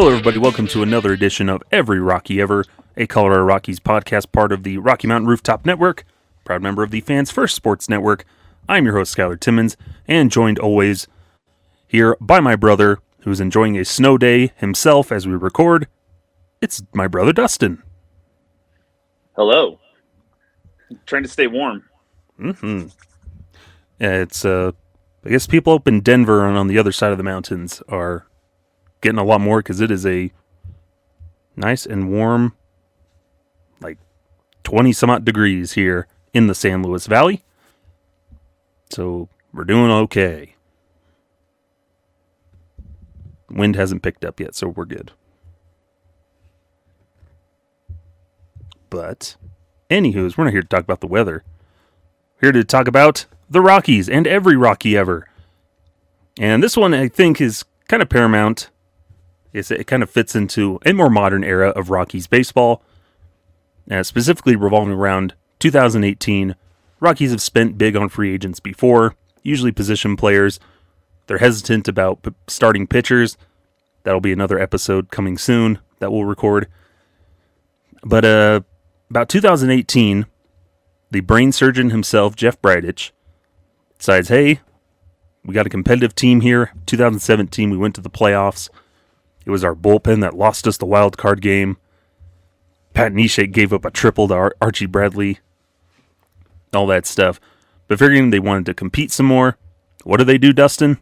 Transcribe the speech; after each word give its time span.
Hello, 0.00 0.12
everybody. 0.12 0.38
Welcome 0.38 0.66
to 0.68 0.82
another 0.82 1.12
edition 1.12 1.50
of 1.50 1.62
Every 1.70 2.00
Rockie 2.00 2.40
Ever, 2.40 2.64
a 2.96 3.06
Colorado 3.06 3.42
Rockies 3.42 3.80
podcast, 3.80 4.32
part 4.32 4.50
of 4.50 4.62
the 4.62 4.78
Rocky 4.78 5.06
Mountain 5.06 5.28
Rooftop 5.28 5.66
Network, 5.66 6.04
proud 6.42 6.62
member 6.62 6.82
of 6.82 6.90
the 6.90 7.02
Fans 7.02 7.30
First 7.30 7.54
Sports 7.54 7.86
Network. 7.86 8.24
I'm 8.66 8.86
your 8.86 8.96
host, 8.96 9.14
Skyler 9.14 9.38
Timmons, 9.38 9.76
and 10.08 10.30
joined 10.30 10.58
always 10.58 11.06
here 11.86 12.16
by 12.18 12.40
my 12.40 12.56
brother, 12.56 13.00
who's 13.24 13.40
enjoying 13.40 13.76
a 13.76 13.84
snow 13.84 14.16
day 14.16 14.52
himself 14.56 15.12
as 15.12 15.28
we 15.28 15.34
record. 15.34 15.86
It's 16.62 16.82
my 16.94 17.06
brother, 17.06 17.34
Dustin. 17.34 17.82
Hello. 19.36 19.80
trying 21.04 21.24
to 21.24 21.28
stay 21.28 21.46
warm. 21.46 21.84
Mm 22.40 22.56
hmm 22.56 22.86
Yeah, 24.00 24.22
it's, 24.22 24.46
uh, 24.46 24.72
I 25.26 25.28
guess 25.28 25.46
people 25.46 25.74
up 25.74 25.86
in 25.86 26.00
Denver 26.00 26.48
and 26.48 26.56
on 26.56 26.68
the 26.68 26.78
other 26.78 26.90
side 26.90 27.12
of 27.12 27.18
the 27.18 27.22
mountains 27.22 27.82
are 27.86 28.29
getting 29.00 29.18
a 29.18 29.24
lot 29.24 29.40
more 29.40 29.60
because 29.60 29.80
it 29.80 29.90
is 29.90 30.06
a 30.06 30.32
nice 31.56 31.86
and 31.86 32.10
warm, 32.10 32.54
like 33.80 33.98
20 34.64 34.92
some 34.92 35.10
odd 35.10 35.24
degrees 35.24 35.72
here 35.72 36.06
in 36.32 36.46
the 36.46 36.54
San 36.54 36.82
Luis 36.82 37.06
Valley. 37.06 37.42
So 38.90 39.28
we're 39.52 39.64
doing 39.64 39.90
okay. 39.90 40.54
Wind 43.50 43.76
hasn't 43.76 44.02
picked 44.02 44.24
up 44.24 44.38
yet, 44.38 44.54
so 44.54 44.68
we're 44.68 44.84
good. 44.84 45.12
But, 48.90 49.36
anywho's, 49.88 50.36
we're 50.36 50.44
not 50.44 50.52
here 50.52 50.62
to 50.62 50.68
talk 50.68 50.82
about 50.82 51.00
the 51.00 51.06
weather. 51.06 51.44
We're 52.40 52.52
here 52.52 52.62
to 52.62 52.64
talk 52.64 52.88
about 52.88 53.26
the 53.48 53.60
Rockies 53.60 54.08
and 54.08 54.26
every 54.26 54.56
Rocky 54.56 54.96
ever. 54.96 55.28
And 56.38 56.62
this 56.62 56.76
one, 56.76 56.94
I 56.94 57.08
think, 57.08 57.40
is 57.40 57.64
kind 57.88 58.02
of 58.02 58.08
paramount 58.08 58.70
it 59.52 59.86
kind 59.86 60.02
of 60.02 60.10
fits 60.10 60.34
into 60.34 60.78
a 60.86 60.92
more 60.92 61.10
modern 61.10 61.44
era 61.44 61.70
of 61.70 61.90
Rockies 61.90 62.26
baseball, 62.26 62.82
uh, 63.90 64.02
specifically 64.02 64.56
revolving 64.56 64.94
around 64.94 65.34
2018. 65.58 66.54
Rockies 67.00 67.30
have 67.30 67.42
spent 67.42 67.78
big 67.78 67.96
on 67.96 68.08
free 68.08 68.32
agents 68.32 68.60
before, 68.60 69.14
usually 69.42 69.72
position 69.72 70.16
players. 70.16 70.60
They're 71.26 71.38
hesitant 71.38 71.88
about 71.88 72.22
p- 72.22 72.34
starting 72.48 72.86
pitchers. 72.86 73.36
That'll 74.02 74.20
be 74.20 74.32
another 74.32 74.58
episode 74.58 75.10
coming 75.10 75.38
soon 75.38 75.78
that 75.98 76.12
we'll 76.12 76.24
record. 76.24 76.68
But 78.02 78.24
uh, 78.24 78.60
about 79.10 79.28
2018, 79.28 80.26
the 81.10 81.20
brain 81.20 81.52
surgeon 81.52 81.90
himself, 81.90 82.36
Jeff 82.36 82.60
Bridich, 82.62 83.10
decides, 83.98 84.28
hey, 84.28 84.60
we 85.44 85.54
got 85.54 85.66
a 85.66 85.70
competitive 85.70 86.14
team 86.14 86.40
here. 86.40 86.72
2017, 86.86 87.70
we 87.70 87.76
went 87.76 87.94
to 87.94 88.00
the 88.00 88.10
playoffs. 88.10 88.68
It 89.44 89.50
was 89.50 89.64
our 89.64 89.74
bullpen 89.74 90.20
that 90.20 90.36
lost 90.36 90.66
us 90.66 90.76
the 90.76 90.86
wild 90.86 91.16
card 91.16 91.40
game. 91.40 91.76
Pat 92.94 93.12
Neshek 93.12 93.52
gave 93.52 93.72
up 93.72 93.84
a 93.84 93.90
triple 93.90 94.28
to 94.28 94.34
Ar- 94.34 94.56
Archie 94.60 94.86
Bradley. 94.86 95.38
All 96.74 96.86
that 96.86 97.06
stuff. 97.06 97.40
But 97.88 97.98
figuring 97.98 98.30
they 98.30 98.38
wanted 98.38 98.66
to 98.66 98.74
compete 98.74 99.10
some 99.10 99.26
more, 99.26 99.56
what 100.04 100.18
do 100.18 100.24
they 100.24 100.38
do, 100.38 100.52
Dustin? 100.52 100.98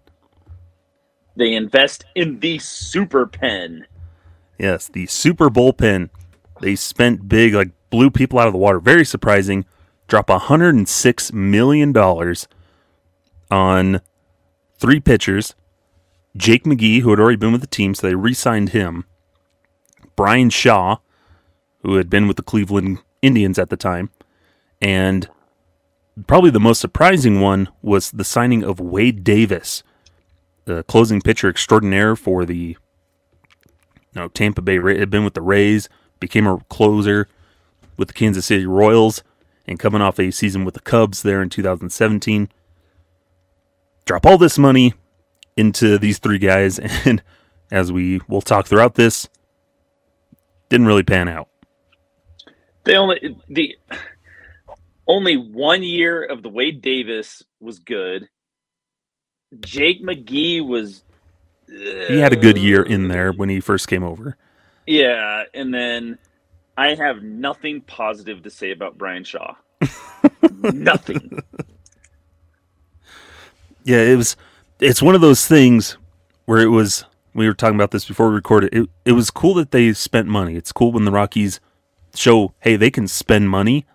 They 1.37 1.55
invest 1.55 2.05
in 2.15 2.41
the 2.41 2.59
super 2.59 3.27
pen. 3.27 3.87
Yes, 4.59 4.89
the 4.89 5.07
super 5.07 5.51
bullpen. 5.51 6.11
They 6.61 6.75
spent 6.75 7.29
big, 7.29 7.55
like 7.55 7.71
blew 7.91 8.11
people 8.11 8.39
out 8.39 8.49
of 8.49 8.53
the 8.53 8.59
water. 8.59 8.81
Very 8.81 9.05
surprising. 9.05 9.65
Drop 10.09 10.29
$106 10.29 11.33
million 11.33 11.97
on 13.51 14.01
three 14.79 15.01
pitchers 15.01 15.55
Jake 16.39 16.65
McGee, 16.65 17.01
who 17.01 17.11
had 17.11 17.21
already 17.21 17.37
been 17.37 17.53
with 17.53 17.61
the 17.61 17.67
team, 17.67 17.95
so 17.95 18.07
they 18.07 18.15
re 18.15 18.33
signed 18.33 18.71
him. 18.71 19.05
Bryan 20.17 20.51
Shaw, 20.51 20.99
who 21.83 21.97
had 21.97 22.09
been 22.09 22.27
with 22.27 22.37
the 22.37 22.43
Cleveland 22.43 22.99
Indians 23.23 23.59
at 23.59 23.71
the 23.71 23.77
time. 23.77 24.11
And 24.81 25.29
probably 26.27 26.51
the 26.51 26.61
most 26.61 26.81
surprising 26.81 27.41
one 27.41 27.69
was 27.83 28.11
the 28.11 28.25
signing 28.25 28.63
of 28.63 28.81
Wade 28.81 29.25
Davis, 29.25 29.83
the 30.65 30.85
closing 30.85 31.21
pitcher 31.21 31.49
extraordinaire 31.49 32.17
for 32.17 32.45
the 32.45 32.77
you 34.15 34.15
know, 34.15 34.29
Tampa 34.29 34.63
Bay. 34.63 34.79
Ra- 34.79 34.97
Had 34.99 35.11
been 35.11 35.25
with 35.25 35.35
the 35.35 35.43
Rays, 35.43 35.89
became 36.21 36.47
a 36.47 36.59
closer 36.69 37.29
with 37.97 38.09
the 38.09 38.15
Kansas 38.15 38.47
City 38.47 38.67
Royals, 38.67 39.23
and 39.67 39.79
coming 39.79 40.01
off 40.01 40.19
a 40.19 40.31
season 40.31 40.65
with 40.65 40.75
the 40.75 40.81
Cubs 40.81 41.23
there 41.23 41.43
in 41.43 41.51
2017. 41.51 42.49
Drop 44.05 44.25
all 44.25 44.39
this 44.39 44.59
money 44.59 44.95
into 45.59 45.99
these 45.99 46.19
three 46.19 46.39
guys, 46.39 46.79
and 47.05 47.23
as 47.71 47.93
we 47.93 48.21
will 48.29 48.41
talk 48.41 48.67
throughout 48.67 48.95
this, 48.95 49.29
didn't 50.69 50.87
really 50.87 51.03
pan 51.03 51.29
out. 51.29 51.49
They 52.85 52.97
only 52.97 53.37
the 53.49 53.77
only 55.07 55.37
one 55.37 55.83
year 55.83 56.25
of 56.25 56.43
the 56.43 56.49
Wade 56.49 56.81
Davis 56.81 57.43
was 57.61 57.81
good. 57.81 58.29
Jake 59.61 60.03
McGee 60.03 60.67
was 60.67 61.03
He 61.67 62.19
had 62.19 62.33
a 62.33 62.37
good 62.37 62.57
year 62.57 62.83
in 62.83 63.09
there 63.09 63.33
when 63.33 63.49
he 63.49 63.61
first 63.61 63.89
came 63.89 64.05
over. 64.05 64.37
Yeah, 64.87 65.45
and 65.53 65.75
then 65.75 66.19
I 66.79 66.95
have 66.95 67.23
nothing 67.23 67.83
positive 67.83 68.43
to 68.45 68.51
say 68.51 68.71
about 68.71 68.97
Bryan 68.97 69.25
Shaw. 69.25 69.55
nothing. 70.73 71.43
Yeah, 73.85 74.01
it 74.03 74.17
was. 74.17 74.37
It's 74.81 75.03
one 75.03 75.15
of 75.15 75.21
those 75.21 75.47
things 75.47 75.97
where 76.47 76.61
it 76.61 76.69
was. 76.69 77.05
We 77.35 77.47
were 77.47 77.55
talking 77.55 77.77
about 77.77 77.93
this 77.93 78.05
before 78.07 78.29
we 78.29 78.35
recorded. 78.35 78.75
It 78.75 78.89
it 79.05 79.13
was 79.13 79.31
cool 79.31 79.55
that 79.55 79.71
they 79.71 79.93
spent 79.93 80.29
money. 80.29 80.57
It's 80.57 80.73
cool 80.73 80.93
when 80.93 81.05
the 81.05 81.13
Rockies 81.13 81.61
show, 82.15 82.55
hey, 82.61 82.77
they 82.77 82.91
can 82.91 83.07
spend 83.07 83.49
money. 83.51 83.87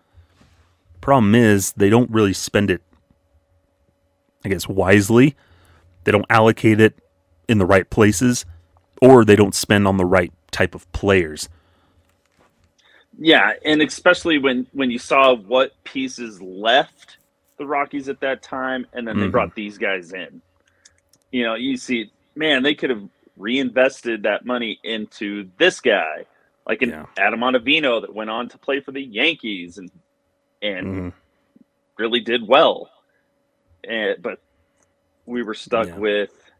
Problem 1.01 1.35
is, 1.35 1.73
they 1.73 1.89
don't 1.89 2.09
really 2.11 2.33
spend 2.33 2.71
it. 2.71 2.81
I 4.45 4.49
guess 4.49 4.67
wisely. 4.67 5.35
They 6.03 6.11
don't 6.11 6.25
allocate 6.29 6.79
it 6.79 6.95
in 7.47 7.57
the 7.57 7.65
right 7.65 7.89
places, 7.89 8.45
or 9.01 9.25
they 9.25 9.35
don't 9.35 9.55
spend 9.55 9.87
on 9.87 9.97
the 9.97 10.05
right 10.05 10.31
type 10.51 10.75
of 10.75 10.89
players. 10.91 11.49
Yeah, 13.17 13.53
and 13.65 13.81
especially 13.81 14.37
when 14.37 14.67
when 14.73 14.91
you 14.91 14.99
saw 14.99 15.35
what 15.35 15.71
pieces 15.83 16.41
left 16.41 17.17
the 17.57 17.65
Rockies 17.65 18.09
at 18.09 18.19
that 18.21 18.41
time, 18.41 18.87
and 18.93 19.07
then 19.07 19.19
they 19.19 19.27
Mhm. 19.27 19.31
brought 19.31 19.55
these 19.55 19.77
guys 19.77 20.13
in. 20.13 20.41
You 21.33 21.43
know, 21.45 21.55
you 21.55 21.77
see, 21.77 22.11
man, 22.35 22.61
they 22.61 22.75
could 22.75 22.91
have 22.91 23.01
reinvested 23.37 24.21
that 24.23 24.45
money 24.45 24.79
into 24.83 25.49
this 25.57 25.81
guy, 25.81 26.27
like 26.67 26.83
an 26.83 26.91
Yeah. 26.91 27.05
Adam 27.17 27.39
Ottavino 27.39 28.01
that 28.01 28.13
went 28.13 28.29
on 28.29 28.49
to 28.49 28.59
play 28.59 28.79
for 28.81 28.91
the 28.91 29.01
Yankees 29.01 29.79
and 29.79 29.91
and 30.61 30.87
Mhm. 30.87 31.13
really 31.97 32.19
did 32.21 32.47
well. 32.47 32.89
And 33.83 34.21
but 34.21 34.39
we 35.25 35.41
were 35.41 35.55
stuck 35.55 35.87
Yeah. 35.87 35.97
with 35.97 36.51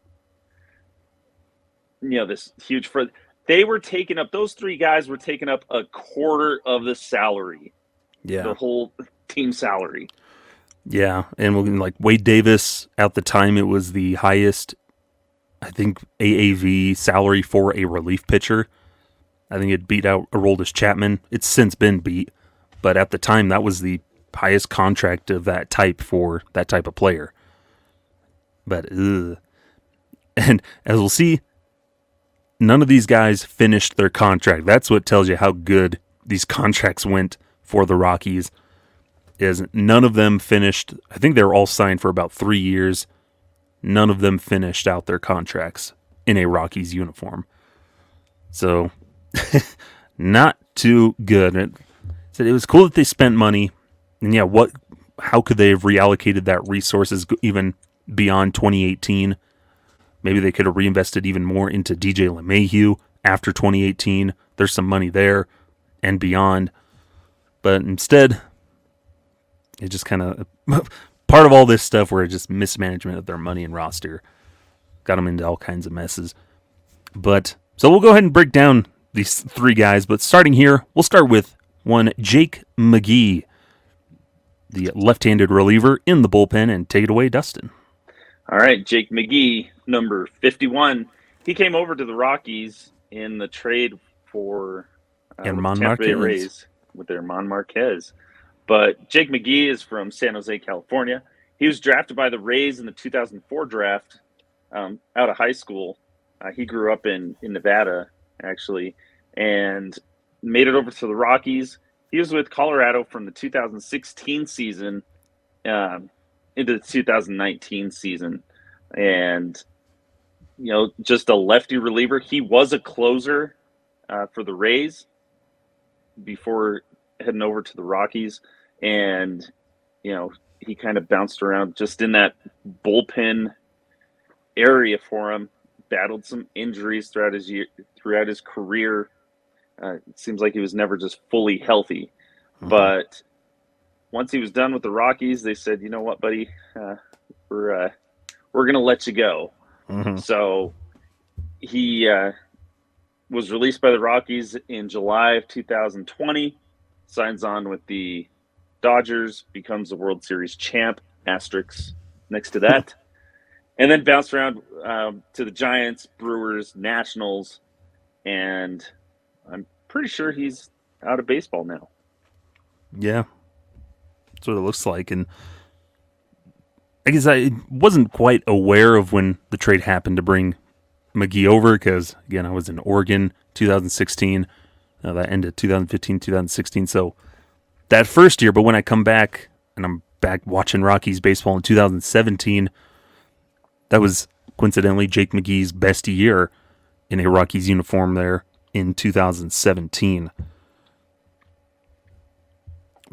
you 2.02 2.18
know 2.18 2.26
this 2.26 2.52
huge 2.66 2.88
for 2.88 3.06
they 3.48 3.64
were 3.64 3.80
taking 3.80 4.18
up 4.18 4.32
those 4.32 4.54
three 4.54 4.76
guys 4.76 5.08
were 5.08 5.18
taking 5.18 5.50
up 5.50 5.64
a 5.70 5.84
quarter 5.86 6.60
of 6.66 6.84
the 6.84 6.96
salary 6.96 7.72
Yeah. 8.24 8.42
the 8.42 8.56
whole 8.56 8.92
team 9.30 9.54
salary 9.54 10.08
Yeah, 10.86 11.26
and 11.38 11.56
we'll- 11.56 11.66
like 11.80 11.96
Wade 12.00 12.24
Davis 12.24 12.88
at 12.98 13.14
the 13.14 13.22
time, 13.22 13.58
it 13.58 13.68
was 13.68 13.94
the 13.94 14.16
highest, 14.16 14.76
I 15.62 15.70
think, 15.72 16.00
AAV 16.20 16.94
salary 16.94 17.42
for 17.42 17.76
a 17.78 17.86
relief 17.86 18.28
pitcher. 18.28 18.68
I 19.50 19.60
think 19.60 19.72
it 19.72 19.88
beat 19.88 20.06
out 20.06 20.30
Aroldis 20.32 20.74
Chapman. 20.74 21.20
It's 21.32 21.48
since 21.48 21.76
been 21.76 22.00
beat, 22.00 22.32
but 22.82 22.98
at 22.98 23.12
the 23.12 23.18
time, 23.18 23.50
that 23.50 23.64
was 23.64 23.80
the 23.82 24.02
highest 24.36 24.70
contract 24.70 25.30
of 25.30 25.46
that 25.46 25.70
type 25.70 26.02
for 26.02 26.42
that 26.54 26.68
type 26.68 26.88
of 26.88 26.96
player. 26.96 27.32
But 28.66 28.92
ugh. 28.92 29.38
and 30.38 30.62
as 30.86 30.98
we'll 30.98 31.10
see, 31.10 31.40
none 32.60 32.82
of 32.82 32.88
these 32.88 33.06
guys 33.06 33.44
finished 33.46 33.96
their 33.96 34.10
contract. 34.10 34.66
That's 34.66 34.90
what 34.90 35.06
tells 35.06 35.30
you 35.30 35.38
how 35.38 35.52
good 35.52 36.00
these 36.26 36.46
contracts 36.60 37.06
went 37.06 37.38
for 37.62 37.86
the 37.86 37.96
Rockies 37.96 38.52
is 39.44 39.64
none 39.74 40.04
of 40.04 40.14
them 40.14 40.40
finished. 40.40 40.94
I 41.12 41.18
think 41.18 41.36
they 41.36 41.44
were 41.44 41.54
all 41.54 41.66
signed 41.66 42.02
for 42.02 42.10
about 42.10 42.32
three 42.32 42.60
years. 42.60 43.08
None 43.82 44.10
of 44.10 44.20
them 44.20 44.38
finished 44.38 44.88
out 44.88 45.06
their 45.06 45.20
contracts 45.20 45.94
in 46.26 46.38
a 46.38 46.46
Rockies 46.46 46.94
uniform. 46.94 47.46
So, 48.50 48.92
not 50.18 50.58
too 50.76 51.16
good. 51.24 51.56
It 51.56 51.72
said 52.32 52.48
it 52.48 52.54
was 52.54 52.66
cool 52.66 52.86
that 52.86 52.94
they 52.94 53.04
spent 53.04 53.36
money, 53.36 53.72
and 54.22 54.34
yeah, 54.34 54.44
what? 54.44 54.72
How 55.20 55.42
could 55.42 55.58
they 55.58 55.70
have 55.70 55.84
reallocated 55.84 56.46
that 56.46 56.68
resources 56.68 57.26
even 57.42 57.76
beyond 58.14 58.56
2018? 58.56 59.38
Maybe 60.24 60.40
they 60.40 60.52
could 60.52 60.66
have 60.66 60.76
reinvested 60.76 61.26
even 61.26 61.44
more 61.46 61.70
into 61.70 61.96
DJ 61.96 62.30
LeMahieu 62.30 62.96
after 63.24 63.52
2018. 63.52 64.34
There's 64.56 64.74
some 64.74 64.88
money 64.88 65.10
there 65.10 65.48
and 66.02 66.20
beyond, 66.20 66.72
but 67.62 67.82
instead, 67.82 68.42
it 69.84 69.90
just 69.90 70.06
kind 70.06 70.22
of 70.22 70.48
part 71.28 71.46
of 71.46 71.52
all 71.52 71.66
this 71.66 71.84
stuff 71.84 72.12
where 72.12 72.24
it's 72.24 72.34
just 72.34 72.50
mismanagement 72.50 73.18
of 73.18 73.26
their 73.26 73.38
money 73.38 73.64
and 73.64 73.74
roster 73.74 74.22
got 75.04 75.18
them 75.18 75.28
into 75.28 75.46
all 75.46 75.58
kinds 75.58 75.86
of 75.86 75.92
messes. 75.92 76.34
But 77.16 77.56
so 77.76 77.90
we'll 77.90 78.00
go 78.00 78.10
ahead 78.10 78.24
and 78.24 78.34
break 78.34 78.52
down 78.52 78.88
these 79.14 79.42
three 79.42 79.74
guys. 79.74 80.06
But 80.06 80.22
starting 80.22 80.54
here, 80.54 80.86
we'll 80.94 81.04
start 81.04 81.30
with 81.30 81.56
one 81.84 82.12
Jake 82.18 82.64
McGee, 82.78 83.44
the 84.70 84.92
left-handed 84.96 85.52
reliever 85.52 86.00
in 86.06 86.22
the 86.22 86.30
bullpen, 86.30 86.74
and 86.74 86.90
take 86.90 87.04
it 87.04 87.10
away, 87.10 87.30
Dustin. 87.30 87.70
All 88.50 88.58
right, 88.58 88.86
Jake 88.86 89.12
McGee, 89.12 89.70
number 89.86 90.28
51. 90.42 91.08
He 91.46 91.54
came 91.54 91.76
over 91.76 91.96
to 91.96 92.06
the 92.06 92.16
Rockies 92.16 92.92
in 93.12 93.38
the 93.38 93.48
trade 93.48 93.94
for 94.26 94.90
uh, 95.38 95.44
Herman 95.44 95.64
with 95.64 95.80
the 95.80 95.86
Tampa 95.86 96.04
Bay 96.04 96.16
Marquez. 96.16 96.42
Rays 96.42 96.68
with 96.94 97.08
their 97.08 97.22
Mon 97.22 97.48
Marquez. 97.48 98.14
But 98.74 99.08
Jake 99.08 99.30
McGee 99.30 99.70
is 99.70 99.84
from 99.84 100.10
San 100.10 100.34
Jose, 100.34 100.58
California. 100.58 101.22
He 101.60 101.68
was 101.68 101.80
drafted 101.80 102.18
by 102.18 102.30
the 102.30 102.40
Rays 102.40 102.80
in 102.80 102.88
the 102.88 102.92
2004 102.92 103.68
draft 103.68 104.20
um, 104.72 105.00
out 105.16 105.30
of 105.30 105.38
high 105.38 105.52
school. 105.52 106.00
Uh, 106.42 106.50
he 106.50 106.66
grew 106.66 106.92
up 106.92 107.06
in, 107.06 107.36
in 107.44 107.54
Nevada, 107.54 108.08
actually, 108.42 108.96
and 109.38 109.96
made 110.42 110.68
it 110.68 110.74
over 110.74 110.90
to 110.90 111.06
the 111.06 111.16
Rockies. 111.16 111.78
He 112.10 112.18
was 112.18 112.34
with 112.34 112.50
Colorado 112.50 113.04
from 113.04 113.26
the 113.26 113.32
2016 113.32 114.48
season 114.48 115.04
um, 115.66 116.10
into 116.56 116.80
the 116.80 116.84
2019 116.84 117.92
season. 117.92 118.42
And, 118.98 119.64
you 120.58 120.74
know, 120.74 120.90
just 121.00 121.30
a 121.30 121.36
lefty 121.36 121.78
reliever. 121.78 122.18
He 122.18 122.42
was 122.42 122.74
a 122.74 122.80
closer 122.80 123.56
uh, 124.10 124.26
for 124.34 124.44
the 124.44 124.56
Rays 124.56 125.06
before 126.24 126.82
heading 127.20 127.44
over 127.44 127.62
to 127.62 127.76
the 127.76 127.84
Rockies. 127.84 128.42
And, 128.84 129.50
you 130.04 130.14
know, 130.14 130.32
he 130.60 130.76
kind 130.76 130.98
of 130.98 131.08
bounced 131.08 131.42
around 131.42 131.76
just 131.76 132.02
in 132.02 132.12
that 132.12 132.36
bullpen 132.86 133.54
area 134.58 134.98
for 135.10 135.32
him. 135.32 135.50
Battled 135.90 136.26
some 136.26 136.48
injuries 136.56 137.10
throughout 137.10 137.34
his 137.34 137.50
year, 137.50 137.68
throughout 137.96 138.28
his 138.28 138.42
career. 138.42 139.10
Uh, 139.82 139.96
it 139.96 140.20
seems 140.20 140.42
like 140.42 140.54
he 140.54 140.60
was 140.60 140.74
never 140.74 140.98
just 140.98 141.20
fully 141.30 141.58
healthy. 141.58 142.12
But 142.62 143.22
once 144.12 144.32
he 144.32 144.40
was 144.40 144.52
done 144.52 144.74
with 144.74 144.84
the 144.84 144.90
Rockies, 144.90 145.44
they 145.44 145.54
said, 145.54 145.82
"You 145.82 145.90
know 145.90 146.02
what, 146.02 146.22
buddy? 146.22 146.50
Uh, 146.76 146.96
we're 147.50 147.76
uh, 147.76 147.90
we're 148.54 148.66
gonna 148.66 148.80
let 148.80 149.06
you 149.06 149.14
go." 149.14 149.54
Mhm. 149.90 150.20
So 150.20 150.74
he 151.60 152.08
uh, 152.08 152.32
was 153.30 153.52
released 153.52 153.82
by 153.82 153.92
the 153.92 154.00
Rockies 154.00 154.56
in 154.70 154.90
July 154.90 155.34
of 155.34 155.48
2020. 155.48 156.58
Signs 157.08 157.44
on 157.44 157.70
with 157.70 157.86
the 157.88 158.28
Dodgers, 158.84 159.46
becomes 159.54 159.90
the 159.90 159.96
World 159.96 160.24
Series 160.24 160.56
champ. 160.56 161.02
Asterisk 161.26 161.96
next 162.30 162.52
to 162.52 162.60
that, 162.60 162.94
and 163.80 163.90
then 163.90 164.04
bounced 164.04 164.34
around 164.34 164.62
um, 164.84 165.24
to 165.34 165.46
the 165.46 165.52
Giants, 165.52 166.06
Brewers, 166.18 166.76
Nationals, 166.76 167.62
and 168.26 168.86
I'm 169.50 169.66
pretty 169.88 170.10
sure 170.10 170.32
he's 170.32 170.70
out 171.02 171.20
of 171.20 171.26
baseball 171.26 171.64
now. 171.64 171.88
Yeah. 172.98 173.24
That's 174.34 174.48
what 174.48 174.58
it 174.58 174.62
looks 174.62 174.86
like. 174.86 175.12
And 175.12 175.26
I 177.06 177.12
guess 177.12 177.28
I 177.28 177.52
wasn't 177.70 178.12
quite 178.12 178.44
aware 178.48 178.96
of 178.96 179.14
when 179.14 179.38
the 179.50 179.58
trade 179.58 179.82
happened 179.82 180.18
to 180.18 180.22
bring 180.22 180.56
McGee 181.16 181.48
over 181.48 181.74
because, 181.74 182.16
again, 182.28 182.46
I 182.46 182.52
was 182.52 182.70
in 182.70 182.80
Oregon 182.80 183.34
2016. 183.54 184.48
Uh, 185.04 185.14
that 185.14 185.32
ended 185.32 185.58
2015, 185.58 186.20
2016. 186.20 186.88
So 186.88 187.16
that 187.94 188.08
first 188.08 188.42
year, 188.42 188.52
but 188.52 188.64
when 188.64 188.76
I 188.76 188.82
come 188.82 189.04
back 189.04 189.50
and 189.76 189.86
I'm 189.86 190.02
back 190.20 190.42
watching 190.46 190.82
Rockies 190.82 191.20
baseball 191.20 191.56
in 191.56 191.62
2017, 191.62 192.70
that 193.90 194.02
was 194.02 194.28
coincidentally 194.58 195.08
Jake 195.08 195.32
McGee's 195.32 195.72
best 195.72 196.08
year 196.08 196.52
in 197.10 197.20
a 197.20 197.30
Rockies 197.30 197.70
uniform 197.70 198.16
there 198.16 198.46
in 198.74 198.94
2017 198.94 200.32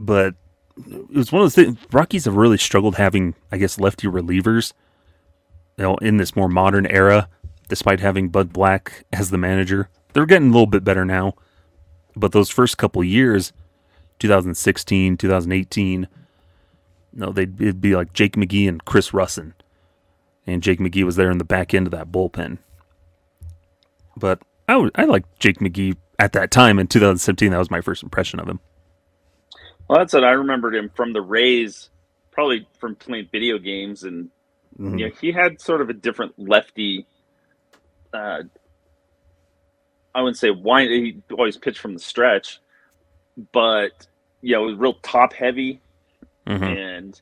but 0.01 0.35
it 0.79 1.15
was 1.15 1.31
one 1.31 1.43
of 1.43 1.45
those 1.45 1.55
things. 1.55 1.79
Rockies 1.93 2.25
have 2.25 2.37
really 2.37 2.57
struggled 2.57 2.97
having, 2.97 3.35
I 3.53 3.59
guess, 3.59 3.79
lefty 3.79 4.07
relievers. 4.07 4.73
You 5.77 5.85
know, 5.85 5.97
in 5.97 6.17
this 6.17 6.35
more 6.35 6.49
modern 6.49 6.87
era, 6.87 7.29
despite 7.69 8.01
having 8.01 8.29
Bud 8.29 8.53
Black 8.53 9.05
as 9.13 9.31
the 9.31 9.39
manager, 9.39 9.89
they're 10.13 10.27
getting 10.27 10.49
a 10.49 10.53
little 10.53 10.67
bit 10.67 10.85
better 10.85 11.05
now. 11.05 11.35
But 12.17 12.33
those 12.33 12.51
first 12.51 12.79
couple 12.79 13.05
years, 13.05 13.53
2016, 14.21 15.17
2018, 15.17 16.09
no, 17.13 17.33
they'd 17.33 17.61
it'd 17.61 17.81
be 17.81 17.97
like 17.97 18.13
Jake 18.13 18.37
McGee 18.37 18.69
and 18.69 18.85
Chris 18.85 19.11
Rusin, 19.11 19.55
and 20.47 20.63
Jake 20.63 20.79
McGee 20.81 21.05
was 21.05 21.17
there 21.17 21.31
in 21.31 21.39
the 21.39 21.45
back 21.45 21.75
end 21.75 21.87
of 21.87 21.91
that 21.93 22.13
bullpen. 22.13 22.59
But 24.17 24.41
I 24.69 24.77
would, 24.77 24.93
I 24.95 25.05
liked 25.05 25.39
Jake 25.41 25.59
McGee 25.59 25.97
at 26.19 26.33
that 26.35 26.51
time 26.51 26.79
in 26.79 26.87
2017. 26.87 27.51
That 27.51 27.59
was 27.59 27.71
my 27.71 27.81
first 27.81 28.03
impression 28.03 28.41
of 28.41 28.49
him. 28.49 28.61
Well, 29.89 29.99
that's 29.99 30.15
what 30.15 30.25
I 30.25 30.33
remembered 30.33 30.75
him 30.77 30.91
from 30.95 31.13
the 31.13 31.21
Rays, 31.23 31.91
probably 32.31 32.69
from 32.79 32.95
playing 32.97 33.29
video 33.33 33.59
games, 33.59 34.05
and 34.05 34.31
Mhm. 34.79 35.01
yeah, 35.01 35.09
he 35.21 35.33
had 35.33 35.61
sort 35.61 35.81
of 35.81 35.91
a 35.91 35.95
different 35.95 36.35
lefty. 36.39 37.07
Uh, 38.13 38.45
I 40.15 40.23
wouldn't 40.23 40.39
say 40.39 40.51
why 40.51 40.85
He 40.87 41.23
always 41.33 41.57
pitched 41.57 41.79
from 41.81 41.95
the 41.95 42.01
stretch, 42.01 42.61
but 43.53 44.07
yeah, 44.43 44.59
it 44.59 44.63
was 44.63 44.77
real 44.77 44.95
top 45.03 45.33
heavy, 45.33 45.81
Mhm. 46.47 46.63
and 46.97 47.21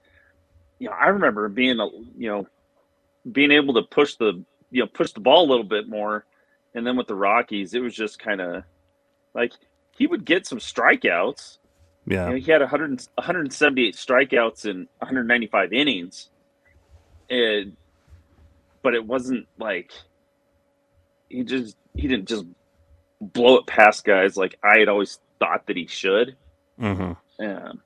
you 0.79 0.89
know, 0.89 0.95
I 0.95 1.09
remember 1.09 1.49
being 1.49 1.81
a 1.81 1.87
you 2.17 2.29
know, 2.31 2.47
being 3.31 3.51
able 3.51 3.75
to 3.75 3.83
push 3.83 4.15
the 4.17 4.45
you 4.71 4.83
know 4.83 4.87
push 4.87 5.13
the 5.13 5.21
ball 5.21 5.45
a 5.47 5.51
little 5.51 5.65
bit 5.65 5.89
more, 5.89 6.25
and 6.75 6.87
then 6.87 6.97
with 6.97 7.07
the 7.09 7.15
Rockies, 7.15 7.75
it 7.75 7.81
was 7.81 7.95
just 7.95 8.19
kind 8.19 8.41
of 8.41 8.65
like 9.35 9.53
he 9.97 10.07
would 10.07 10.25
get 10.25 10.47
some 10.47 10.59
strikeouts. 10.59 11.59
Yeah. 12.07 12.27
You 12.29 12.31
know, 12.35 12.41
he 12.41 12.51
had 12.53 12.61
100, 12.63 13.03
178 13.17 13.95
strikeouts 13.95 14.65
in 14.65 14.89
195 15.01 15.73
innings. 15.75 16.31
And, 17.29 17.77
but 18.83 18.95
it 18.95 19.05
wasn't 19.05 19.47
like 19.59 19.93
he 21.29 21.43
just 21.45 21.77
he 21.95 22.09
didn't 22.09 22.27
just 22.29 22.47
blow 23.21 23.57
it 23.59 23.67
past 23.67 24.05
guys 24.05 24.37
like 24.37 24.57
I 24.63 24.79
had 24.79 24.89
always 24.89 25.19
thought 25.39 25.67
that 25.67 25.77
he 25.77 25.87
should. 25.87 26.37
Hmm 26.79 27.13
Um, 27.41 27.83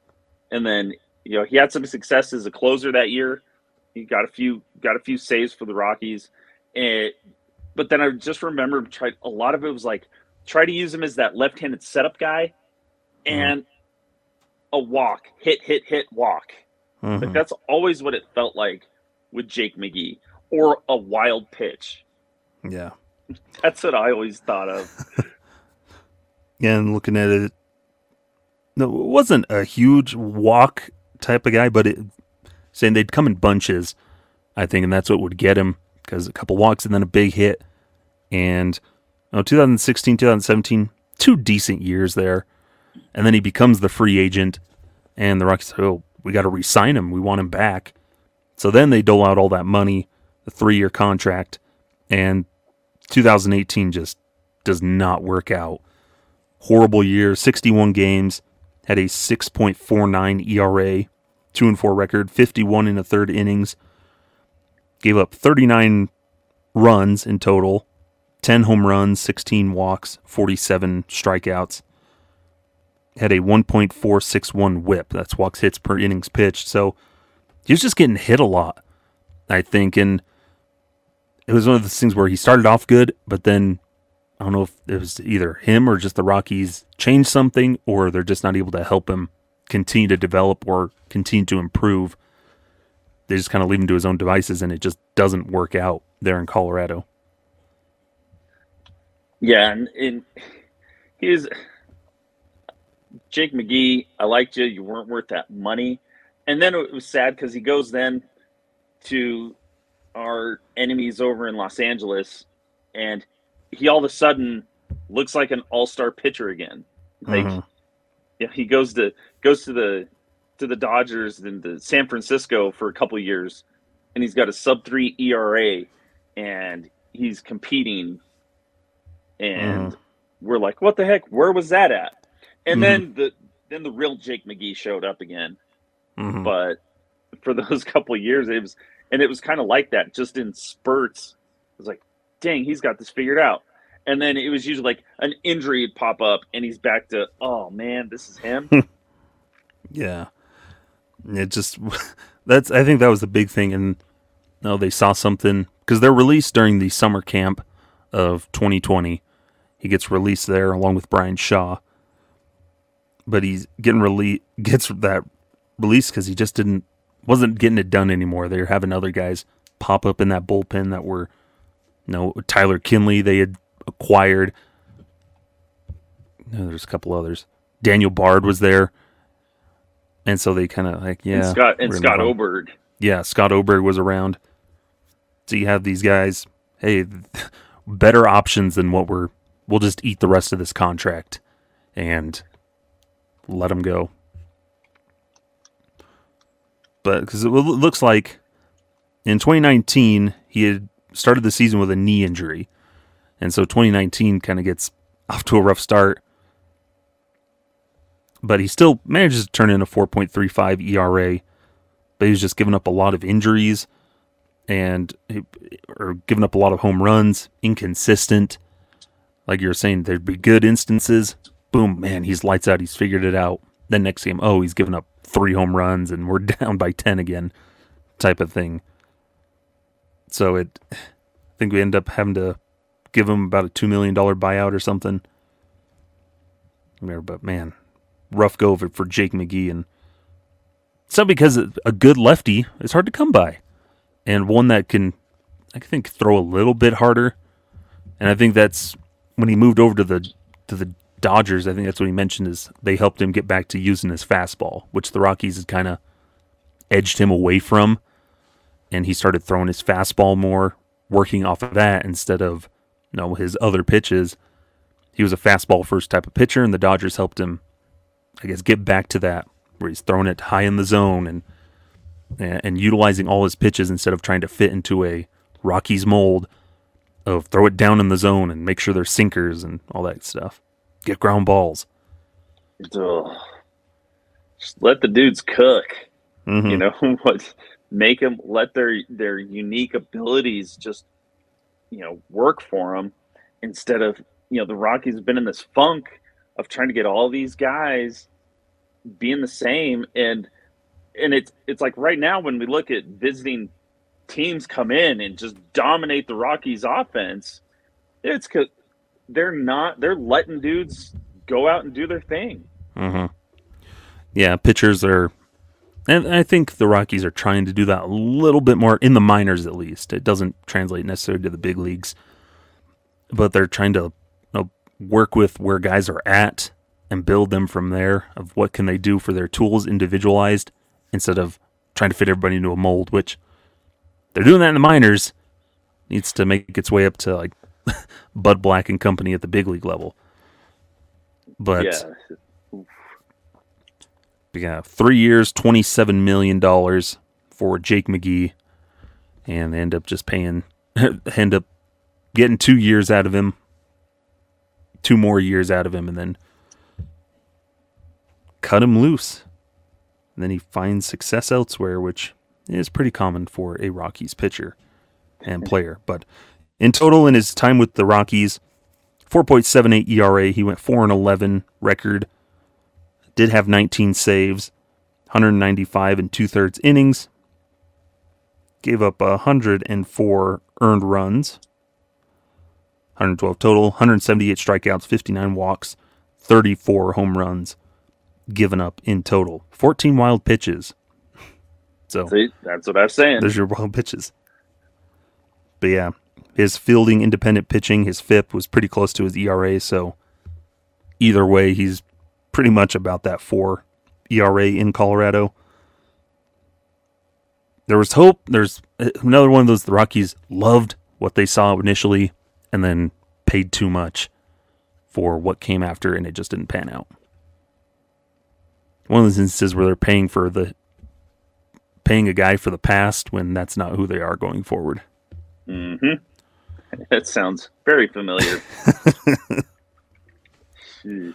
and 0.50 0.66
then 0.66 0.92
you 1.25 1.38
know 1.38 1.44
he 1.44 1.56
had 1.56 1.72
some 1.72 1.87
success 1.87 2.32
as 2.32 2.46
a 2.46 2.50
closer 2.50 2.92
that 2.92 3.11
year. 3.11 3.42
He 3.94 4.04
got 4.04 4.25
a 4.25 4.28
few 4.28 4.62
got 4.80 4.96
a 4.96 5.00
few 5.00 5.16
saves 5.18 5.52
for 5.52 5.64
the 5.64 5.75
Rockies, 5.75 6.30
and 6.75 7.11
but 7.75 7.88
then 7.88 8.00
I 8.00 8.11
just 8.11 8.42
remember 8.42 8.82
tried 8.82 9.14
a 9.22 9.28
lot 9.28 9.54
of 9.54 9.64
it 9.64 9.70
was 9.70 9.84
like 9.84 10.06
try 10.46 10.64
to 10.64 10.72
use 10.72 10.92
him 10.92 11.02
as 11.02 11.16
that 11.16 11.37
left-handed 11.37 11.82
setup 11.82 12.18
guy, 12.18 12.54
and 13.26 13.64
a 14.72 14.78
walk, 14.78 15.22
hit, 15.38 15.62
hit, 15.62 15.84
hit, 15.87 16.06
walk. 16.12 16.52
Like 17.02 17.20
Mhm. 17.20 17.32
that's 17.32 17.52
always 17.68 18.02
what 18.02 18.14
it 18.14 18.25
felt 18.34 18.56
like 18.56 18.87
with 19.32 19.46
Jake 19.49 19.76
McGee, 19.76 20.18
or 20.50 20.82
a 20.88 20.96
wild 20.96 21.50
pitch. 21.50 22.04
Yeah. 22.68 22.90
That's 23.62 23.82
what 23.82 23.94
I 23.94 24.12
always 24.12 24.40
thought 24.40 24.68
of. 24.68 24.88
Yeah, 26.58 26.78
and 26.78 26.94
looking 26.94 27.16
at 27.16 27.28
it 27.28 27.52
wasn't 28.76 29.46
a 29.50 29.64
huge 29.64 30.14
walk 30.14 30.90
type 31.20 31.46
of 31.46 31.52
guy, 31.52 31.68
but 31.68 31.86
it 31.86 31.98
saying 32.72 32.94
they'd 32.94 33.12
come 33.12 33.26
in 33.26 33.34
bunches, 33.34 33.94
I 34.56 34.66
think, 34.66 34.84
and 34.84 34.92
that's 34.92 35.10
what 35.10 35.20
would 35.20 35.36
get 35.36 35.58
him 35.58 35.76
because 36.02 36.26
a 36.26 36.32
couple 36.32 36.56
walks 36.56 36.84
and 36.84 36.94
then 36.94 37.02
a 37.02 37.06
big 37.06 37.34
hit. 37.34 37.62
And 38.30 38.78
oh, 39.32 39.42
2016, 39.42 40.16
2017, 40.16 40.90
two 41.18 41.36
decent 41.36 41.82
years 41.82 42.14
there. 42.14 42.46
And 43.14 43.26
then 43.26 43.34
he 43.34 43.40
becomes 43.40 43.80
the 43.80 43.88
free 43.88 44.18
agent, 44.18 44.58
and 45.16 45.40
the 45.40 45.46
Rockies 45.46 45.68
say, 45.68 45.76
oh, 45.78 46.02
we 46.22 46.32
got 46.32 46.42
to 46.42 46.48
re 46.48 46.62
sign 46.62 46.96
him. 46.96 47.10
We 47.10 47.20
want 47.20 47.40
him 47.40 47.48
back. 47.48 47.94
So 48.56 48.70
then 48.70 48.90
they 48.90 49.02
dole 49.02 49.26
out 49.26 49.38
all 49.38 49.48
that 49.50 49.66
money, 49.66 50.08
the 50.44 50.50
three 50.50 50.76
year 50.76 50.90
contract, 50.90 51.58
and 52.10 52.44
2018 53.08 53.92
just 53.92 54.18
does 54.64 54.82
not 54.82 55.22
work 55.22 55.50
out. 55.50 55.80
Horrible 56.60 57.02
year, 57.02 57.34
61 57.34 57.92
games, 57.92 58.40
had 58.92 58.99
a 58.99 59.04
6.49 59.04 60.46
ERA, 60.46 61.06
2 61.54 61.68
and 61.68 61.78
4 61.78 61.94
record, 61.94 62.30
51 62.30 62.87
in 62.87 62.96
the 62.96 63.02
third 63.02 63.30
innings, 63.30 63.75
gave 65.00 65.16
up 65.16 65.32
39 65.34 66.11
runs 66.75 67.25
in 67.25 67.38
total, 67.38 67.87
10 68.42 68.64
home 68.64 68.87
runs, 68.87 69.18
16 69.18 69.72
walks, 69.72 70.18
47 70.26 71.04
strikeouts. 71.04 71.80
Had 73.16 73.32
a 73.32 73.38
1.461 73.38 74.82
WHIP. 74.82 75.08
That's 75.08 75.38
walks 75.38 75.61
hits 75.61 75.78
per 75.78 75.99
innings 75.99 76.28
pitched. 76.28 76.68
So 76.68 76.94
he 77.64 77.72
was 77.72 77.80
just 77.80 77.96
getting 77.96 78.16
hit 78.16 78.40
a 78.40 78.44
lot, 78.44 78.84
I 79.49 79.62
think. 79.62 79.96
And 79.96 80.22
it 81.46 81.54
was 81.54 81.66
one 81.66 81.76
of 81.76 81.82
those 81.82 81.99
things 81.99 82.14
where 82.14 82.28
he 82.28 82.37
started 82.37 82.66
off 82.66 82.87
good, 82.87 83.14
but 83.26 83.44
then 83.44 83.80
I 84.42 84.44
don't 84.46 84.54
know 84.54 84.62
if 84.62 84.72
it 84.88 84.99
was 84.99 85.20
either 85.20 85.54
him 85.54 85.88
or 85.88 85.99
just 85.99 86.16
the 86.16 86.25
Rockies 86.25 86.84
changed 86.99 87.28
something, 87.28 87.78
or 87.87 88.11
they're 88.11 88.25
just 88.25 88.42
not 88.42 88.56
able 88.56 88.72
to 88.72 88.82
help 88.82 89.08
him 89.08 89.30
continue 89.68 90.08
to 90.08 90.16
develop 90.16 90.66
or 90.66 90.90
continue 91.08 91.44
to 91.44 91.61
improve. 91.61 92.16
They 93.28 93.37
just 93.37 93.50
kind 93.50 93.62
of 93.62 93.70
leave 93.70 93.78
him 93.78 93.87
to 93.87 93.94
his 93.94 94.04
own 94.04 94.16
devices, 94.16 94.61
and 94.61 94.72
it 94.72 94.80
just 94.80 94.99
doesn't 95.14 95.52
work 95.52 95.76
out 95.76 96.02
there 96.20 96.40
in 96.40 96.46
Colorado. 96.46 97.06
Yeah, 99.38 99.70
and, 99.70 99.88
and 99.96 100.25
he's 101.18 101.46
Jake 103.30 103.52
McGee. 103.52 104.06
I 104.18 104.25
liked 104.25 104.56
you. 104.56 104.64
You 104.64 104.82
weren't 104.82 105.08
worth 105.08 105.28
that 105.28 105.50
money. 105.50 106.00
And 106.49 106.61
then 106.61 106.75
it 106.75 106.92
was 106.92 107.06
sad 107.06 107.37
because 107.37 107.54
he 107.54 107.61
goes 107.61 107.92
then 107.92 108.25
to 109.04 109.54
our 110.16 110.61
enemies 110.76 111.20
over 111.20 111.46
in 111.46 111.54
Los 111.54 111.78
Angeles, 111.78 112.44
and 112.92 113.25
he 113.72 113.88
all 113.88 113.98
of 113.98 114.04
a 114.04 114.08
sudden 114.08 114.64
looks 115.08 115.34
like 115.34 115.50
an 115.50 115.62
all-star 115.70 116.10
pitcher 116.10 116.48
again. 116.50 116.84
Like, 117.22 117.44
Mhm. 117.46 117.64
yeah, 118.38 118.48
he 118.52 118.64
goes 118.64 118.94
to 118.94 119.12
goes 119.40 119.64
to 119.64 119.72
the 119.72 120.08
to 120.58 120.66
the 120.66 120.76
Dodgers 120.76 121.40
and 121.40 121.62
to 121.62 121.78
San 121.80 122.06
Francisco 122.06 122.70
for 122.70 122.88
a 122.88 122.92
couple 122.92 123.18
years, 123.18 123.64
and 124.14 124.22
he's 124.22 124.34
got 124.34 124.48
a 124.48 124.52
sub 124.52 124.84
three 124.84 125.14
ERA, 125.18 125.84
and 126.36 126.88
he's 127.12 127.40
competing, 127.40 128.20
and 129.40 129.96
we're 130.40 130.58
like, 130.58 130.80
what 130.80 130.96
the 130.96 131.04
heck? 131.04 131.26
Where 131.28 131.52
was 131.52 131.70
that 131.70 131.90
at? 131.90 132.26
And 132.66 132.82
then 132.82 133.14
the 133.14 133.32
then 133.70 133.82
the 133.82 133.90
real 133.90 134.16
Jake 134.16 134.44
McGee 134.44 134.76
showed 134.76 135.04
up 135.04 135.20
again, 135.20 135.56
Mhm. 136.18 136.44
but 136.44 136.76
for 137.40 137.54
those 137.54 137.82
couple 137.84 138.14
of 138.14 138.20
years, 138.20 138.48
it 138.48 138.60
was 138.60 138.76
and 139.10 139.20
it 139.22 139.28
was 139.28 139.40
kind 139.40 139.60
of 139.60 139.66
like 139.66 139.90
that, 139.90 140.14
just 140.14 140.38
in 140.38 140.52
spurts. 140.54 141.34
It 141.72 141.78
was 141.78 141.86
like, 141.86 142.02
dang, 142.42 142.64
he's 142.64 142.82
got 142.82 142.99
this 142.99 143.11
figured 143.11 143.40
out. 143.40 143.64
And 144.06 144.22
then 144.22 144.37
it 144.37 144.50
was 144.50 144.66
usually 144.66 144.84
like 144.84 145.04
an 145.20 145.34
injury 145.44 145.87
would 145.87 145.96
pop 145.96 146.22
up, 146.22 146.42
and 146.54 146.64
he's 146.66 146.78
back 146.78 147.08
to, 147.11 147.28
oh 147.40 147.70
man, 147.70 148.11
this 148.12 148.28
is 148.30 148.38
him. 148.38 148.70
Yeah. 149.90 150.28
It 151.28 151.50
just 151.50 151.78
that's 152.46 152.70
I 152.70 152.84
think 152.84 153.00
that 153.00 153.08
was 153.08 153.20
the 153.20 153.26
big 153.26 153.50
thing 153.50 153.72
and 153.72 153.96
no 154.62 154.76
they 154.76 154.90
saw 154.90 155.12
something 155.12 155.66
cuz 155.87 156.00
they're 156.00 156.12
released 156.12 156.54
during 156.54 156.78
the 156.78 156.88
summer 156.88 157.22
camp 157.22 157.64
of 158.12 158.50
2020. 158.52 159.22
He 159.78 159.88
gets 159.88 160.11
released 160.11 160.46
there 160.46 160.72
along 160.72 160.94
with 160.94 161.11
Bryan 161.11 161.37
Shaw. 161.37 161.78
But 163.26 163.44
he's 163.44 163.66
getting 163.80 164.00
rele- 164.00 164.42
gets 164.62 164.88
that 164.88 165.25
release 165.78 166.11
cuz 166.11 166.26
he 166.26 166.34
just 166.34 166.54
didn't 166.56 166.84
wasn't 167.26 167.58
getting 167.58 167.78
it 167.78 167.90
done 167.90 168.11
anymore. 168.11 168.49
They 168.49 168.61
were 168.61 168.66
having 168.66 168.92
other 168.92 169.11
guys 169.11 169.44
pop 169.78 170.06
up 170.06 170.20
in 170.20 170.28
that 170.30 170.46
bullpen 170.46 170.90
that 170.90 171.04
were 171.04 171.28
know 172.06 172.32
Tyler 172.47 172.78
Kinley 172.78 173.23
they 173.23 173.38
had 173.38 173.56
acquired. 173.87 174.52
No, 176.50 176.66
there's 176.66 176.85
a 176.85 176.88
couple 176.88 177.12
others. 177.12 177.47
Daniel 177.82 178.11
Bard 178.11 178.44
was 178.44 178.61
there. 178.61 178.92
And 180.25 180.40
so 180.40 180.54
they 180.54 180.68
kind 180.68 180.87
of 180.87 181.02
like, 181.02 181.21
yeah. 181.25 181.37
and 181.37 181.44
Scott 181.47 181.76
and 181.80 181.92
Scott 181.92 182.02
gonna 182.02 182.25
move 182.25 182.26
on. 182.26 182.35
Oberg. 182.37 182.73
Yeah, 182.99 183.23
Scott 183.23 183.50
Oberg 183.50 183.82
was 183.82 183.99
around. 183.99 184.38
So 185.47 185.56
you 185.56 185.66
have 185.66 185.82
these 185.82 186.02
guys, 186.02 186.47
hey, 186.78 187.06
better 187.87 188.28
options 188.28 188.76
than 188.76 188.92
what 188.92 189.09
we're, 189.09 189.28
we'll 189.66 189.80
just 189.80 190.04
eat 190.04 190.21
the 190.21 190.28
rest 190.28 190.52
of 190.52 190.59
this 190.61 190.73
contract 190.73 191.40
and 191.97 192.42
let 193.49 193.68
them 193.68 193.82
go. 193.82 194.11
But 197.02 197.21
because 197.21 197.44
it 197.44 197.49
looks 197.49 198.00
like 198.00 198.38
in 199.25 199.40
2019, 199.40 200.35
he 200.47 200.62
had 200.64 200.88
started 201.14 201.42
the 201.42 201.50
season 201.50 201.78
with 201.78 201.90
a 201.90 201.97
knee 201.97 202.25
injury. 202.25 202.69
And 203.40 203.52
so 203.52 203.64
2019 203.64 204.40
kind 204.40 204.59
of 204.59 204.64
gets 204.64 204.90
off 205.28 205.45
to 205.45 205.57
a 205.57 205.61
rough 205.62 205.81
start 205.81 206.23
but 208.42 208.61
he 208.61 208.66
still 208.66 209.00
manages 209.07 209.45
to 209.45 209.52
turn 209.52 209.71
in 209.71 209.81
a 209.83 209.87
4.35 209.87 210.83
ERA. 210.90 211.40
But 212.19 212.28
he's 212.28 212.40
just 212.40 212.57
giving 212.57 212.75
up 212.75 212.87
a 212.87 212.90
lot 212.90 213.14
of 213.14 213.25
injuries 213.25 213.87
and 214.69 215.12
or 215.97 216.14
giving 216.26 216.45
up 216.45 216.54
a 216.54 216.59
lot 216.59 216.73
of 216.73 216.81
home 216.81 217.02
runs, 217.02 217.49
inconsistent. 217.62 218.59
Like 219.47 219.61
you 219.61 219.69
were 219.69 219.75
saying, 219.75 220.04
there'd 220.04 220.25
be 220.25 220.37
good 220.37 220.64
instances. 220.64 221.37
Boom, 221.73 221.99
man, 221.99 222.25
he's 222.25 222.45
lights 222.45 222.69
out. 222.69 222.81
He's 222.81 222.95
figured 222.95 223.25
it 223.25 223.35
out. 223.35 223.61
Then 223.88 224.04
next 224.04 224.25
game, 224.25 224.40
oh, 224.42 224.61
he's 224.61 224.75
given 224.75 224.95
up 224.95 225.07
three 225.25 225.54
home 225.54 225.76
runs 225.76 226.11
and 226.11 226.28
we're 226.28 226.38
down 226.61 226.76
by 226.76 226.92
10 226.92 227.19
again, 227.19 227.52
type 228.19 228.40
of 228.40 228.52
thing. 228.52 228.83
So 230.32 230.56
it, 230.56 230.78
I 230.90 230.96
think 231.58 231.72
we 231.72 231.80
end 231.82 231.94
up 231.94 232.08
having 232.08 232.34
to 232.34 232.56
give 233.12 233.28
him 233.28 233.44
about 233.44 233.66
a 233.66 233.68
$2 233.68 233.88
million 233.88 234.14
buyout 234.14 234.72
or 234.72 234.80
something. 234.80 235.20
But 237.00 237.42
man, 237.42 237.74
rough 238.30 238.56
go 238.56 238.72
of 238.72 238.82
it 238.82 238.94
for 238.94 239.04
Jake 239.04 239.32
McGee, 239.32 239.70
and 239.70 239.84
it's 241.06 241.18
not 241.18 241.26
because 241.26 241.58
a 241.84 241.92
good 241.92 242.16
lefty 242.16 242.64
is 242.80 242.92
hard 242.92 243.06
to 243.06 243.12
come 243.12 243.32
by, 243.32 243.58
and 244.24 244.48
one 244.48 244.68
that 244.68 244.88
can, 244.88 245.12
I 245.74 245.80
think, 245.80 246.08
throw 246.08 246.38
a 246.38 246.40
little 246.40 246.74
bit 246.74 246.94
harder. 246.94 247.36
And 248.20 248.30
I 248.30 248.34
think 248.34 248.54
that's 248.54 248.96
when 249.34 249.48
he 249.48 249.56
moved 249.56 249.80
over 249.80 249.94
to 249.96 250.04
the 250.04 250.32
to 250.68 250.76
the 250.76 250.94
Dodgers. 251.20 251.66
I 251.66 251.74
think 251.74 251.86
that's 251.86 251.98
what 251.98 252.06
he 252.06 252.12
mentioned 252.12 252.46
is 252.48 252.70
they 252.80 252.96
helped 252.96 253.20
him 253.20 253.32
get 253.32 253.48
back 253.48 253.66
to 253.68 253.80
using 253.80 254.10
his 254.10 254.24
fastball, 254.24 254.84
which 254.92 255.10
the 255.10 255.20
Rockies 255.20 255.56
had 255.56 255.68
kind 255.68 255.88
of 255.88 255.98
edged 256.88 257.18
him 257.18 257.32
away 257.32 257.58
from, 257.58 257.98
and 258.92 259.06
he 259.06 259.14
started 259.14 259.42
throwing 259.42 259.66
his 259.66 259.82
fastball 259.82 260.37
more, 260.37 260.76
working 261.11 261.44
off 261.44 261.62
of 261.62 261.75
that 261.75 262.04
instead 262.04 262.40
of 262.42 262.68
you 263.12 263.16
know 263.16 263.34
his 263.34 263.56
other 263.61 263.82
pitches. 263.82 264.37
He 265.14 265.22
was 265.25 265.32
a 265.32 265.37
fastball 265.37 265.84
first 265.84 266.11
type 266.11 266.26
of 266.26 266.34
pitcher, 266.34 266.62
and 266.62 266.72
the 266.72 266.78
Dodgers 266.78 267.16
helped 267.16 267.40
him 267.40 267.61
I 268.42 268.46
guess 268.46 268.62
get 268.62 268.84
back 268.84 269.08
to 269.08 269.18
that 269.20 269.46
where 269.78 269.88
he's 269.88 270.00
throwing 270.00 270.26
it 270.26 270.40
high 270.42 270.62
in 270.62 270.76
the 270.76 270.84
zone 270.84 271.26
and 271.26 271.42
and 272.38 272.80
utilizing 272.80 273.28
all 273.28 273.44
his 273.44 273.54
pitches 273.54 273.90
instead 273.90 274.14
of 274.14 274.22
trying 274.22 274.40
to 274.40 274.49
fit 274.49 274.72
into 274.72 275.04
a 275.04 275.26
Rockies 275.62 276.06
mold 276.06 276.46
of 277.26 277.46
throw 277.46 277.66
it 277.66 277.76
down 277.76 278.00
in 278.00 278.08
the 278.08 278.16
zone 278.16 278.50
and 278.50 278.64
make 278.64 278.80
sure 278.80 278.94
they're 278.94 279.04
sinkers 279.04 279.62
and 279.62 279.80
all 279.92 280.02
that 280.02 280.25
stuff. 280.25 280.61
Get 281.04 281.20
ground 281.20 281.46
balls. 281.46 281.87
Ugh. 282.96 283.37
Just 284.58 284.80
let 284.82 285.00
the 285.02 285.08
dudes 285.08 285.40
cook. 285.42 285.84
Mhm. 286.46 286.70
You 286.70 286.76
know 286.78 286.90
what? 287.22 287.54
Make 287.92 288.20
them 288.20 288.38
let 288.42 288.75
their 288.75 288.96
their 289.08 289.38
unique 289.38 289.94
abilities 289.94 290.76
just 290.76 291.04
you 291.90 292.00
know 292.00 292.22
work 292.30 292.62
for 292.62 292.96
them 292.96 293.12
instead 293.62 294.00
of 294.00 294.16
you 294.49 294.58
know 294.61 294.66
the 294.66 294.75
Rockies 294.75 295.14
have 295.14 295.26
been 295.26 295.38
in 295.38 295.44
this 295.44 295.61
funk 295.75 296.06
of 296.56 296.68
trying 296.68 296.88
to 296.88 296.94
get 296.94 297.06
all 297.06 297.28
these 297.28 297.54
guys 297.54 298.28
being 299.18 299.40
the 299.40 299.49
same 299.49 300.06
and 300.14 300.49
and 301.20 301.34
it's 301.34 301.52
it's 301.66 301.82
like 301.82 301.94
right 301.96 302.18
now 302.18 302.40
when 302.40 302.58
we 302.58 302.66
look 302.66 302.90
at 302.90 303.04
visiting 303.04 303.68
teams 304.32 304.66
come 304.66 304.90
in 304.90 305.20
and 305.20 305.37
just 305.37 305.56
dominate 305.72 306.26
the 306.26 306.34
Rockies 306.34 306.84
offense, 306.84 307.61
it's 308.22 308.46
cause 308.46 308.66
they're 309.28 309.52
not 309.52 310.00
they're 310.00 310.16
letting 310.16 310.61
dudes 310.61 311.14
go 311.46 311.68
out 311.68 311.84
and 311.84 311.92
do 311.92 312.06
their 312.06 312.20
thing. 312.20 312.64
hmm 312.96 313.26
Yeah, 314.32 314.56
pitchers 314.56 315.04
are, 315.04 315.30
and 316.09 316.35
I 316.35 316.42
think 316.42 316.73
the 316.73 316.88
Rockies 316.88 317.25
are 317.25 317.30
trying 317.30 317.64
to 317.66 317.73
do 317.73 317.85
that 317.85 318.02
a 318.02 318.06
little 318.06 318.61
bit 318.61 318.76
more 318.76 318.97
in 318.97 319.14
the 319.14 319.21
minors, 319.21 319.66
at 319.66 319.76
least. 319.76 320.12
It 320.12 320.25
doesn't 320.25 320.56
translate 320.66 321.06
necessarily 321.06 321.42
to 321.44 321.50
the 321.50 321.59
big 321.59 321.78
leagues, 321.78 322.14
but 323.30 323.52
they're 323.52 323.66
trying 323.66 323.92
to 323.94 324.00
you 324.00 324.12
know, 324.52 324.71
work 325.00 325.37
with 325.37 325.61
where 325.61 325.78
guys 325.78 326.09
are 326.09 326.23
at 326.26 326.73
and 327.11 327.25
build 327.25 327.50
them 327.50 327.66
from 327.66 327.90
there. 327.90 328.26
Of 328.37 328.56
what 328.56 328.73
can 328.73 328.87
they 328.87 328.99
do 328.99 329.18
for 329.18 329.32
their 329.32 329.49
tools, 329.49 329.87
individualized, 329.87 330.73
instead 331.12 331.38
of 331.38 331.59
trying 331.94 332.11
to 332.11 332.16
fit 332.16 332.28
everybody 332.28 332.56
into 332.56 332.73
a 332.73 332.76
mold, 332.76 333.11
which 333.11 333.38
they're 334.35 334.44
doing 334.44 334.61
that 334.61 334.68
in 334.68 334.75
the 334.75 334.80
minors. 334.80 335.32
Needs 336.09 336.32
to 336.32 336.44
make 336.44 336.76
its 336.76 336.90
way 336.90 337.06
up 337.06 337.16
to 337.18 337.37
like 337.37 337.52
Bud 338.35 338.61
Black 338.61 338.88
and 338.88 339.00
Company 339.00 339.32
at 339.35 339.40
the 339.40 339.49
big 339.49 339.66
league 339.66 339.85
level. 339.85 340.16
But 341.59 341.85
yeah, 341.85 342.37
yeah, 344.54 344.80
three 344.82 345.18
years, 345.18 345.52
twenty-seven 345.52 346.25
million 346.25 346.59
dollars 346.59 347.18
for 347.50 347.78
Jake 347.78 348.06
McGee, 348.06 348.52
and 349.47 349.73
they 349.73 349.78
end 349.78 349.94
up 349.94 350.06
just 350.06 350.26
paying, 350.26 350.64
end 351.37 351.54
up 351.54 351.64
getting 352.35 352.59
two 352.59 352.76
years 352.76 353.11
out 353.11 353.26
of 353.26 353.35
him, 353.35 353.54
two 355.02 355.16
more 355.16 355.40
years 355.40 355.71
out 355.71 355.87
of 355.87 355.94
him, 355.94 356.09
and 356.09 356.16
then 356.16 356.37
cut 358.61 358.82
him 358.82 358.99
loose. 358.99 359.42
And 360.35 360.42
then 360.42 360.50
he 360.50 360.59
finds 360.59 361.04
success 361.04 361.52
elsewhere, 361.52 362.00
which 362.00 362.35
is 362.68 362.88
pretty 362.88 363.11
common 363.11 363.47
for 363.47 363.76
a 363.82 363.90
Rockies 363.90 364.35
pitcher 364.35 364.76
and 365.40 365.64
player. 365.64 365.99
But 366.06 366.25
in 366.78 366.92
total, 366.92 367.26
in 367.26 367.35
his 367.35 367.54
time 367.54 367.78
with 367.78 367.94
the 367.94 368.06
Rockies, 368.06 368.61
4.78 369.30 370.09
ERA, 370.09 370.50
he 370.50 370.62
went 370.62 370.78
4 370.78 371.04
and 371.04 371.12
11 371.12 371.64
record. 371.80 372.26
Did 373.34 373.50
have 373.50 373.66
19 373.66 374.14
saves, 374.14 374.70
195 375.26 376.18
and 376.18 376.30
two 376.32 376.46
thirds 376.46 376.78
innings. 376.84 377.28
Gave 378.82 379.00
up 379.00 379.20
104 379.20 380.62
earned 380.80 381.04
runs, 381.04 381.60
112 383.14 383.58
total, 383.58 383.82
178 383.90 384.56
strikeouts, 384.56 385.06
59 385.06 385.54
walks, 385.54 385.96
34 386.38 387.12
home 387.12 387.38
runs 387.38 387.76
given 388.52 388.80
up 388.80 389.00
in 389.04 389.22
total. 389.22 389.64
14 389.70 390.16
wild 390.16 390.44
pitches. 390.44 390.94
So 392.08 392.26
see, 392.26 392.48
that's 392.62 392.86
what 392.86 392.96
I 392.96 393.04
was 393.04 393.14
saying. 393.14 393.38
there's 393.40 393.56
your 393.56 393.66
wild 393.66 393.94
pitches. 393.94 394.32
But 395.80 395.86
yeah, 395.88 396.10
his 396.54 396.76
fielding 396.76 397.22
independent 397.22 397.68
pitching, 397.68 398.04
his 398.04 398.20
FIP 398.20 398.52
was 398.52 398.66
pretty 398.66 398.88
close 398.88 399.12
to 399.14 399.24
his 399.24 399.36
ERA. 399.36 399.80
So 399.80 400.16
either 401.18 401.46
way, 401.46 401.72
he's 401.74 402.02
pretty 402.52 402.71
much 402.71 402.94
about 402.94 403.23
that 403.25 403.40
four 403.40 403.85
ERA 404.30 404.66
in 404.66 404.92
Colorado. 404.92 405.54
There 407.87 407.99
was 407.99 408.12
hope. 408.12 408.40
There's 408.47 408.80
another 408.99 409.50
one 409.50 409.62
of 409.62 409.66
those 409.66 409.85
the 409.85 409.92
Rockies 409.92 410.37
loved 410.49 410.94
what 411.18 411.35
they 411.35 411.47
saw 411.47 411.76
initially 411.78 412.32
and 412.73 412.85
then 412.85 413.11
paid 413.47 413.73
too 413.73 413.90
much 413.90 414.30
for 415.09 415.37
what 415.38 415.61
came 415.61 415.82
after 415.82 416.14
and 416.14 416.26
it 416.26 416.32
just 416.32 416.50
didn't 416.50 416.68
pan 416.68 416.88
out. 416.88 417.06
One 419.09 419.21
of 419.21 419.26
those 419.26 419.38
instances 419.38 419.75
where 419.75 419.85
they're 419.85 419.97
paying 419.97 420.28
for 420.28 420.49
the 420.49 420.75
paying 422.04 422.28
a 422.28 422.32
guy 422.32 422.56
for 422.56 422.71
the 422.71 422.78
past 422.78 423.32
when 423.32 423.54
that's 423.54 423.76
not 423.76 423.97
who 423.97 424.06
they 424.06 424.21
are 424.21 424.37
going 424.37 424.62
forward. 424.62 425.02
Mm-hmm. 425.68 426.14
That 427.09 427.26
sounds 427.26 427.71
very 427.87 428.06
familiar. 428.06 428.62
Sheesh. 431.02 431.35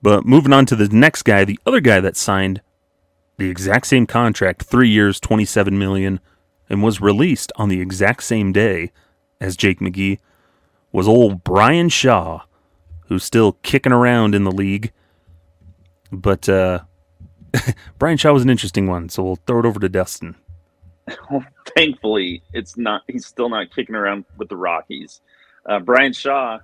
But 0.00 0.24
moving 0.24 0.52
on 0.52 0.66
to 0.66 0.76
the 0.76 0.88
next 0.88 1.22
guy, 1.22 1.44
the 1.44 1.58
other 1.66 1.80
guy 1.80 2.00
that 2.00 2.16
signed 2.16 2.60
the 3.36 3.50
exact 3.50 3.86
same 3.86 4.06
contract, 4.06 4.62
three 4.64 4.88
years, 4.88 5.20
twenty-seven 5.20 5.78
million, 5.78 6.20
and 6.68 6.82
was 6.82 7.00
released 7.00 7.52
on 7.56 7.68
the 7.68 7.80
exact 7.80 8.22
same 8.22 8.52
day 8.52 8.92
as 9.40 9.56
Jake 9.56 9.80
McGee, 9.80 10.18
was 10.92 11.08
old 11.08 11.44
Bryan 11.44 11.88
Shaw, 11.88 12.42
who's 13.06 13.24
still 13.24 13.52
kicking 13.62 13.92
around 13.92 14.34
in 14.34 14.44
the 14.44 14.52
league. 14.52 14.92
But 16.10 16.48
uh, 16.48 16.80
Bryan 17.98 18.16
Shaw 18.16 18.32
was 18.32 18.42
an 18.42 18.50
interesting 18.50 18.86
one, 18.86 19.08
so 19.08 19.22
we'll 19.22 19.36
throw 19.46 19.60
it 19.60 19.66
over 19.66 19.80
to 19.80 19.88
Dustin. 19.88 20.36
Well, 21.30 21.42
thankfully, 21.74 22.42
it's 22.52 22.76
not. 22.76 23.00
He's 23.08 23.24
still 23.24 23.48
not 23.48 23.74
kicking 23.74 23.94
around 23.94 24.26
with 24.36 24.50
the 24.50 24.56
Rockies. 24.56 25.22
Uh, 25.64 25.78
Bryan 25.78 26.12
Shaw, 26.12 26.58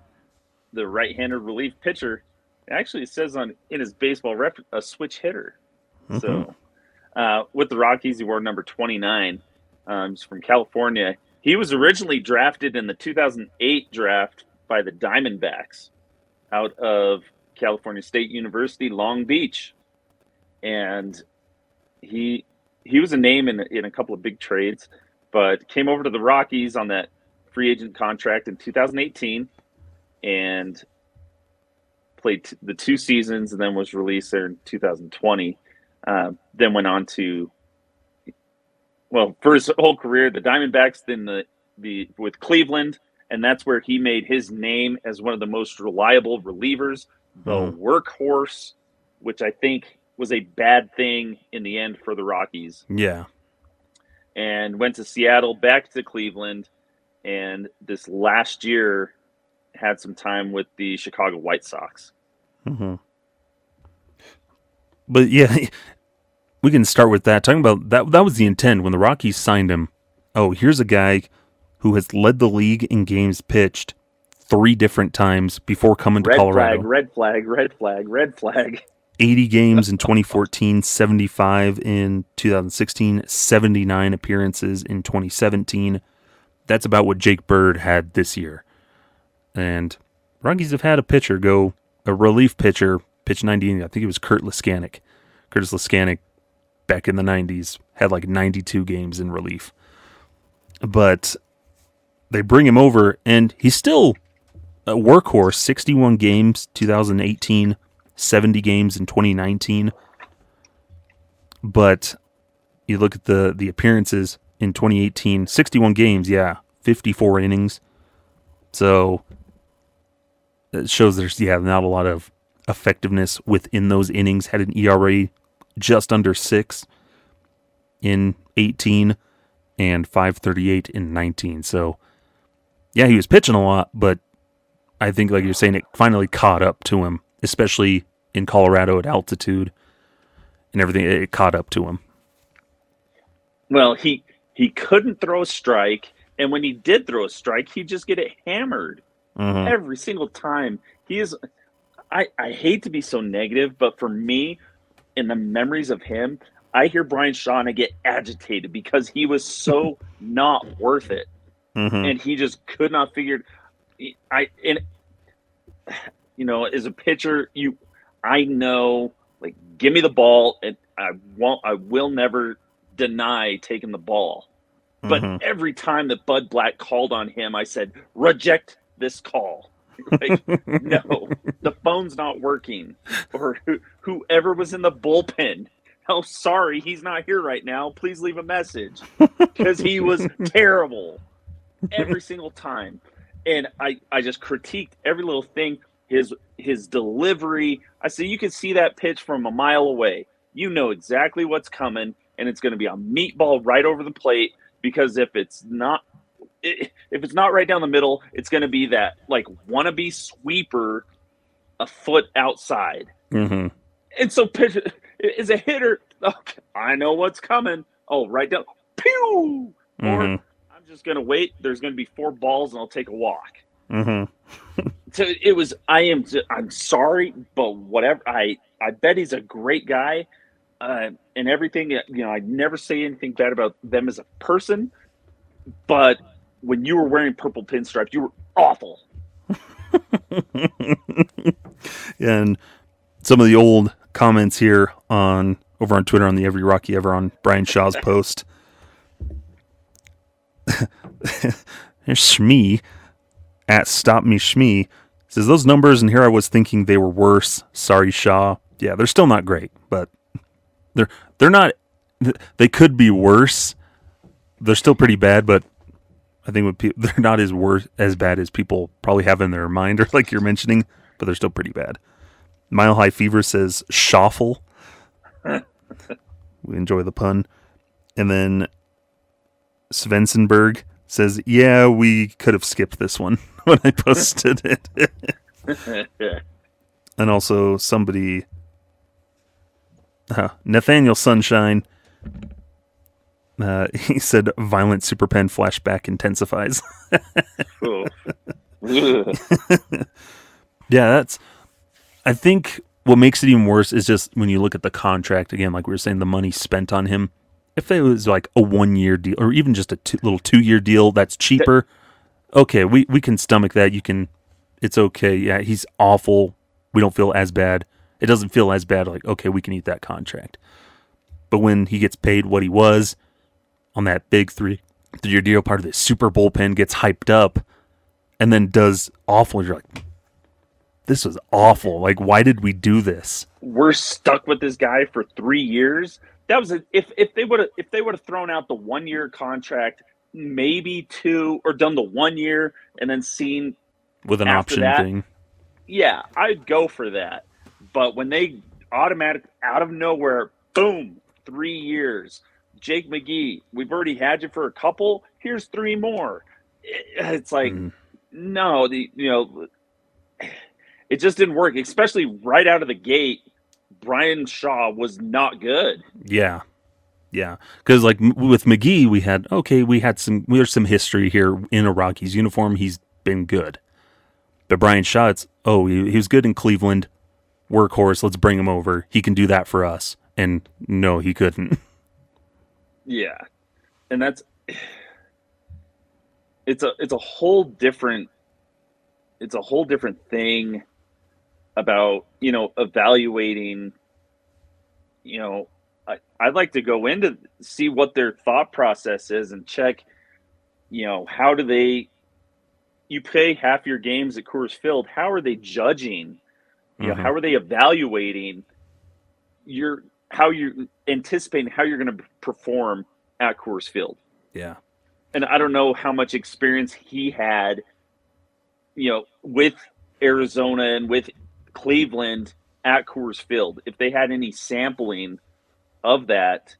the 0.75 0.87
right-handed 0.87 1.38
relief 1.38 1.73
pitcher, 1.83 2.23
actually 2.70 3.03
it 3.05 3.09
says 3.09 3.37
on 3.37 3.55
in 3.70 3.81
his 3.81 3.92
baseball 3.92 4.37
rep 4.37 4.59
a 4.72 4.81
switch 4.81 5.18
hitter. 5.18 5.59
So, 6.20 6.55
uh, 7.16 7.44
with 7.53 7.70
the 7.70 7.77
Rockies, 7.77 8.18
he 8.18 8.24
wore 8.24 8.40
number 8.40 8.62
twenty-nine. 8.62 9.42
Um, 9.87 10.11
he's 10.11 10.22
from 10.22 10.40
California. 10.40 11.16
He 11.40 11.57
was 11.57 11.72
originally 11.72 12.20
drafted 12.20 12.74
in 12.74 12.87
the 12.87 12.94
2008 12.94 13.92
draft 13.92 14.44
by 14.66 14.81
the 14.81 14.90
Diamondbacks 14.90 15.90
out 16.50 16.79
of 16.79 17.22
California 17.55 18.00
State 18.03 18.31
University, 18.31 18.88
Long 18.88 19.24
Beach, 19.24 19.74
and 20.62 21.20
he 22.00 22.44
he 22.85 23.00
was 23.00 23.12
a 23.12 23.16
name 23.16 23.48
in 23.48 23.61
in 23.70 23.85
a 23.85 23.90
couple 23.90 24.14
of 24.14 24.22
big 24.22 24.40
trades, 24.40 24.88
but 25.33 25.68
came 25.68 25.88
over 25.88 26.03
to 26.03 26.11
the 26.11 26.20
Rockies 26.20 26.77
on 26.77 26.88
that 26.88 27.09
free 27.53 27.70
agent 27.70 27.94
contract 27.94 28.48
in 28.48 28.57
2018, 28.57 29.48
and 30.22 30.83
played 32.25 32.43
t- 32.45 32.57
the 32.63 32.73
two 32.73 32.97
seasons, 32.97 33.53
and 33.53 33.61
then 33.61 33.75
was 33.75 33.93
released 33.93 34.31
there 34.31 34.47
in 34.47 34.57
2020. 34.65 35.59
Uh, 36.07 36.31
then 36.55 36.73
went 36.73 36.87
on 36.87 37.05
to 37.05 37.51
well 39.11 39.37
for 39.43 39.53
his 39.55 39.71
whole 39.79 39.95
career, 39.97 40.31
the 40.31 40.41
Diamondbacks, 40.41 41.03
then 41.07 41.27
the 41.27 41.45
the 41.77 42.09
with 42.17 42.41
Cleveland, 42.41 42.99
and 43.31 43.45
that's 43.45 43.67
where 43.67 43.81
he 43.81 43.99
made 43.99 44.25
his 44.25 44.51
name 44.51 44.97
as 45.05 45.21
one 45.21 45.35
of 45.35 45.41
the 45.41 45.47
most 45.47 45.79
reliable 45.81 46.41
relievers, 46.41 47.07
the 47.45 47.51
Mhm. 47.53 47.77
workhorse, 47.79 48.73
which 49.19 49.43
I 49.43 49.51
think 49.51 49.99
was 50.17 50.33
a 50.33 50.41
bad 50.41 50.95
thing 50.95 51.39
in 51.53 51.63
the 51.63 51.79
end 51.79 51.99
for 51.99 52.15
the 52.15 52.25
Rockies 52.25 52.87
Yeah. 52.89 53.25
and 54.35 54.79
went 54.79 54.95
to 54.97 55.05
Seattle, 55.05 55.55
back 55.55 55.91
to 55.91 56.03
Cleveland, 56.03 56.69
and 57.25 57.69
this 57.83 58.09
last 58.09 58.65
year 58.65 59.13
had 59.75 60.01
some 60.01 60.15
time 60.15 60.53
with 60.53 60.67
the 60.77 60.97
Chicago 60.97 61.37
White 61.39 61.65
Sox. 61.65 62.13
hmm 62.67 62.95
But 65.09 65.29
yeah, 65.29 65.55
we 66.63 66.71
can 66.71 66.85
start 66.85 67.11
with 67.11 67.25
that. 67.25 67.45
Talking 67.45 67.61
about 67.61 67.91
that, 67.91 68.11
that 68.11 68.25
was 68.25 68.37
the 68.37 68.47
intent 68.47 68.83
when 68.83 68.93
the 68.93 68.99
Rockies 68.99 69.37
signed 69.37 69.71
him. 69.71 69.89
Oh, 70.35 70.51
here's 70.53 70.81
a 70.81 70.85
guy 70.85 71.23
who 71.79 71.95
has 71.95 72.13
led 72.15 72.39
the 72.39 72.49
league 72.49 72.85
in 72.85 73.05
games 73.05 73.41
pitched 73.41 73.95
three 74.33 74.75
different 74.75 75.13
times 75.13 75.59
before 75.59 75.97
coming 75.97 76.23
to 76.23 76.31
Red 76.31 76.37
Colorado. 76.39 76.77
flag, 76.77 76.87
red 76.87 77.13
flag, 77.13 77.47
red 77.47 77.73
flag, 77.75 78.09
red 78.09 78.37
flag. 78.39 78.83
80 79.21 79.49
games 79.49 79.89
in 79.89 79.99
2014, 79.99 80.83
75 80.83 81.79
in 81.81 82.25
2016, 82.37 83.25
79 83.27 84.15
appearances 84.15 84.83
in 84.83 85.03
2017. 85.03 86.01
That's 86.67 86.87
about 86.87 87.07
what 87.07 87.19
Jake 87.19 87.47
Bird 87.47 87.79
had 87.79 88.15
this 88.15 88.37
year. 88.37 88.65
And 89.55 89.97
Rockies 90.43 90.73
have 90.73 90.83
had 90.83 90.99
a 90.99 91.03
pitcher 91.03 91.38
go, 91.38 91.75
a 92.07 92.14
relief 92.14 92.57
pitcher, 92.57 93.01
pitch 93.25 93.45
90. 93.45 93.85
I 93.85 93.88
think 93.88 94.03
it 94.03 94.07
was 94.07 94.19
Kurt 94.19 94.43
Leskanic. 94.43 95.01
Curtis 95.51 95.73
Leskanic 95.73 96.19
back 96.87 97.09
in 97.09 97.17
the 97.17 97.23
90s 97.23 97.79
had 97.95 98.11
like 98.11 98.27
92 98.27 98.85
games 98.85 99.21
in 99.21 99.31
relief. 99.31 99.73
But 100.81 101.37
they 102.31 102.40
bring 102.40 102.67
him 102.67 102.77
over, 102.77 103.19
and 103.25 103.55
he's 103.59 103.77
still 103.77 104.14
a 104.87 104.95
workhorse 104.95 105.55
61 105.55 106.17
games, 106.17 106.69
2018. 106.75 107.77
70 108.17 108.61
games 108.61 108.97
in 108.97 109.07
2019. 109.07 109.93
But 111.62 112.14
you 112.87 112.99
look 112.99 113.14
at 113.14 113.25
the 113.25 113.53
the 113.57 113.69
appearances 113.69 114.38
in 114.61 114.73
2018, 114.73 115.47
61 115.47 115.95
games, 115.95 116.29
yeah, 116.29 116.59
54 116.83 117.40
innings. 117.40 117.81
So 118.73 119.23
it 120.75 120.91
shows 120.91 121.17
there's 121.17 121.41
yeah, 121.41 121.59
not 121.59 121.85
a 121.85 121.89
lot 121.89 122.07
of 122.07 122.31
effectiveness 122.69 123.41
within 123.47 123.89
those 123.89 124.11
innings. 124.11 124.49
Had 124.49 124.61
an 124.61 124.77
ERA 124.77 125.29
just 125.79 126.13
under 126.13 126.35
6 126.35 126.87
in 128.01 128.35
18 128.57 129.17
and 129.79 130.07
538 130.07 130.89
in 130.91 131.13
19. 131.13 131.63
So 131.63 131.99
yeah, 132.95 133.07
he 133.07 133.17
was 133.17 133.27
pitching 133.27 133.55
a 133.55 133.63
lot, 133.63 133.91
but 133.93 134.19
I 135.01 135.11
think 135.11 135.31
like 135.31 135.45
you're 135.45 135.55
saying 135.55 135.75
it 135.75 135.85
finally 135.95 136.29
caught 136.29 136.63
up 136.63 136.85
to 136.85 137.05
him 137.05 137.21
especially 137.45 138.05
in 138.33 138.47
Colorado 138.47 138.99
at 138.99 139.07
altitude 139.07 139.71
and 140.73 140.83
everything. 140.83 141.05
It 141.05 141.31
caught 141.31 141.55
up 141.55 141.71
to 141.71 141.87
him. 141.87 142.01
Well, 143.71 143.95
he 143.95 144.25
he 144.55 144.71
couldn't 144.71 145.21
throw 145.21 145.43
a 145.43 145.47
strike, 145.47 146.13
and 146.39 146.51
when 146.51 146.65
he 146.65 146.73
did 146.73 147.07
throw 147.07 147.25
a 147.25 147.29
strike, 147.29 147.69
he'd 147.69 147.89
just 147.89 148.07
get 148.07 148.19
it 148.19 148.33
hammered 148.47 149.03
Mhm. 149.38 149.68
every 149.68 149.97
single 149.97 150.29
time. 150.29 150.81
He 151.09 151.18
is. 151.20 151.37
I 152.11 152.29
I 152.38 152.53
hate 152.53 152.83
to 152.85 152.90
be 152.90 153.01
so 153.01 153.20
negative, 153.20 153.77
but 153.79 153.99
for 153.99 154.09
me, 154.09 154.59
in 155.16 155.29
the 155.29 155.35
memories 155.35 155.90
of 155.90 156.03
him, 156.03 156.38
I 156.73 156.87
hear 156.87 157.05
Bryan 157.05 157.35
Shaw 157.35 157.61
and 157.61 157.68
I 157.68 157.73
get 157.73 157.92
agitated 158.05 158.73
because 158.73 159.09
he 159.09 159.27
was 159.27 159.44
so 159.44 159.99
not 160.20 160.79
worth 160.79 161.11
it, 161.11 161.27
Mhm. 161.77 162.11
and 162.11 162.20
he 162.20 162.37
just 162.37 162.64
could 162.66 162.92
not 162.92 163.14
figure. 163.14 163.44
I 164.31 164.51
and 164.64 164.81
you 166.37 166.44
know, 166.44 166.64
as 166.64 166.87
a 166.87 166.90
pitcher, 166.92 167.51
you 167.55 167.77
I 168.23 168.44
know 168.44 169.14
like 169.40 169.57
give 169.79 169.92
me 169.92 170.01
the 170.01 170.09
ball 170.09 170.59
and 170.62 170.77
I 170.99 171.11
won't 171.37 171.61
I 171.64 171.75
will 171.75 172.09
never 172.11 172.59
deny 172.94 173.57
taking 173.57 173.90
the 173.90 173.99
ball. 173.99 174.47
But 175.03 175.23
Mhm. 175.23 175.42
every 175.42 175.73
time 175.75 176.09
that 176.09 176.25
Bud 176.25 176.49
Black 176.49 176.79
called 176.79 177.12
on 177.12 177.29
him, 177.29 177.55
I 177.55 177.64
said, 177.64 177.92
reject 178.14 178.79
this 178.98 179.20
call. 179.20 179.70
Like, 180.11 180.42
no, 180.66 181.28
the 181.62 181.70
phone's 181.85 182.16
not 182.16 182.40
working. 182.40 182.96
Or 183.33 183.59
who, 183.64 183.78
whoever 184.00 184.52
was 184.52 184.74
in 184.74 184.83
the 184.83 184.90
bullpen. 184.90 185.68
Oh, 186.09 186.22
sorry, 186.22 186.80
he's 186.80 187.02
not 187.02 187.24
here 187.26 187.40
right 187.40 187.64
now. 187.64 187.90
Please 187.90 188.20
leave 188.20 188.37
a 188.37 188.42
message. 188.42 189.00
Because 189.38 189.78
he 189.78 190.00
was 190.00 190.26
terrible 190.46 191.20
every 191.92 192.20
single 192.20 192.50
time. 192.50 193.00
And 193.46 193.68
I, 193.78 193.98
I 194.11 194.20
just 194.20 194.40
critiqued 194.40 194.90
every 195.04 195.22
little 195.22 195.42
thing. 195.42 195.78
His 196.09 196.35
his 196.59 196.88
delivery. 196.88 197.80
I 198.00 198.09
said 198.09 198.26
you 198.26 198.38
can 198.38 198.50
see 198.50 198.74
that 198.74 198.96
pitch 198.96 199.22
from 199.22 199.46
a 199.46 199.50
mile 199.52 199.85
away. 199.85 200.26
You 200.52 200.70
know 200.70 200.90
exactly 200.90 201.44
what's 201.44 201.68
coming, 201.68 202.14
and 202.37 202.48
it's 202.48 202.61
going 202.61 202.72
to 202.72 202.76
be 202.76 202.87
a 202.87 202.96
meatball 202.96 203.61
right 203.64 203.85
over 203.85 204.02
the 204.02 204.11
plate. 204.11 204.52
Because 204.83 205.16
if 205.16 205.37
it's 205.37 205.64
not 205.64 206.02
if 206.64 206.90
it's 207.24 207.35
not 207.35 207.53
right 207.53 207.68
down 207.68 207.81
the 207.81 207.87
middle, 207.87 208.22
it's 208.33 208.48
going 208.48 208.62
to 208.62 208.68
be 208.68 208.87
that 208.87 209.14
like 209.29 209.46
wannabe 209.68 210.12
sweeper 210.12 211.05
a 211.81 211.87
foot 211.87 212.27
outside. 212.37 213.09
Mhm. 213.31 213.70
And 214.18 214.33
so 214.33 214.46
pitch 214.46 214.79
is 215.18 215.50
a 215.50 215.57
hitter. 215.57 216.00
Okay, 216.22 216.61
I 216.74 216.94
know 216.96 217.12
what's 217.12 217.40
coming. 217.40 217.85
Oh, 218.09 218.27
right 218.29 218.48
down. 218.48 218.64
Pew! 218.96 219.74
Or 220.00 220.05
Mhm. 220.07 220.40
I'm 220.74 220.83
just 220.87 221.05
going 221.05 221.16
to 221.16 221.20
wait. 221.20 221.53
There's 221.61 221.81
going 221.81 221.92
to 221.92 221.96
be 221.96 222.09
four 222.16 222.31
balls 222.31 222.72
and 222.72 222.81
I'll 222.81 222.87
take 222.88 223.09
a 223.09 223.12
walk. 223.14 223.59
Mhm. 223.90 224.29
So 225.12 225.24
it 225.42 225.55
was. 225.55 225.72
I 225.87 226.00
am. 226.07 226.24
I'm 226.50 226.68
sorry, 226.72 227.33
but 227.55 227.77
whatever. 227.77 228.20
I 228.27 228.59
I 228.83 228.90
bet 228.90 229.16
he's 229.16 229.33
a 229.33 229.40
great 229.40 229.87
guy, 229.87 230.27
uh, 230.81 231.11
and 231.37 231.48
everything. 231.48 231.92
You 231.92 232.00
know, 232.09 232.31
I 232.31 232.40
never 232.40 232.77
say 232.77 233.05
anything 233.05 233.31
bad 233.31 233.53
about 233.53 233.77
them 233.85 234.09
as 234.09 234.18
a 234.18 234.24
person, 234.40 234.90
but 235.87 236.18
when 236.64 236.85
you 236.85 236.96
were 236.96 237.09
wearing 237.09 237.35
purple 237.35 237.64
pinstripes, 237.64 238.12
you 238.12 238.22
were 238.22 238.33
awful. 238.57 239.00
and 242.18 242.59
some 243.22 243.40
of 243.40 243.46
the 243.46 243.55
old 243.55 243.94
comments 244.12 244.59
here 244.59 244.92
on 245.09 245.59
over 245.81 245.94
on 245.94 246.05
Twitter 246.05 246.27
on 246.27 246.35
the 246.35 246.44
Every 246.44 246.62
Rockie 246.62 246.96
Ever 246.96 247.14
on 247.14 247.33
Bryan 247.42 247.64
Shaw's 247.64 247.96
post. 248.03 248.44
There's 250.66 251.64
Shmee 252.09 252.81
at 253.68 253.87
Stop 253.87 254.24
Me 254.24 254.38
Shmee 254.38 254.88
says 255.35 255.48
those 255.48 255.66
numbers, 255.66 256.00
and 256.00 256.11
here 256.11 256.22
I 256.22 256.29
was 256.29 256.46
thinking 256.46 256.85
they 256.85 256.96
were 256.96 257.09
worse. 257.09 257.64
Sorry, 257.72 258.12
Shaw. 258.12 258.57
Yeah, 258.79 258.94
they're 258.94 259.07
still 259.07 259.27
not 259.27 259.44
great, 259.44 259.72
but 259.90 260.09
they're 260.94 261.09
they're 261.38 261.50
not. 261.50 261.72
They 262.57 262.68
could 262.68 262.96
be 262.96 263.11
worse. 263.11 263.74
They're 264.61 264.77
still 264.77 264.94
pretty 264.94 265.16
bad, 265.16 265.44
but 265.44 265.64
I 266.46 266.50
think 266.50 266.78
they're 266.96 267.14
not 267.18 267.40
as 267.40 267.52
worse 267.52 267.88
as 267.98 268.16
bad 268.16 268.38
as 268.38 268.50
people 268.50 268.90
probably 269.02 269.24
have 269.24 269.40
in 269.40 269.50
their 269.50 269.68
mind, 269.68 270.00
or 270.00 270.09
like 270.12 270.30
you're 270.30 270.40
mentioning, 270.40 270.85
but 271.18 271.26
they're 271.26 271.35
still 271.35 271.50
pretty 271.50 271.72
bad. 271.72 271.98
Mile 272.70 272.94
High 272.94 273.11
Fever 273.11 273.42
says 273.42 273.85
Shawful. 273.90 274.62
we 275.44 276.76
enjoy 276.76 277.02
the 277.02 277.12
pun. 277.12 277.46
And 278.16 278.30
then 278.30 278.68
Svensenberg 279.92 280.83
says, 281.07 281.40
Yeah, 281.46 281.88
we 281.88 282.28
could 282.28 282.54
have 282.54 282.64
skipped 282.64 282.98
this 282.98 283.20
one 283.20 283.38
when 283.64 283.78
I 283.85 283.90
posted 283.90 284.61
it. 284.64 284.88
and 287.18 287.30
also 287.30 287.76
somebody, 287.76 288.44
uh, 290.30 290.48
Nathaniel 290.64 291.14
Sunshine, 291.14 291.85
uh, 293.61 293.88
he 293.95 294.19
said, 294.19 294.51
Violent 294.59 295.03
super 295.03 295.27
pen 295.27 295.49
flashback 295.49 296.09
intensifies. 296.09 296.83
Yeah, 300.88 301.11
that's. 301.11 301.38
I 302.27 302.33
think 302.33 302.81
what 303.05 303.17
makes 303.17 303.43
it 303.43 303.49
even 303.49 303.67
worse 303.67 303.93
is 303.93 304.07
just 304.07 304.35
when 304.35 304.49
you 304.49 304.61
look 304.61 304.75
at 304.75 304.83
the 304.83 304.90
contract 304.90 305.53
again, 305.53 305.73
like 305.73 305.87
we 305.87 305.93
were 305.93 305.99
saying, 305.99 306.19
the 306.19 306.27
money 306.27 306.51
spent 306.51 306.93
on 306.93 307.07
him. 307.07 307.31
If 307.77 307.90
it 307.90 308.03
was 308.03 308.29
like 308.29 308.49
a 308.55 308.62
one 308.62 308.97
year 308.97 309.17
deal 309.17 309.35
or 309.38 309.53
even 309.53 309.75
just 309.75 309.93
a 309.93 309.97
two, 309.97 310.19
little 310.23 310.38
two 310.38 310.61
year 310.61 310.81
deal 310.81 311.12
that's 311.12 311.37
cheaper, 311.37 311.87
okay, 312.55 312.85
we, 312.85 313.05
we 313.09 313.21
can 313.21 313.37
stomach 313.37 313.73
that. 313.75 313.93
You 313.93 314.01
can, 314.01 314.29
it's 314.81 314.97
okay. 314.97 315.35
Yeah, 315.37 315.61
he's 315.61 315.85
awful. 315.99 316.55
We 316.93 317.01
don't 317.01 317.14
feel 317.14 317.33
as 317.35 317.51
bad. 317.51 317.85
It 318.21 318.27
doesn't 318.27 318.51
feel 318.51 318.71
as 318.71 318.85
bad. 318.85 319.09
Like, 319.09 319.25
okay, 319.25 319.49
we 319.49 319.61
can 319.61 319.73
eat 319.73 319.85
that 319.87 320.01
contract. 320.01 320.57
But 321.51 321.59
when 321.59 321.87
he 321.87 321.99
gets 321.99 322.17
paid 322.17 322.47
what 322.47 322.62
he 322.62 322.69
was 322.69 323.17
on 323.94 324.04
that 324.04 324.28
big 324.30 324.50
three, 324.50 324.80
three 325.22 325.33
year 325.33 325.40
deal, 325.40 325.62
part 325.62 325.80
of 325.80 325.87
the 325.87 325.92
super 325.92 326.30
bullpen 326.30 326.74
gets 326.74 326.94
hyped 326.96 327.30
up 327.30 327.61
and 328.40 328.52
then 328.52 328.68
does 328.68 329.11
awful, 329.26 329.64
you're 329.64 329.76
like, 329.76 330.04
this 331.07 331.24
was 331.24 331.38
awful. 331.52 332.00
Like, 332.00 332.20
why 332.20 332.42
did 332.42 332.62
we 332.62 332.72
do 332.72 333.00
this? 333.00 333.46
We're 333.61 333.92
stuck 333.92 334.46
with 334.46 334.61
this 334.61 334.76
guy 334.76 335.04
for 335.07 335.24
three 335.37 335.61
years. 335.62 336.18
That 336.46 336.59
was 336.61 336.72
a, 336.72 336.83
if 336.92 337.11
if 337.16 337.35
they 337.35 337.44
would 337.44 337.61
have 337.61 337.68
if 337.76 337.90
they 337.90 338.00
would 338.02 338.14
have 338.14 338.22
thrown 338.22 338.50
out 338.50 338.68
the 338.68 338.74
one 338.74 339.07
year 339.07 339.28
contract, 339.28 340.02
maybe 340.33 341.02
two, 341.02 341.61
or 341.64 341.72
done 341.72 341.94
the 341.94 342.02
one 342.02 342.37
year 342.37 342.74
and 343.00 343.09
then 343.09 343.22
seen 343.22 343.76
With 344.26 344.40
an 344.40 344.48
option 344.48 344.80
that- 344.80 344.98
thing. 345.02 345.24
yeah, 345.87 346.22
I'd 346.37 346.66
go 346.66 346.88
for 346.88 347.11
that. 347.11 347.44
But 347.92 348.14
when 348.16 348.28
they 348.28 348.61
automatic 348.92 349.44
out 349.62 349.83
of 349.83 349.90
nowhere, 349.90 350.50
boom, 350.74 351.20
three 351.46 351.76
years. 351.78 352.40
Jake 352.85 353.11
McGee, 353.11 353.62
we've 353.73 353.90
already 353.90 354.14
had 354.14 354.42
you 354.42 354.51
for 354.51 354.66
a 354.66 354.73
couple. 354.73 355.25
Here's 355.38 355.64
three 355.64 355.97
more. 355.97 356.44
It's 356.83 357.51
like 357.51 357.73
Mhm. 357.73 357.92
no, 358.31 358.87
the 358.88 359.11
you 359.16 359.31
know, 359.31 359.66
it 361.09 361.16
just 361.16 361.38
didn't 361.38 361.55
work. 361.55 361.77
Especially 361.77 362.27
right 362.27 362.66
out 362.66 362.83
of 362.83 362.88
the 362.88 362.94
gate, 362.94 363.40
Bryan 364.03 364.44
Shaw 364.44 364.90
was 364.90 365.18
not 365.18 365.61
good. 365.61 366.03
Yeah. 366.25 366.61
Yeah. 367.31 367.57
Because, 367.79 368.05
like, 368.05 368.20
m- 368.20 368.35
with 368.35 368.64
McGee, 368.64 369.07
we 369.07 369.23
had, 369.23 369.47
okay, 369.51 369.83
we 369.83 370.01
had 370.01 370.18
some, 370.18 370.44
there's 370.47 370.70
some 370.70 370.85
history 370.85 371.31
here 371.31 371.59
in 371.73 371.87
a 371.87 371.92
Rockies 371.92 372.35
uniform. 372.37 372.77
He's 372.77 372.99
been 373.25 373.47
good. 373.47 373.79
But 374.68 374.79
Bryan 374.79 375.05
Shaw, 375.05 375.29
it's, 375.31 375.49
oh, 375.64 375.87
he, 375.87 376.11
he 376.11 376.16
was 376.16 376.29
good 376.29 376.44
in 376.47 376.53
Cleveland. 376.55 377.09
Workhorse, 377.70 378.23
let's 378.23 378.37
bring 378.37 378.59
him 378.59 378.68
over. 378.68 379.07
He 379.11 379.20
can 379.23 379.33
do 379.35 379.47
that 379.49 379.66
for 379.66 379.85
us. 379.87 380.16
And 380.37 380.68
no, 380.87 381.18
he 381.18 381.33
couldn't. 381.35 381.79
Yeah, 383.07 383.38
and 384.11 384.21
that's 384.21 384.43
it's 386.67 386.83
a 386.83 386.93
it's 386.99 387.12
a 387.12 387.19
whole 387.19 387.64
different 387.64 388.31
it's 389.40 389.55
a 389.55 389.61
whole 389.61 389.85
different 389.85 390.19
thing 390.31 390.83
about 391.77 392.27
you 392.40 392.53
know 392.53 392.73
evaluating 392.79 393.93
you 395.25 395.38
know 395.38 395.69
I, 396.07 396.19
i'd 396.40 396.55
like 396.55 396.73
to 396.73 396.83
go 396.83 397.07
into 397.07 397.37
see 397.61 397.88
what 397.88 398.14
their 398.14 398.33
thought 398.45 398.73
process 398.73 399.31
is 399.31 399.53
and 399.53 399.67
check 399.67 400.05
you 400.90 401.07
know 401.07 401.27
how 401.29 401.55
do 401.55 401.64
they 401.64 402.09
you 403.09 403.21
play 403.21 403.55
half 403.55 403.87
your 403.87 403.99
games 403.99 404.38
at 404.38 404.45
Coors 404.45 404.73
Field 404.75 405.07
how 405.12 405.31
are 405.31 405.40
they 405.40 405.57
judging 405.57 406.38
you 407.01 407.09
know 407.09 407.14
Mhm. 407.14 407.23
how 407.23 407.33
are 407.33 407.40
they 407.40 407.55
evaluating 407.55 408.64
your 409.64 410.05
how 410.35 410.51
you're 410.51 410.73
anticipating 411.09 411.70
how 411.70 411.85
you're 411.85 411.99
going 411.99 412.16
to 412.16 412.25
perform 412.40 413.07
at 413.40 413.57
Coors 413.57 413.88
Field 413.88 414.16
Yeah. 414.53 414.75
and 415.33 415.44
I 415.44 415.59
don't 415.59 415.73
know 415.73 415.94
how 415.94 416.12
much 416.12 416.35
experience 416.35 416.92
he 416.92 417.31
had, 417.31 417.83
you 418.97 419.11
know, 419.11 419.25
with 419.42 419.75
Arizona 420.23 420.97
and 420.97 421.09
with 421.09 421.31
Cleveland 421.73 422.55
at 422.85 423.07
Coors 423.07 423.40
Field. 423.42 423.81
If 423.87 423.97
they 423.99 424.11
had 424.11 424.31
any 424.33 424.51
sampling 424.53 425.38
of 426.03 426.27
that, 426.29 426.75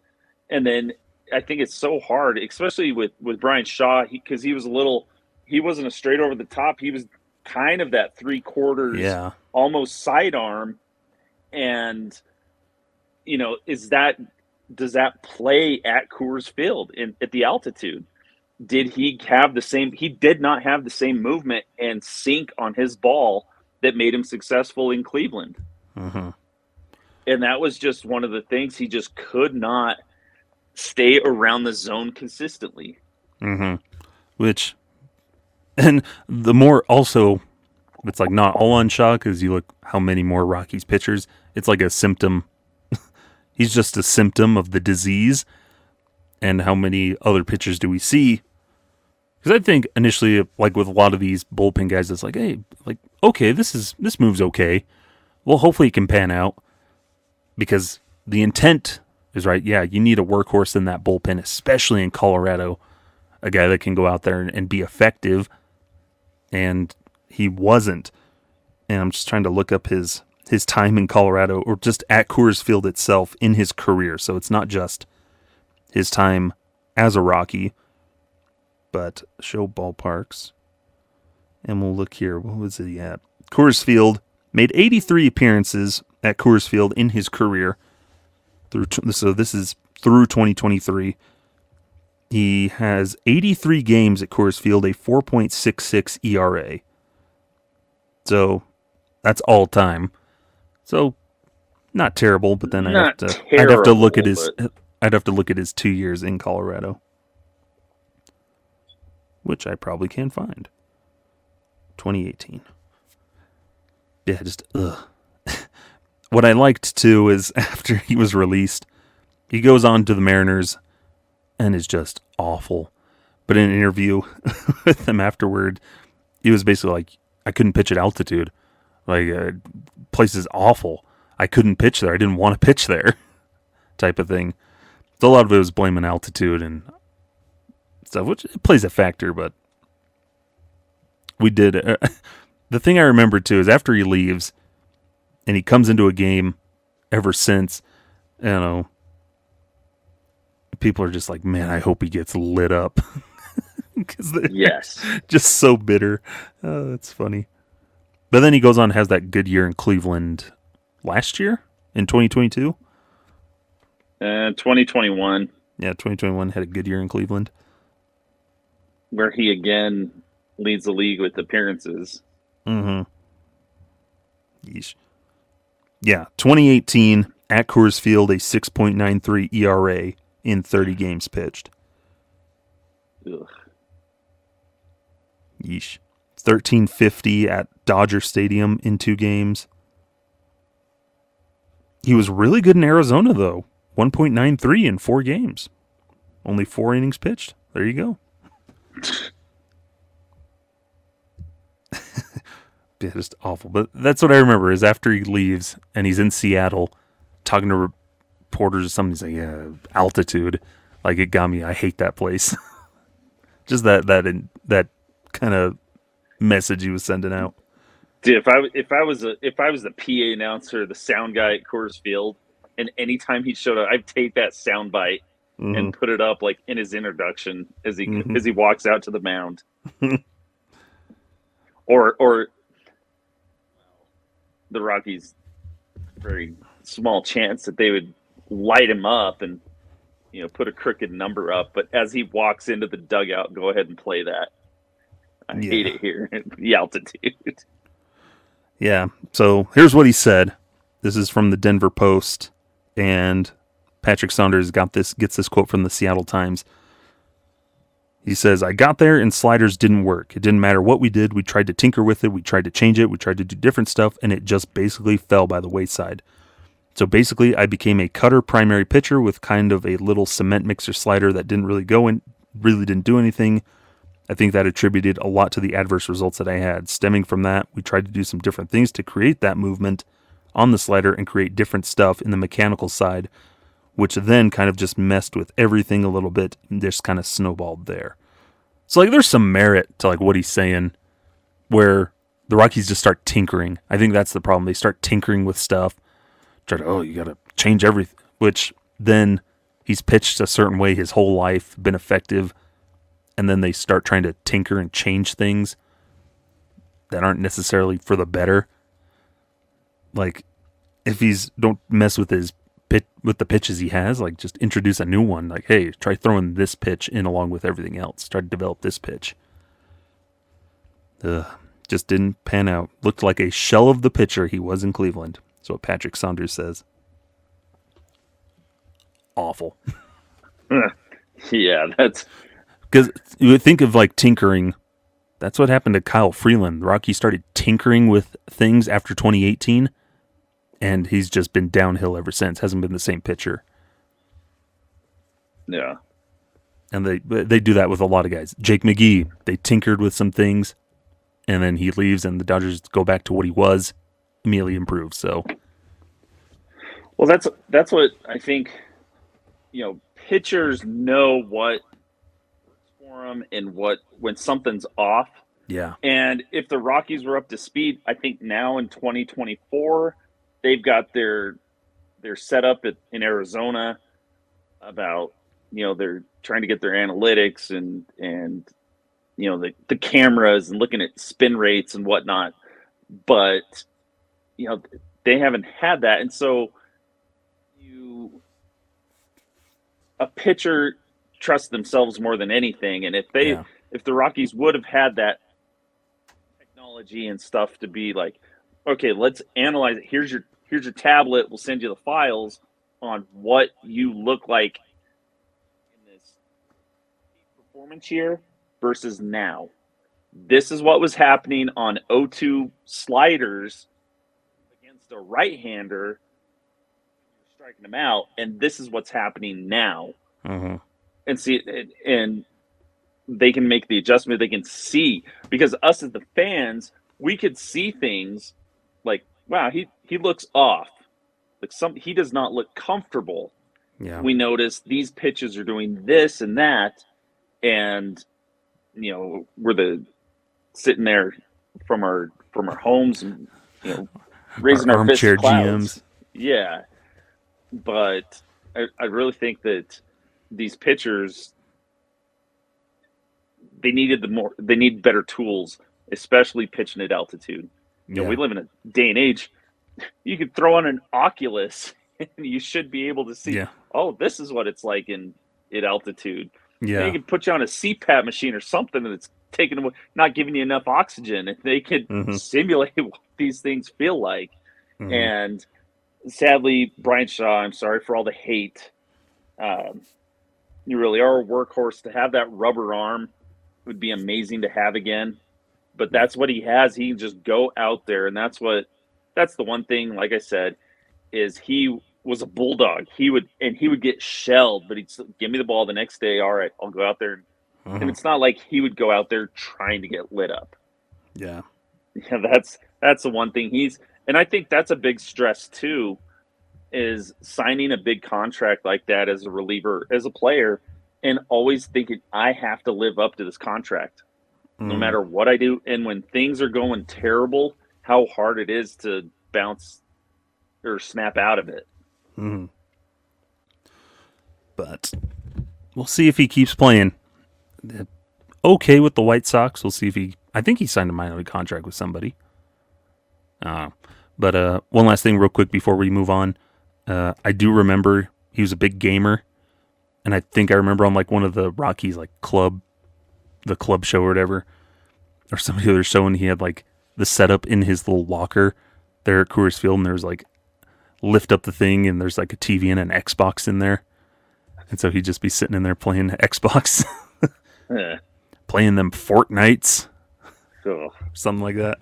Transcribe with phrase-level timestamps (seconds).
[0.51, 0.93] and then
[1.33, 5.07] I think it's so hard, especially with with Bryan Shaw, because he, was a little,
[5.47, 6.79] he wasn't a straight over the top.
[6.81, 7.07] He was
[7.45, 9.31] kind of that three quarters, Yeah.
[9.53, 10.79] almost sidearm,
[11.53, 12.21] and
[13.25, 14.21] you know, is that
[14.75, 18.05] does that play at Coors Field in at the altitude?
[18.65, 19.93] Did he have the same?
[19.93, 23.47] He did not have the same movement and sink on his ball
[23.83, 25.57] that made him successful in Cleveland.
[25.97, 26.31] Mm-hmm.
[27.27, 29.99] And that was just one of the things he just could not
[30.75, 32.99] stay around the zone consistently.
[33.41, 33.77] Mm-hmm.
[34.37, 34.75] Which,
[35.77, 37.41] and the more also,
[38.05, 41.27] it's like not all on shock because you look how many more Rockies pitchers.
[41.55, 42.45] It's like a symptom.
[43.55, 45.45] He's just a symptom of the disease.
[46.43, 48.43] And how many other pitchers do we see?
[49.41, 52.59] Because I think initially, like with a lot of these bullpen guys, it's like, hey,
[52.85, 54.85] like okay, this is this move's okay.
[55.45, 56.57] Well, hopefully it can pan out
[57.57, 59.01] because the intent
[59.35, 59.63] is right.
[59.63, 62.79] Yeah, you need a workhorse in that bullpen, especially in Colorado,
[63.43, 65.49] a guy that can go out there and, and be effective.
[66.53, 66.95] And
[67.29, 68.11] he wasn't.
[68.89, 72.29] And I'm just trying to look up his his time in Colorado or just at
[72.29, 74.19] Coors Field itself in his career.
[74.19, 75.07] So it's not just
[75.93, 76.53] his time
[76.97, 77.73] as a Rocky,
[78.93, 80.53] but show ballparks.
[81.65, 82.39] And we'll look here.
[82.39, 83.21] What was he at?
[83.51, 84.21] Coors Field
[84.53, 87.77] made 83 appearances at Coors Field in his career.
[88.71, 91.17] Through so this is through 2023.
[92.31, 96.81] He has 83 games at Coors Field, a 4.66 ERA.
[98.25, 98.65] So
[99.23, 100.11] that's all time.
[100.85, 101.15] So
[101.93, 105.13] not terrible, but then I'd have to I'd have to look at his but- I'd
[105.13, 107.01] have to look at his 2 years in Colorado.
[109.43, 110.69] Which I probably can find.
[111.99, 112.63] 2018.
[114.27, 115.07] Yeah, just ugh.
[116.31, 118.87] what I liked too is after he was released,
[119.49, 120.79] he goes on to the Mariners
[121.59, 122.91] and is just awful.
[123.47, 124.23] But in an interview
[124.87, 125.79] with them afterward,
[126.43, 128.51] he was basically like, "I couldn't pitch at altitude.
[129.07, 129.51] Like, uh,
[130.13, 131.05] place is awful.
[131.39, 132.15] I couldn't pitch there.
[132.15, 133.17] I didn't want to pitch there."
[133.99, 134.55] type of thing.
[135.21, 136.83] So a lot of it was blaming altitude and
[138.05, 139.33] stuff, which plays a factor.
[139.33, 139.53] But
[141.39, 141.77] we did.
[141.77, 141.97] Uh,
[142.71, 144.53] the thing I remember too is after he leaves,
[145.47, 146.57] and he comes into a game.
[147.13, 147.81] Ever since,
[148.43, 148.89] you know,
[150.81, 152.99] people are just like, "Man, I hope he gets lit up,"
[153.97, 155.05] because Yes.
[155.29, 156.21] just so bitter.
[156.63, 157.47] Oh, that's funny.
[158.35, 160.51] But then he goes on and has that good year in Cleveland
[161.05, 161.63] last year
[161.95, 162.75] in 2022.
[164.21, 167.53] Uh, 2021, Yeah, 2021 had a good year in Cleveland.
[169.11, 170.11] where he again
[170.59, 172.23] leads the league with appearances.
[172.67, 173.03] Mm-hmm.
[174.69, 174.97] Yeesh.
[176.01, 181.71] Yeah, 2018 at Coors Field, a 6.93 ERA in 30 games pitched.
[183.33, 183.47] Ugh.
[185.63, 185.99] Yeesh.
[186.45, 189.67] 1350 at Dodger Stadium in two games.
[192.03, 193.65] He was really good in Arizona, though.
[193.97, 195.71] 1.93 in four games.
[196.45, 197.55] Only four innings pitched.
[197.73, 198.19] There you go.
[203.01, 203.71] yeah, just awful.
[203.71, 206.91] But that's what I remember is after he leaves and he's in Seattle
[207.45, 210.61] talking to reporters or something, he's like, yeah, altitude.
[211.03, 211.63] Like it got me.
[211.63, 212.55] I hate that place.
[213.67, 214.25] just that, that,
[214.67, 214.89] that
[215.33, 215.79] kind of
[216.45, 217.55] message he was sending out.
[218.23, 221.35] Dude, if I if I was a if I was the PA announcer, the sound
[221.35, 222.37] guy at Coors Field,
[222.79, 225.23] and anytime he showed up, I'd take that sound bite
[225.61, 225.79] Mhm.
[225.79, 228.35] and put it up like in his introduction as he Mhm.
[228.37, 229.63] as he walks out to the mound.
[231.87, 232.49] or or
[234.71, 235.35] the Rockies
[236.19, 238.13] very small chance that they would
[238.51, 239.61] light him up and
[240.33, 243.69] you know put a crooked number up, but as he walks into the dugout, go
[243.69, 244.49] ahead and play that.
[245.49, 246.31] I hate it here.
[246.59, 247.35] the altitude.
[248.79, 249.09] Yeah.
[249.33, 250.55] So here's what he said.
[251.03, 252.51] This is from the Denver Post,
[252.97, 253.51] and
[254.03, 256.65] Patrick Saunders got this gets this quote from the Seattle Times.
[258.25, 260.35] He says, I got there and sliders didn't work.
[260.35, 261.35] It didn't matter what we did.
[261.35, 262.33] We tried to tinker with it.
[262.33, 263.11] We tried to change it.
[263.11, 266.23] We tried to do different stuff, and it just basically fell by the wayside.
[266.95, 270.93] So basically, I became a cutter primary pitcher with kind of a little cement mixer
[270.93, 272.23] slider that didn't really go in,
[272.59, 273.63] really didn't do anything.
[274.29, 276.89] I think that attributed a lot to the adverse results that I had.
[276.89, 280.05] Stemming from that, we tried to do some different things to create that movement
[280.55, 283.29] on the slider and create different stuff in the mechanical side,
[283.97, 287.27] which then kind of just messed with everything a little bit and just kind of
[287.27, 288.17] snowballed there.
[288.87, 290.93] So like there's some merit to like what he's saying
[291.69, 292.13] where
[292.49, 293.79] the Rockies just start tinkering.
[293.91, 294.65] I think that's the problem.
[294.65, 295.97] They start tinkering with stuff.
[296.67, 299.41] Try to oh, you got to change everything, which then
[299.85, 302.55] he's pitched a certain way his whole life, been effective
[303.37, 305.77] and then they start trying to tinker and change things
[307.11, 308.67] that aren't necessarily for the better.
[310.13, 310.45] Like
[311.05, 312.53] if he's don't mess with his
[312.89, 314.21] pit with the pitches he has.
[314.21, 315.49] Like just introduce a new one.
[315.49, 318.29] Like hey, try throwing this pitch in along with everything else.
[318.29, 319.35] Try to develop this pitch.
[321.23, 321.47] Ugh,
[321.89, 322.91] just didn't pan out.
[323.03, 325.39] Looked like a shell of the pitcher he was in Cleveland.
[325.57, 326.85] That's what Patrick Saunders says.
[329.37, 329.77] Awful.
[331.51, 332.27] yeah, that's
[332.95, 334.75] Because you would think of like tinkering.
[335.41, 336.85] That's what happened to Kyle Freeland.
[336.85, 339.91] Rocky started tinkering with things after 2018,
[340.81, 342.61] and he's just been downhill ever since.
[342.61, 343.65] Hasn't been the same pitcher.
[345.67, 345.97] yeah.
[346.93, 348.55] And they they do that with a lot of guys.
[348.61, 350.77] Jake McGee, they tinkered with some things,
[351.49, 353.93] and then he leaves, and the Dodgers go back to what he was,
[354.45, 355.19] immediately improves.
[355.19, 355.45] So
[357.17, 358.71] Well, that's that's what I think.
[359.73, 361.81] You know, pitchers know what
[363.15, 365.29] for them and what when something's off.
[365.69, 370.17] yeah, And if the Rockies were up to speed, I think now in 2024,
[370.63, 371.57] they've got their
[372.23, 373.99] their setup at, in Arizona
[374.81, 375.33] about
[375.73, 378.67] you know they're trying to get their analytics and and
[379.37, 382.55] you know the the cameras and looking at spin rates and whatnot,
[383.27, 383.85] but
[384.57, 384.83] you know
[385.25, 386.73] they haven't had that, and so
[387.81, 388.43] you
[390.21, 390.97] a pitcher
[391.45, 393.65] trusts themselves more than anything, and if they Yeah.
[393.91, 395.39] if the Rockies would have had that
[396.59, 398.41] technology and stuff to be like,
[398.87, 400.05] okay, let's analyze it.
[400.07, 401.51] Here's your here's your tablet.
[401.51, 402.61] We'll send you the files
[403.03, 404.79] on what you look like
[405.93, 406.33] in this
[407.57, 408.41] performance year
[408.81, 409.69] versus now.
[410.33, 413.87] This is what was happening on O2 sliders
[414.81, 416.19] against a right-hander
[417.55, 420.77] striking them out, and this is what's happening now hmm
[421.27, 422.45] and see and, and
[423.27, 427.57] they can make the adjustment they can see because us as the fans we could
[427.57, 428.55] see things
[429.05, 430.89] like wow he he looks off
[431.63, 433.53] like some he does not look comfortable
[434.01, 437.05] yeah, we notice these pitches are doing this and that
[437.63, 438.25] and
[438.95, 440.05] you know we're the
[440.75, 441.33] sitting there
[441.87, 443.49] from our from our homes and
[443.83, 444.09] you know
[444.61, 445.37] raising our, fists armchair.
[445.37, 446.03] GMs.
[446.33, 446.83] Yeah,
[447.73, 448.43] but
[448.77, 450.01] I, I really think that
[450.57, 451.53] these pitchers
[453.83, 455.79] they needed the more they need better tools,
[456.11, 457.69] especially pitching at altitude.
[458.09, 458.29] You know, Yeah.
[458.29, 459.53] we live in a day and age.
[460.25, 463.53] You could throw on an Oculus, and you should be able to see.
[463.53, 463.69] Yeah.
[463.95, 465.35] Oh, this is what it's like in
[465.75, 466.51] at altitude.
[466.81, 470.35] Yeah, They could put you on a CPAP machine or something that's taking away, not
[470.35, 472.39] giving you enough oxygen, and they could Mhm.
[472.39, 474.51] simulate what these things feel like.
[475.01, 475.13] Mhm.
[475.13, 475.67] And
[476.29, 478.91] sadly, Bryan Shaw, I'm sorry for all the hate.
[479.59, 480.01] Um,
[480.87, 482.03] you really are a workhorse.
[482.03, 483.29] To have that rubber arm
[483.85, 485.39] would be amazing to have again.
[485.97, 486.97] But that's what he has.
[486.97, 488.87] He can just go out there, and that's what.
[489.37, 490.15] That's the one thing.
[490.15, 490.77] Like I said,
[491.33, 493.07] is he was a bulldog.
[493.17, 496.21] He would and he would get shelled, but he'd give me the ball the next
[496.21, 496.41] day.
[496.41, 497.43] All right, I'll go out there,
[497.85, 500.77] and it's not like he would go out there trying to get lit up.
[501.35, 501.63] yeah,
[502.15, 506.19] Yeah, that's that's the one thing he's and I think that's a big stress too
[506.95, 510.81] is signing a big contract like that as a reliever as a player
[511.23, 514.23] and always thinking I have to live up to this contract
[514.79, 514.99] no Mhm.
[514.99, 519.29] matter what I do and when things are going terrible how hard it is to
[519.53, 520.03] bounce
[520.85, 521.87] or snap out of it.
[522.37, 522.69] Mhm.
[524.77, 525.13] But
[525.95, 527.13] we'll see if he keeps playing.
[527.89, 528.05] Uh,
[528.65, 529.85] Okay with the White Sox.
[529.85, 530.37] We'll see if he.
[530.55, 532.35] I think he signed a minor league contract with somebody.
[533.61, 533.91] Uh,
[534.39, 536.57] but uh, one last thing, real quick, before we move on.
[537.07, 539.43] Uh, I do remember he was a big gamer,
[540.25, 542.81] and I think I remember on like one of the Rockies like club,
[543.67, 544.65] the club show or whatever,
[545.53, 546.85] or somebody other show, and he had like
[547.17, 548.75] the setup in his little locker
[549.25, 550.45] there at Coors Field, and there's like
[551.23, 554.03] lift up the thing and there's like a TV and an Xbox in there.
[554.91, 557.05] And so he'd just be sitting in there playing Xbox,
[557.91, 558.17] Eh,
[558.67, 560.09] playing them Fortnites,
[560.87, 561.13] ugh.
[561.33, 561.99] something like that.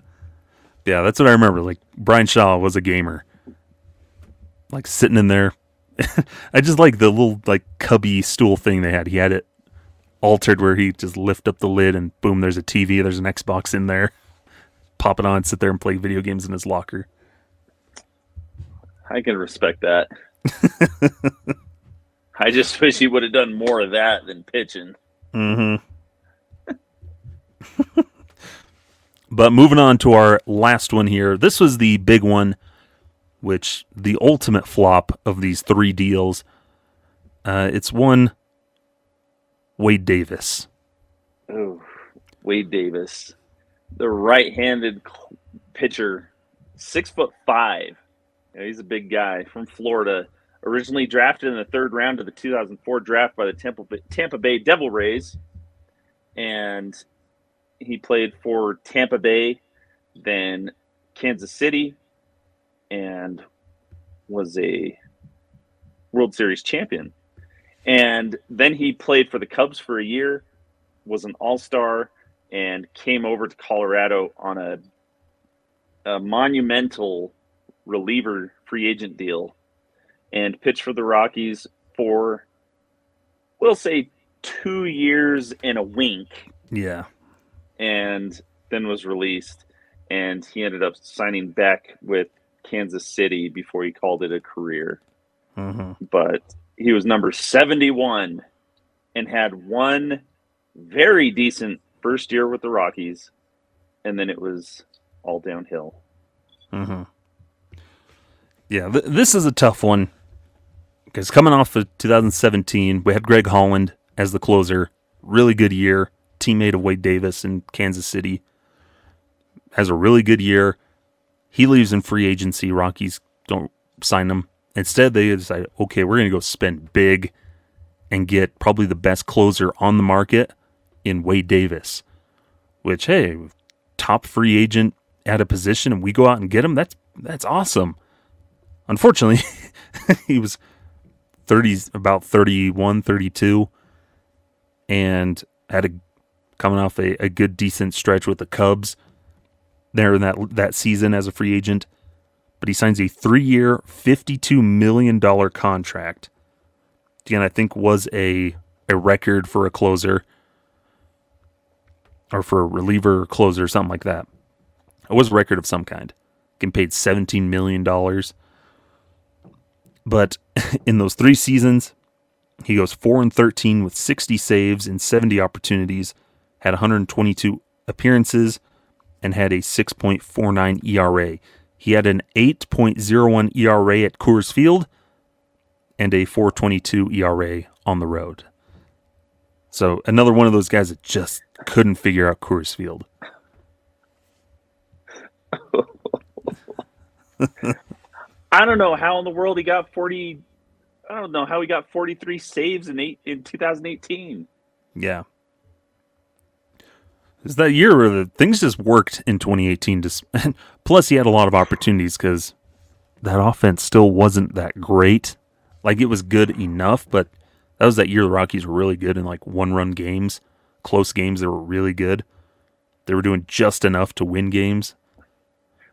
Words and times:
Yeah, 0.85 1.01
that's 1.01 1.19
what 1.19 1.27
I 1.29 1.31
remember. 1.33 1.61
Like 1.61 1.79
Bryan 1.97 2.25
Shaw 2.25 2.57
was 2.57 2.75
a 2.75 2.81
gamer. 2.81 3.23
Like 4.73 4.87
sitting 4.87 5.17
in 5.17 5.27
there. 5.27 5.53
I 6.53 6.61
just 6.61 6.79
like 6.79 6.97
the 6.97 7.09
little 7.09 7.41
like 7.45 7.63
cubby 7.79 8.21
stool 8.21 8.57
thing 8.57 8.81
they 8.81 8.91
had. 8.91 9.07
He 9.07 9.17
had 9.17 9.31
it 9.31 9.45
altered 10.21 10.61
where 10.61 10.75
he 10.75 10.91
just 10.91 11.17
lift 11.17 11.47
up 11.47 11.59
the 11.59 11.67
lid 11.67 11.95
and 11.95 12.19
boom, 12.21 12.39
there's 12.41 12.57
a 12.57 12.63
TV, 12.63 13.03
there's 13.03 13.19
an 13.19 13.25
Xbox 13.25 13.73
in 13.73 13.87
there. 13.87 14.11
Pop 14.97 15.19
it 15.19 15.25
on, 15.25 15.43
sit 15.43 15.59
there 15.59 15.69
and 15.69 15.81
play 15.81 15.97
video 15.97 16.21
games 16.21 16.45
in 16.45 16.53
his 16.53 16.65
locker. 16.65 17.07
I 19.09 19.21
can 19.21 19.35
respect 19.37 19.81
that. 19.81 20.07
I 22.39 22.51
just 22.51 22.79
wish 22.79 22.97
he 22.97 23.07
would 23.07 23.21
have 23.23 23.33
done 23.33 23.53
more 23.53 23.81
of 23.81 23.91
that 23.91 24.25
than 24.25 24.43
pitching. 24.43 24.95
Mm-hmm. 25.33 25.83
but 29.31 29.51
moving 29.51 29.77
on 29.77 29.97
to 29.99 30.13
our 30.13 30.39
last 30.45 30.93
one 30.93 31.07
here. 31.07 31.37
This 31.37 31.59
was 31.59 31.77
the 31.77 31.97
big 31.97 32.23
one, 32.23 32.55
which 33.43 33.85
the 33.93 34.17
ultimate 34.21 34.65
flop 34.65 35.19
of 35.25 35.41
these 35.41 35.61
three 35.61 35.91
deals. 35.91 36.45
Uh, 37.43 37.69
it's 37.73 37.91
one 37.91 38.31
Wade 39.77 40.05
Davis. 40.05 40.67
Oh, 41.51 41.81
Wade 42.41 42.71
Davis, 42.71 43.35
the 43.97 44.09
right-handed 44.09 45.01
pitcher, 45.73 46.29
six 46.77 47.09
foot 47.09 47.31
five. 47.45 47.97
You 48.53 48.61
know, 48.61 48.65
he's 48.65 48.79
a 48.79 48.83
big 48.83 49.11
guy 49.11 49.43
from 49.43 49.65
Florida. 49.65 50.27
originally 50.65 51.05
drafted 51.05 51.49
in 51.49 51.57
the 51.57 51.65
third 51.65 51.91
round 51.91 52.21
of 52.21 52.25
the 52.25 52.31
2004 52.31 53.01
draft 53.01 53.35
by 53.35 53.45
the 53.45 53.51
Tampa 53.51 53.83
Tampa 54.09 54.37
Bay 54.37 54.57
Devil 54.57 54.89
Rays, 54.89 55.37
and 56.37 56.95
he 57.79 57.97
played 57.97 58.31
for 58.41 58.75
Tampa 58.85 59.17
Bay, 59.17 59.59
then 60.15 60.71
Kansas 61.13 61.51
City, 61.51 61.95
and 62.93 63.41
was 64.27 64.57
a 64.59 64.97
World 66.11 66.35
Series 66.35 66.61
champion. 66.61 67.11
And 67.87 68.37
then 68.51 68.75
he 68.75 68.93
played 68.93 69.29
for 69.31 69.39
the 69.39 69.47
Cubs 69.47 69.79
for 69.79 69.99
a 69.99 70.05
year, 70.05 70.43
was 71.05 71.25
an 71.25 71.33
All 71.39 71.57
Star, 71.57 72.11
and 72.51 72.87
came 72.93 73.25
over 73.25 73.47
to 73.47 73.55
Colorado 73.55 74.31
on 74.37 74.57
a, 74.59 74.77
a 76.05 76.19
monumental 76.19 77.33
reliever 77.87 78.53
free 78.65 78.87
agent 78.87 79.17
deal 79.17 79.55
and 80.31 80.61
pitched 80.61 80.83
for 80.83 80.93
the 80.93 81.03
Rockies 81.03 81.65
for, 81.97 82.45
we'll 83.59 83.75
say, 83.75 84.09
two 84.43 84.85
years 84.85 85.51
and 85.63 85.77
a 85.79 85.83
wink, 85.83 86.27
Yeah. 86.71 87.05
and 87.79 88.39
then 88.69 88.87
was 88.87 89.03
released. 89.03 89.65
And 90.11 90.45
he 90.45 90.63
ended 90.63 90.83
up 90.83 90.95
signing 90.95 91.49
back 91.49 91.97
with 92.03 92.27
Kansas 92.69 93.05
City 93.05 93.49
before 93.49 93.83
he 93.83 93.91
called 93.91 94.23
it 94.23 94.31
a 94.31 94.39
career. 94.41 95.01
hmm 95.55 95.93
But 96.11 96.41
he 96.77 96.91
was 96.93 97.05
number 97.05 97.31
71 97.31 98.41
and 99.15 99.27
had 99.29 99.53
one 99.53 100.21
very 100.75 101.31
decent 101.31 101.81
first 102.01 102.31
year 102.31 102.47
with 102.47 102.61
the 102.61 102.69
Rockies. 102.69 103.31
And 104.05 104.17
then 104.19 104.29
it 104.29 104.41
was 104.41 104.83
all 105.23 105.39
downhill. 105.39 105.95
hmm 106.71 107.03
Yeah, 108.69 108.89
th- 108.89 109.05
this 109.05 109.35
is 109.35 109.45
a 109.45 109.51
tough 109.51 109.83
one 109.83 110.09
because 111.05 111.31
coming 111.31 111.53
off 111.53 111.75
of 111.75 111.87
2017, 111.99 113.03
we 113.03 113.13
had 113.13 113.23
Greg 113.23 113.47
Holland 113.47 113.93
as 114.17 114.31
the 114.31 114.39
closer. 114.39 114.89
Really 115.21 115.53
good 115.53 115.71
year. 115.73 116.11
Teammate 116.39 116.73
of 116.73 116.81
Wade 116.81 117.01
Davis 117.01 117.45
in 117.45 117.61
Kansas 117.71 118.05
City. 118.05 118.41
Has 119.73 119.89
a 119.89 119.93
really 119.93 120.23
good 120.23 120.41
year. 120.41 120.77
He 121.53 121.67
leaves 121.67 121.93
in 121.93 122.01
free 122.01 122.25
agency. 122.25 122.71
Rockies 122.71 123.21
don't 123.47 123.71
sign 124.01 124.31
him. 124.31 124.49
Instead, 124.75 125.13
they 125.13 125.35
decide, 125.35 125.67
okay, 125.79 126.03
we're 126.03 126.17
going 126.17 126.25
to 126.25 126.35
go 126.35 126.39
spend 126.39 126.91
big 126.93 127.31
and 128.09 128.27
get 128.27 128.57
probably 128.57 128.87
the 128.87 128.95
best 128.95 129.27
closer 129.27 129.71
on 129.77 129.97
the 129.97 130.03
market 130.03 130.51
in 131.03 131.21
Wade 131.21 131.47
Davis. 131.47 132.01
Which, 132.81 133.05
hey, 133.05 133.37
top 133.97 134.25
free 134.25 134.57
agent 134.57 134.95
at 135.27 135.41
a 135.41 135.45
position, 135.45 135.93
and 135.93 136.01
we 136.01 136.11
go 136.11 136.27
out 136.27 136.41
and 136.41 136.49
get 136.49 136.65
him. 136.65 136.73
That's 136.73 136.95
that's 137.15 137.45
awesome. 137.45 137.97
Unfortunately, 138.87 139.41
he 140.27 140.39
was 140.39 140.57
30 141.45 141.77
about 141.93 142.23
31, 142.23 143.03
32 143.03 143.69
and 144.89 145.43
had 145.69 145.85
a 145.85 145.89
coming 146.57 146.79
off 146.79 146.97
a, 146.97 147.15
a 147.23 147.29
good 147.29 147.55
decent 147.55 147.93
stretch 147.93 148.25
with 148.25 148.39
the 148.39 148.45
Cubs 148.47 148.95
there 149.93 150.15
in 150.15 150.21
that 150.21 150.35
that 150.51 150.75
season 150.75 151.13
as 151.13 151.27
a 151.27 151.31
free 151.31 151.55
agent. 151.55 151.85
But 152.59 152.69
he 152.69 152.73
signs 152.73 152.99
a 152.99 153.03
3-year, 153.03 153.81
52 153.85 154.61
million 154.61 155.19
dollar 155.19 155.49
contract. 155.49 156.29
Again, 157.25 157.41
I 157.41 157.49
think 157.49 157.75
was 157.75 158.07
a 158.13 158.55
a 158.89 158.95
record 158.95 159.47
for 159.47 159.65
a 159.65 159.71
closer 159.71 160.23
or 162.31 162.43
for 162.43 162.61
a 162.61 162.65
reliever 162.65 163.21
or 163.21 163.25
closer, 163.25 163.67
something 163.67 163.89
like 163.89 164.03
that. 164.03 164.27
It 165.09 165.13
was 165.13 165.31
a 165.31 165.35
record 165.35 165.59
of 165.59 165.65
some 165.65 165.85
kind. 165.85 166.13
Getting 166.59 166.71
paid 166.71 166.91
$17 166.91 167.43
million. 167.43 167.83
But 170.05 170.37
in 170.85 170.97
those 170.97 171.13
three 171.13 171.35
seasons, 171.35 171.93
he 172.65 172.75
goes 172.75 172.93
4 172.93 173.21
and 173.21 173.33
13 173.33 173.83
with 173.83 173.95
60 173.95 174.37
saves 174.37 174.87
and 174.87 175.01
70 175.01 175.39
opportunities, 175.39 176.13
had 176.59 176.71
122 176.71 177.61
appearances, 177.87 178.59
and 179.23 179.33
had 179.33 179.51
a 179.51 179.59
6.49 179.59 180.83
ERA. 180.87 181.39
He 181.77 181.93
had 181.93 182.05
an 182.05 182.21
8.01 182.35 183.55
ERA 183.55 183.99
at 184.01 184.19
Coors 184.19 184.53
Field 184.53 184.85
and 185.97 186.13
a 186.13 186.25
422 186.25 187.09
ERA 187.11 187.63
on 187.85 187.99
the 187.99 188.07
road. 188.07 188.43
So 189.69 190.01
another 190.05 190.33
one 190.33 190.45
of 190.45 190.53
those 190.53 190.69
guys 190.69 190.89
that 190.89 191.01
just 191.01 191.41
couldn't 191.65 191.95
figure 191.95 192.29
out 192.29 192.41
Coors 192.41 192.75
Field. 192.75 193.05
I 198.51 198.65
don't 198.65 198.77
know 198.77 198.95
how 198.95 199.17
in 199.19 199.25
the 199.25 199.31
world 199.31 199.57
he 199.57 199.63
got 199.63 199.91
40. 199.93 200.41
I 201.09 201.15
don't 201.19 201.31
know 201.31 201.45
how 201.45 201.59
he 201.61 201.67
got 201.67 201.89
43 201.89 202.37
saves 202.37 202.87
in 202.87 202.99
eight 202.99 203.19
in 203.25 203.43
2018. 203.43 204.47
Yeah. 204.95 205.23
It's 207.43 207.55
that 207.55 207.71
year 207.71 207.97
where 207.97 208.09
the 208.09 208.31
things 208.37 208.61
just 208.61 208.79
worked 208.79 209.21
in 209.27 209.37
2018. 209.39 210.01
Just 210.01 210.23
plus, 210.83 211.09
he 211.09 211.15
had 211.15 211.25
a 211.25 211.31
lot 211.31 211.47
of 211.47 211.53
opportunities 211.53 212.17
because 212.17 212.53
that 213.21 213.39
offense 213.41 213.83
still 213.83 214.11
wasn't 214.11 214.55
that 214.55 214.79
great. 214.79 215.35
Like 215.83 215.99
it 215.99 216.05
was 216.05 216.21
good 216.21 216.49
enough, 216.59 217.05
but 217.09 217.27
that 217.77 217.85
was 217.85 217.97
that 217.97 218.09
year 218.09 218.23
the 218.23 218.29
Rockies 218.29 218.65
were 218.65 218.73
really 218.73 218.95
good 218.95 219.17
in 219.17 219.25
like 219.25 219.45
one-run 219.45 219.91
games, 219.91 220.39
close 220.83 221.11
games. 221.11 221.41
They 221.41 221.47
were 221.47 221.61
really 221.61 221.93
good. 221.93 222.23
They 223.05 223.13
were 223.13 223.21
doing 223.21 223.45
just 223.47 223.83
enough 223.83 224.13
to 224.15 224.25
win 224.25 224.49
games. 224.49 224.95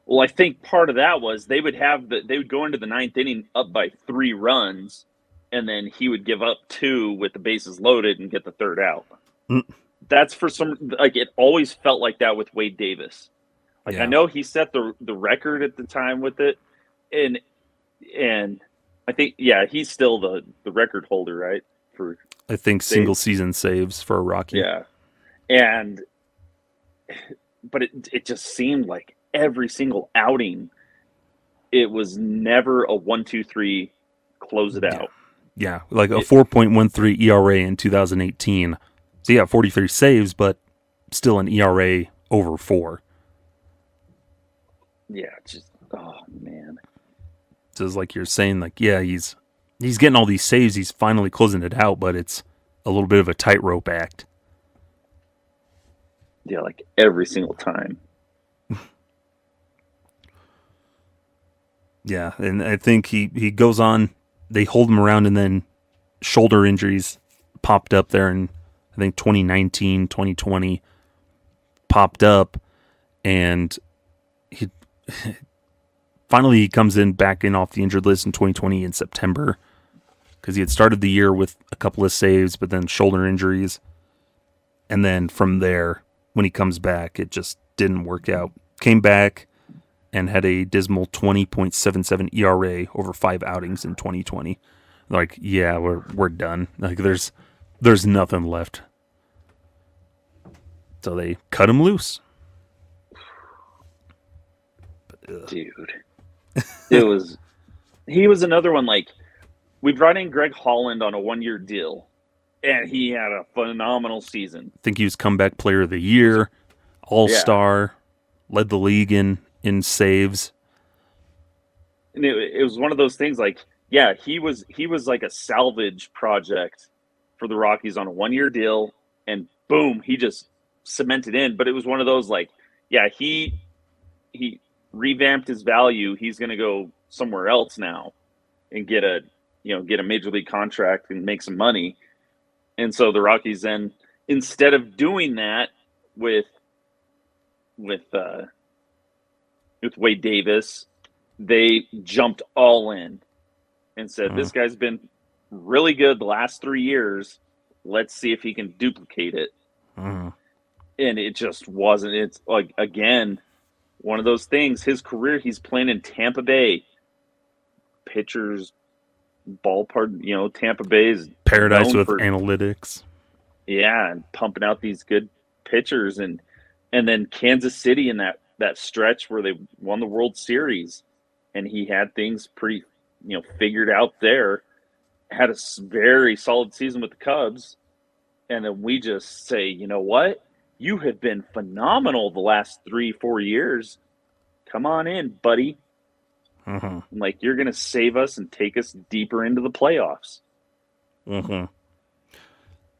Well, 0.07 0.21
I 0.21 0.29
think 0.29 0.63
part 0.63 0.91
of 0.91 0.97
that 0.97 1.21
was 1.21 1.47
they 1.47 1.61
would 1.61 1.75
have 1.75 2.09
the 2.09 2.21
they 2.25 2.39
would 2.39 2.49
go 2.49 2.65
into 2.65 2.79
the 2.79 2.87
ninth 2.87 3.17
inning 3.17 3.49
up 3.55 3.73
by 3.73 3.91
three 4.07 4.33
runs, 4.33 5.05
and 5.51 5.69
then 5.69 5.87
he 5.87 6.09
would 6.09 6.25
give 6.25 6.43
up 6.43 6.59
two 6.69 7.13
with 7.13 7.33
the 7.33 7.39
bases 7.39 7.81
loaded 7.81 8.19
and 8.19 8.31
get 8.31 8.45
the 8.45 8.53
third 8.53 8.79
out. 8.79 9.07
Mm. 9.49 9.65
That's 10.11 10.35
for 10.35 10.49
some 10.51 10.77
like 10.99 11.17
it 11.17 11.29
always 11.37 11.73
felt 11.73 12.01
like 12.01 12.19
that 12.19 12.37
with 12.37 12.53
Wade 12.55 12.77
Davis. 12.77 13.31
Like 13.87 13.95
Yeah. 13.95 14.03
I 14.03 14.07
know 14.07 14.27
he 14.27 14.43
set 14.43 14.73
the 14.73 14.93
the 15.01 15.15
record 15.15 15.63
at 15.63 15.77
the 15.77 15.85
time 15.85 16.21
with 16.21 16.39
it, 16.41 16.59
and 17.13 17.41
and 18.19 18.61
I 19.09 19.13
think 19.13 19.35
yeah 19.39 19.65
he's 19.67 19.89
still 19.91 20.19
the 20.21 20.43
the 20.65 20.73
record 20.73 21.07
holder 21.09 21.37
right 21.37 21.63
for 21.95 22.19
I 22.49 22.57
think 22.57 22.83
single 22.83 23.15
season 23.15 23.53
saves 23.53 24.03
for 24.03 24.17
a 24.17 24.21
Rocky. 24.21 24.59
yeah, 24.59 24.83
and 25.49 26.03
but 27.71 27.83
it 27.85 28.09
it 28.13 28.27
just 28.27 28.45
seemed 28.55 28.87
like 28.87 29.15
every 29.33 29.69
single 29.69 30.11
outing, 30.17 30.71
it 31.73 31.89
was 31.91 32.19
never 32.19 32.83
a 32.85 32.95
one 32.95 33.25
two 33.25 33.45
three, 33.45 33.93
close 34.41 34.75
it 34.77 34.85
out. 34.85 35.11
Yeah, 35.57 35.83
like 35.91 36.11
a 36.11 36.19
It- 36.19 36.27
4.13 36.27 37.21
ERA 37.21 37.59
in 37.59 37.77
2018. 37.77 38.77
So 39.23 39.33
yeah, 39.33 39.45
43 39.45 39.89
saves, 39.89 40.35
but 40.35 40.59
still 41.13 41.39
an 41.39 41.49
ERA 41.49 42.05
over 42.31 42.57
four. 42.57 43.03
Yeah, 45.09 45.27
just 45.45 45.67
oh 45.97 46.21
man, 46.41 46.79
So 47.75 47.85
it's 47.85 47.97
like 47.97 48.15
you're 48.15 48.25
saying, 48.25 48.61
like 48.61 48.81
yeah, 48.81 49.01
he's 49.01 49.35
he's 49.81 49.99
getting 49.99 50.17
all 50.17 50.27
these 50.27 50.45
saves, 50.45 50.75
he's 50.77 50.93
finally 50.93 51.31
closing 51.31 51.63
it 51.63 51.75
out, 51.75 51.99
but 51.99 52.15
it's 52.15 52.43
a 52.87 52.91
little 52.91 53.09
bit 53.09 53.19
of 53.19 53.29
a 53.29 53.35
tightrope 53.35 53.89
act. 53.89 54.25
yeah, 56.47 56.61
like 56.61 56.83
every 56.97 57.27
single 57.27 57.55
time. 57.55 57.99
Yeah, 62.05 62.33
and 62.39 62.63
I 62.63 62.77
think 62.77 63.07
he 63.07 63.31
he 63.35 63.51
goes 63.51 63.79
on. 63.79 64.11
They 64.51 64.65
hold 64.65 64.89
him 64.89 64.99
around, 64.99 65.27
and 65.27 65.37
then 65.37 65.65
shoulder 66.23 66.65
injuries 66.65 67.19
popped 67.63 67.93
up 67.93 68.09
there 68.09 68.31
in 68.31 68.49
I 68.93 68.97
think 68.97 69.17
2019, 69.17 70.09
2020 70.09 70.83
popped 71.89 72.23
up, 72.23 72.61
and 73.25 73.77
he 74.51 74.71
finally 76.29 76.59
he 76.59 76.69
comes 76.69 76.97
in 76.97 77.13
back 77.13 77.45
in 77.45 77.55
off 77.55 77.73
the 77.73 77.83
injured 77.83 78.07
list 78.07 78.27
in 78.27 78.33
2020 78.33 78.85
in 78.85 78.93
September 78.93 79.59
because 80.41 80.55
he 80.55 80.61
had 80.61 80.71
started 80.71 81.01
the 81.01 81.11
year 81.11 81.33
with 81.33 81.57
a 81.71 81.77
couple 81.77 82.05
of 82.05 82.13
saves, 82.13 82.57
but 82.57 82.71
then 82.71 82.87
shoulder 82.87 83.27
injuries, 83.27 83.81
and 84.89 85.05
then 85.05 85.29
from 85.29 85.59
there 85.59 86.03
when 86.33 86.45
he 86.45 86.51
comes 86.51 86.79
back, 86.79 87.19
it 87.19 87.31
just 87.31 87.59
didn't 87.77 88.05
work 88.05 88.29
out. 88.29 88.53
Came 88.81 89.01
back 89.01 89.47
and 90.13 90.29
had 90.29 90.45
a 90.45 90.65
dismal 90.65 91.07
20.77 91.07 92.29
ERA 92.33 92.87
over 92.95 93.13
five 93.13 93.43
outings 93.43 93.85
in 93.85 93.95
2020. 93.95 94.59
Like, 95.09 95.39
yeah, 95.41 95.79
we're 95.79 96.05
we're 96.15 96.29
done. 96.29 96.69
Like 96.79 96.99
there's 96.99 97.33
there's 97.81 98.07
nothing 98.07 98.45
left. 98.45 98.83
So 101.03 101.15
they 101.15 101.39
cut 101.51 101.71
him 101.71 101.83
loose. 101.83 102.21
dude. 105.47 105.93
It 106.91 107.07
was 107.07 107.39
he 108.07 108.27
was 108.27 108.43
another 108.43 108.73
one 108.73 108.87
like 108.87 109.09
we 109.81 109.93
brought 109.93 110.17
in 110.17 110.31
Greg 110.31 110.53
Holland 110.53 111.03
on 111.03 111.15
a 111.15 111.21
one 111.21 111.41
year 111.41 111.59
deal 111.59 112.09
and 112.63 112.89
he 112.89 113.11
had 113.11 113.33
a 113.33 113.45
phenomenal 113.55 114.21
season. 114.21 114.73
I 114.75 114.81
think 114.83 114.99
he 114.99 115.05
was 115.05 115.17
comeback 115.17 115.57
player 115.57 115.83
of 115.83 115.91
the 115.91 115.99
year, 115.99 116.51
all 117.07 117.29
star, 117.29 117.95
led 118.51 118.69
the 118.69 118.79
league 118.79 119.13
in 119.13 119.39
in 119.63 119.83
saves. 119.83 120.53
And 122.15 122.25
it, 122.25 122.37
it 122.55 122.65
was 122.65 122.79
one 122.79 122.93
of 122.93 122.99
those 122.99 123.17
things 123.17 123.39
like 123.39 123.65
yeah, 123.91 124.15
he 124.15 124.39
was 124.39 124.65
he 124.69 124.87
was 124.87 125.07
like 125.07 125.23
a 125.23 125.31
salvage 125.31 126.13
project 126.13 126.89
for 127.41 127.49
the 127.49 127.57
Rockies 127.57 127.97
on 127.97 128.07
a 128.07 128.11
one 128.11 128.33
year 128.33 128.51
deal, 128.51 128.95
and 129.27 129.49
boom, 129.67 130.01
he 130.05 130.17
just 130.17 130.47
cemented 130.85 131.35
in. 131.35 131.57
But 131.57 131.67
it 131.67 131.73
was 131.73 131.85
one 131.85 131.99
of 131.99 132.07
those 132.07 132.29
like, 132.29 132.51
yeah, 132.89 133.09
he 133.09 133.59
he 134.33 134.61
revamped 134.93 135.49
his 135.49 135.63
value. 135.63 136.15
He's 136.15 136.39
going 136.39 136.51
to 136.51 136.57
go 136.57 136.91
somewhere 137.09 137.49
else 137.49 137.79
now 137.79 138.13
and 138.71 138.87
get 138.87 139.03
a 139.03 139.21
you 139.65 139.75
know 139.75 139.83
get 139.83 139.99
a 139.99 140.05
major 140.05 140.31
league 140.31 140.47
contract 140.47 141.11
and 141.11 141.25
make 141.25 141.43
some 141.43 141.57
money. 141.57 141.97
And 142.79 142.95
so 142.95 143.11
the 143.11 143.21
Rockies 143.21 143.63
then 143.63 143.93
instead 144.29 144.75
of 144.75 144.97
doing 144.97 145.35
that 145.37 145.71
with 146.17 146.47
with 147.77 148.03
uh, 148.15 148.43
with 149.83 149.97
Wade 149.97 150.21
Davis, 150.21 150.87
they 151.39 151.87
jumped 152.03 152.43
all 152.55 152.91
in 152.93 153.21
and 153.97 154.11
said, 154.11 154.37
"This 154.37 154.53
guy's 154.53 154.77
been 154.77 155.01
really 155.51 155.95
good 155.95 156.19
the 156.19 156.25
last 156.25 156.61
three 156.61 156.83
years. 156.83 157.39
Let's 157.85 158.15
see 158.15 158.33
if 158.33 158.43
he 158.43 158.55
can 158.55 158.75
duplicate 158.79 159.35
it." 159.35 159.51
Mhm. 159.99 160.33
And 160.99 161.19
it 161.19 161.35
just 161.35 161.67
wasn't. 161.69 162.15
It's 162.15 162.41
like 162.47 162.73
again, 162.79 163.41
one 163.99 164.19
of 164.19 164.25
those 164.25 164.47
things. 164.47 164.83
His 164.83 165.01
career, 165.03 165.39
he's 165.39 165.59
playing 165.59 165.89
in 165.89 166.01
Tampa 166.03 166.43
Bay. 166.43 166.85
Pitchers, 168.05 168.73
ballpark. 169.65 170.25
You 170.25 170.35
know, 170.37 170.49
Tampa 170.49 170.85
Bay 170.85 171.09
is 171.11 171.29
Paradise 171.45 171.95
with 171.95 172.07
for- 172.07 172.19
analytics. 172.19 173.03
yeah, 173.67 174.11
and 174.11 174.31
pumping 174.33 174.65
out 174.65 174.81
these 174.81 175.03
good 175.03 175.29
pitchers 175.65 176.19
and 176.19 176.41
and 176.93 177.07
then 177.07 177.27
Kansas 177.27 177.75
City 177.77 178.09
in 178.09 178.17
that 178.17 178.41
that 178.59 178.77
stretch 178.77 179.31
where 179.31 179.43
they 179.43 179.53
won 179.81 180.01
the 180.01 180.07
World 180.07 180.37
Series 180.37 181.03
and 181.55 181.67
he 181.67 181.85
had 181.87 182.15
things 182.15 182.47
pretty 182.49 182.83
you 183.25 183.37
know 183.39 183.43
figured 183.59 183.89
out 183.91 184.15
there 184.21 184.63
had 185.31 185.51
a 185.51 185.57
very 185.81 186.37
solid 186.37 186.75
season 186.75 187.01
with 187.01 187.11
the 187.11 187.17
Cubs 187.17 187.77
and 188.51 188.65
then 188.65 188.83
we 188.83 189.01
just 189.01 189.47
say, 189.47 189.69
you 189.69 189.87
know 189.87 190.01
what? 190.01 190.45
You 190.77 190.99
have 190.99 191.21
been 191.21 191.45
phenomenal 191.55 192.31
the 192.31 192.41
last 192.41 192.81
3 192.89 193.13
4 193.13 193.41
years. 193.41 193.99
Come 194.71 194.87
on 194.87 195.07
in, 195.07 195.29
buddy. 195.43 195.79
hmm 196.65 196.99
Like 197.13 197.39
you're 197.43 197.55
going 197.55 197.67
to 197.67 197.73
save 197.73 198.17
us 198.17 198.39
and 198.39 198.51
take 198.51 198.77
us 198.77 198.93
deeper 199.09 199.45
into 199.45 199.61
the 199.61 199.71
playoffs. 199.71 200.41
hmm 201.27 201.65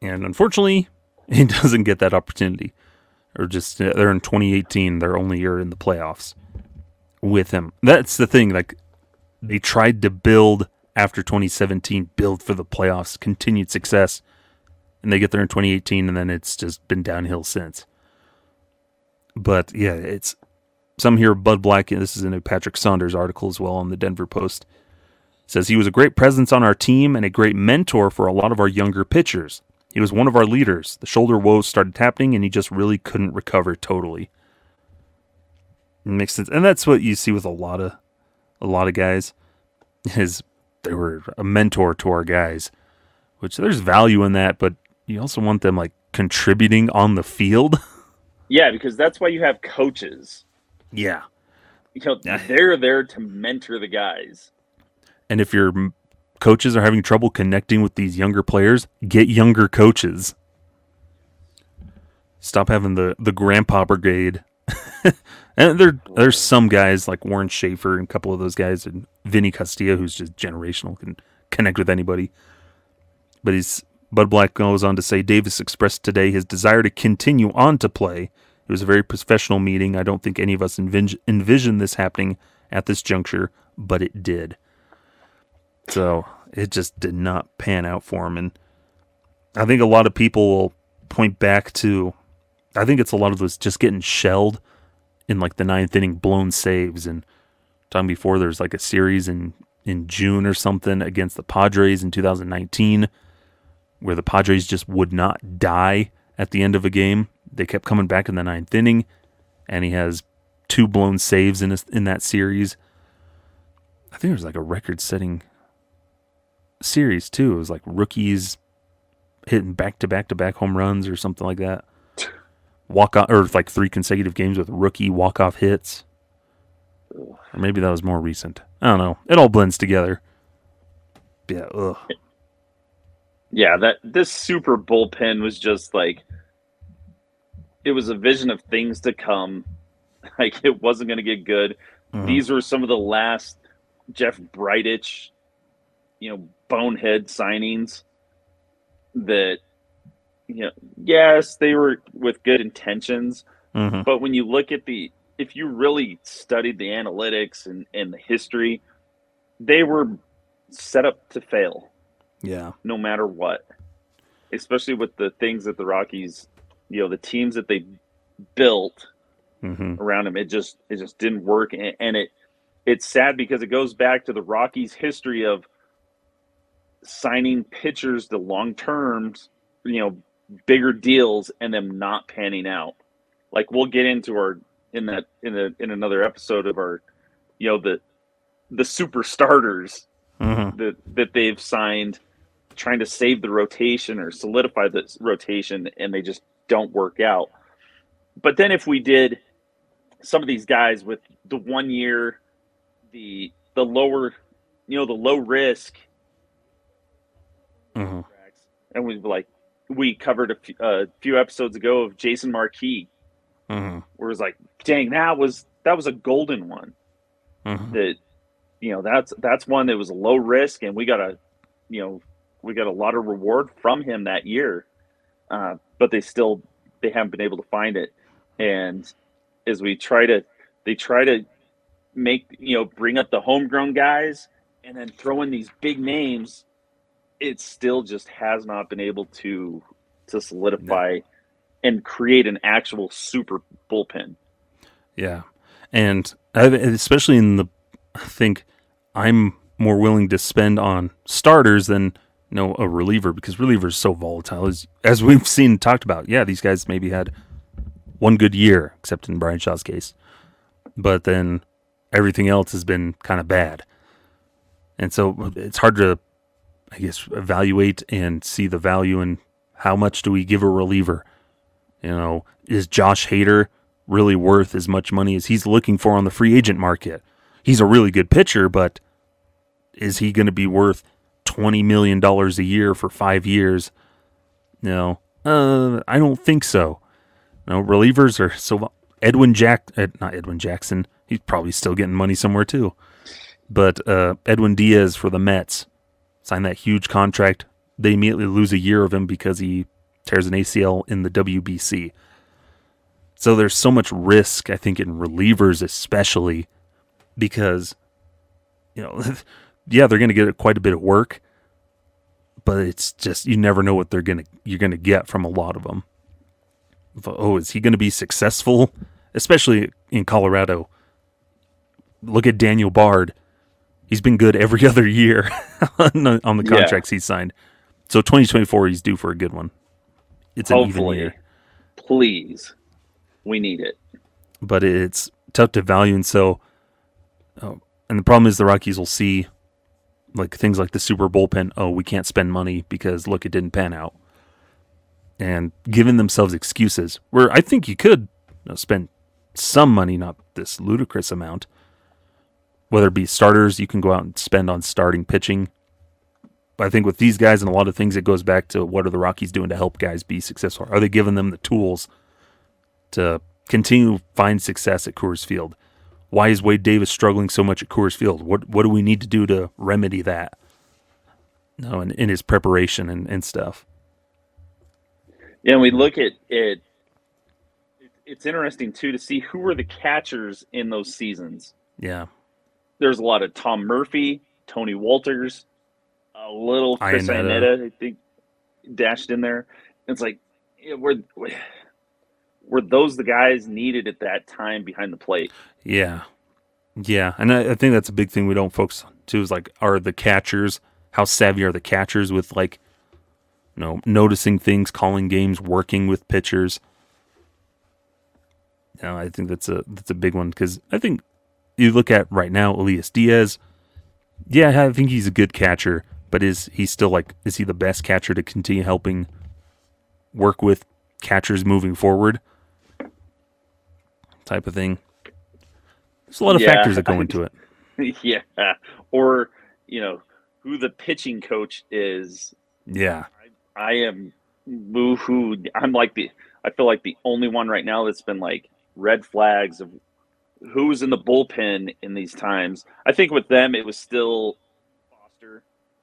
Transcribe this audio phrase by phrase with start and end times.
[0.01, 0.87] And unfortunately,
[1.27, 2.73] he doesn't get that opportunity.
[3.37, 6.33] Or just uh, they're in 2018, their only year in the playoffs
[7.21, 7.73] with him.
[7.83, 8.49] That's the thing.
[8.49, 8.75] Like
[9.41, 14.21] they tried to build after 2017, build for the playoffs, continued success,
[15.01, 17.85] and they get there in 2018, and then it's just been downhill since.
[19.35, 20.35] But yeah, it's
[20.97, 21.33] some here.
[21.33, 21.87] Bud Black.
[21.87, 24.65] This is in a Patrick Saunders article as well on the Denver Post
[25.51, 28.33] says he was a great presence on our team and a great mentor for a
[28.33, 29.61] lot of our younger pitchers.
[29.93, 30.97] He was one of our leaders.
[31.01, 34.29] The shoulder woes started happening and he just really couldn't recover totally.
[36.05, 36.47] It makes sense.
[36.47, 37.93] And that's what you see with a lot of
[38.61, 39.33] a lot of guys
[40.15, 40.41] is
[40.83, 42.71] they were a mentor to our guys,
[43.39, 44.73] which there's value in that, but
[45.05, 47.79] you also want them like contributing on the field.
[48.53, 50.43] Yeah, because that's why you have coaches.
[50.91, 51.21] yeah.
[51.93, 54.51] You know, they're there to mentor the guys.
[55.29, 55.71] And if your
[56.41, 60.35] coaches are having trouble connecting with these younger players, get younger coaches.
[62.41, 64.43] Stop having the the grandpa brigade.
[65.55, 69.07] and there there's some guys like Warren Schaeffer and a couple of those guys and
[69.25, 71.17] Vinny Castilla who's just generational can
[71.49, 72.31] connect with anybody.
[73.43, 77.51] But he's Bud Black goes on to say Davis expressed today his desire to continue
[77.53, 78.23] on to play.
[78.23, 79.95] It was a very professional meeting.
[79.95, 82.37] I don't think any of us envis- envisioned this happening
[82.71, 84.57] at this juncture, but it did.
[85.87, 88.37] So it just did not pan out for him.
[88.37, 88.51] And
[89.55, 90.73] I think a lot of people will
[91.09, 92.13] point back to,
[92.75, 94.59] I think it's a lot of those just getting shelled
[95.27, 97.07] in like the ninth inning blown saves.
[97.07, 97.25] And
[97.91, 102.09] time before there's like a series in, in June or something against the Padres in
[102.09, 103.07] 2019
[104.01, 107.29] where the Padres just would not die at the end of a game.
[107.51, 109.05] They kept coming back in the ninth inning,
[109.69, 110.23] and he has
[110.67, 112.75] two blown saves in his, in that series.
[114.11, 115.43] I think it was like a record-setting
[116.81, 117.53] series too.
[117.53, 118.57] It was like rookies
[119.47, 121.85] hitting back to back to back home runs or something like that.
[122.87, 125.57] Walk off or like three consecutive games with rookie walk off
[127.13, 127.29] hits.
[127.53, 128.61] Or maybe that was more recent.
[128.81, 129.17] I don't know.
[129.27, 130.21] It all blends together.
[131.49, 131.97] Yeah, ugh.
[133.51, 136.23] Yeah, that this super bullpen was just like
[137.83, 139.65] it was a vision of things to come.
[140.37, 141.77] Like it wasn't going to get good.
[142.13, 142.27] Mhm.
[142.27, 143.57] These were some of the last
[144.11, 145.29] Jeff Bridich,
[146.19, 148.03] you know, bonehead signings
[149.15, 149.57] that
[150.47, 150.71] you know,
[151.03, 154.05] yes, they were with good intentions, Mhm.
[154.05, 158.17] but when you look at the if you really studied the analytics and, and the
[158.17, 158.81] history,
[159.59, 160.07] they were
[160.69, 161.89] set up to fail
[162.41, 162.73] Yeah.
[162.83, 163.65] no matter what.
[164.53, 166.47] Especially with the things that the Rockies,
[166.89, 167.85] you know, the teams that they
[168.55, 169.07] built
[169.61, 172.29] hmm around him, it just it just didn't work, and, and it
[172.85, 175.65] it's sad because it goes back to the Rockies' history of
[177.03, 179.49] signing pitchers to long terms,
[179.85, 180.17] you know,
[180.65, 182.95] bigger deals, and them not panning out.
[183.51, 184.59] Like we'll get into our
[184.93, 187.01] in that in the in another episode of our,
[187.59, 187.99] you know, the
[188.71, 190.07] the super starters
[190.39, 192.19] hmm that that they've signed
[192.75, 197.51] trying to save the rotation or solidify the rotation and they just don't work out.
[198.41, 199.39] But then if we did
[200.21, 202.39] some of these guys with the one year
[203.11, 204.33] the the lower
[204.87, 205.97] you know the low risk
[207.95, 208.21] hmm
[208.93, 209.47] and we like
[209.89, 213.09] we covered a few, a few episodes ago of Jason Marquis
[213.71, 216.93] hmm where it was like dang that was that was a golden one.
[217.65, 218.15] Hmm that
[218.79, 221.37] you know that's that's one that was a low risk, and we got a
[221.89, 222.21] you know
[222.61, 224.85] we got a lot of reward from him that year,
[225.49, 226.61] uh, but they still
[227.01, 228.11] they haven't been able to find it,
[228.59, 229.11] and
[229.65, 230.43] as we try to
[230.85, 231.45] they try to
[232.13, 234.47] make you know bring up the homegrown guys
[234.83, 236.65] and then throw in these big names
[237.39, 239.81] it still just has not been able to
[240.27, 241.21] to solidify no.
[241.83, 244.35] And create an actual super bullpen
[245.15, 245.41] yeah
[245.91, 247.65] and especially in the
[248.15, 248.63] i think
[249.15, 252.13] i'm more willing to spend on starters than
[252.49, 256.29] you know a reliever because reliever is so volatile as as we've seen talked about
[256.29, 257.31] yeah these guys maybe had
[258.19, 260.13] one good year except in Bryan shaw's case
[260.95, 261.63] but then
[262.11, 263.83] everything else has been kind of bad.
[264.97, 266.19] And so it's hard to,
[266.91, 269.39] I guess, evaluate and see the value in
[269.75, 271.25] how much do we give a reliever.
[272.01, 273.67] You know, is Josh Hader
[274.07, 277.21] really worth as much money as he's looking for on the free agent market?
[277.63, 278.99] He's a really good pitcher, but
[279.93, 281.03] is he going to be worth
[281.45, 283.91] twenty million dollars a year for five years?
[284.81, 286.99] No, uh, I don't think so.
[287.67, 288.91] No, relievers are so
[289.21, 291.05] Edwin Jack, uh, not Edwin Jackson.
[291.27, 292.93] He's probably still getting money somewhere too.
[293.69, 295.85] But uh, Edwin Diaz for the Mets
[296.41, 297.65] signed that huge contract.
[297.97, 299.85] They immediately lose a year of him because he
[300.25, 302.11] tears an ACL in the WBC.
[303.35, 306.67] So there's so much risk, I think, in relievers, especially
[307.37, 307.95] because,
[308.93, 309.21] you know,
[309.87, 311.41] yeah, they're going to get quite a bit of work,
[312.65, 315.75] but it's just you never know what they're gonna you're gonna get from a lot
[315.75, 316.03] of them.
[317.25, 318.93] Oh, is he going to be successful
[319.33, 320.89] especially in Colorado.
[322.21, 323.33] Look at Daniel Bard.
[324.05, 325.49] He's been good every other year
[325.99, 327.15] on, the, on the contracts yeah.
[327.15, 327.53] he's signed.
[328.09, 329.71] So 2024, he's due for a good one.
[330.55, 331.17] It's an Hopefully.
[331.17, 331.35] even year.
[331.95, 332.73] Please.
[333.43, 333.97] We need it.
[334.61, 336.13] But it's tough to value.
[336.13, 336.59] And so,
[337.61, 339.47] oh, and the problem is the Rockies will see
[340.33, 341.71] like things like the super bullpen.
[341.77, 344.15] Oh, we can't spend money because look, it didn't pan out.
[345.39, 349.09] And giving themselves excuses where I think you could you know, spend
[349.55, 351.65] some money, not this ludicrous amount.
[352.89, 355.69] Whether it be starters, you can go out and spend on starting pitching.
[356.81, 359.05] I think with these guys and a lot of things, it goes back to what
[359.05, 360.87] are the Rockies doing to help guys be successful?
[360.89, 362.07] Are they giving them the tools
[363.11, 365.75] to continue find success at Coors Field?
[366.29, 368.41] Why is Wade Davis struggling so much at Coors Field?
[368.41, 370.57] What what do we need to do to remedy that?
[371.77, 373.85] No, in, in his preparation and, and stuff.
[375.63, 376.81] Yeah, and we look at it
[378.31, 381.73] it's interesting too to see who were the catchers in those seasons.
[381.99, 382.27] Yeah.
[382.99, 385.65] There's a lot of Tom Murphy, Tony Wolters,
[386.43, 388.17] a little Chris Iannetta, I think,
[388.95, 389.65] dashed in there.
[390.07, 390.39] It's like,
[390.81, 391.15] yeah, were
[392.67, 395.51] were those the guys needed at that time behind the plate?
[395.83, 396.21] Yeah,
[396.95, 399.41] yeah, and I, I think that's a big thing we don't focus on too.
[399.41, 400.79] Is like, are the catchers
[401.11, 402.79] how savvy are the catchers with like,
[403.75, 406.79] you know, noticing things, calling games, working with pitchers?
[408.97, 411.21] You know, I think that's a that's a big one because I think
[411.77, 413.59] you look at right now Elias Diaz.
[414.47, 417.73] Yeah, I think he's a good catcher, but is he still like is he the
[417.73, 419.27] best catcher to continue helping
[420.33, 420.85] work with
[421.21, 422.39] catchers moving forward?
[424.45, 424.97] Type of thing.
[426.25, 427.51] There's a lot of yeah, factors that go into it.
[428.23, 428.41] Yeah,
[429.11, 429.51] or
[429.85, 430.23] you know
[430.61, 432.55] who the pitching coach is.
[432.87, 433.25] Yeah,
[433.75, 434.33] I, I am
[434.65, 436.31] who I'm like the
[436.63, 439.91] I feel like the only one right now that's been like red flags of
[440.73, 442.85] who's in the bullpen in these times.
[443.05, 444.57] I think with them it was still.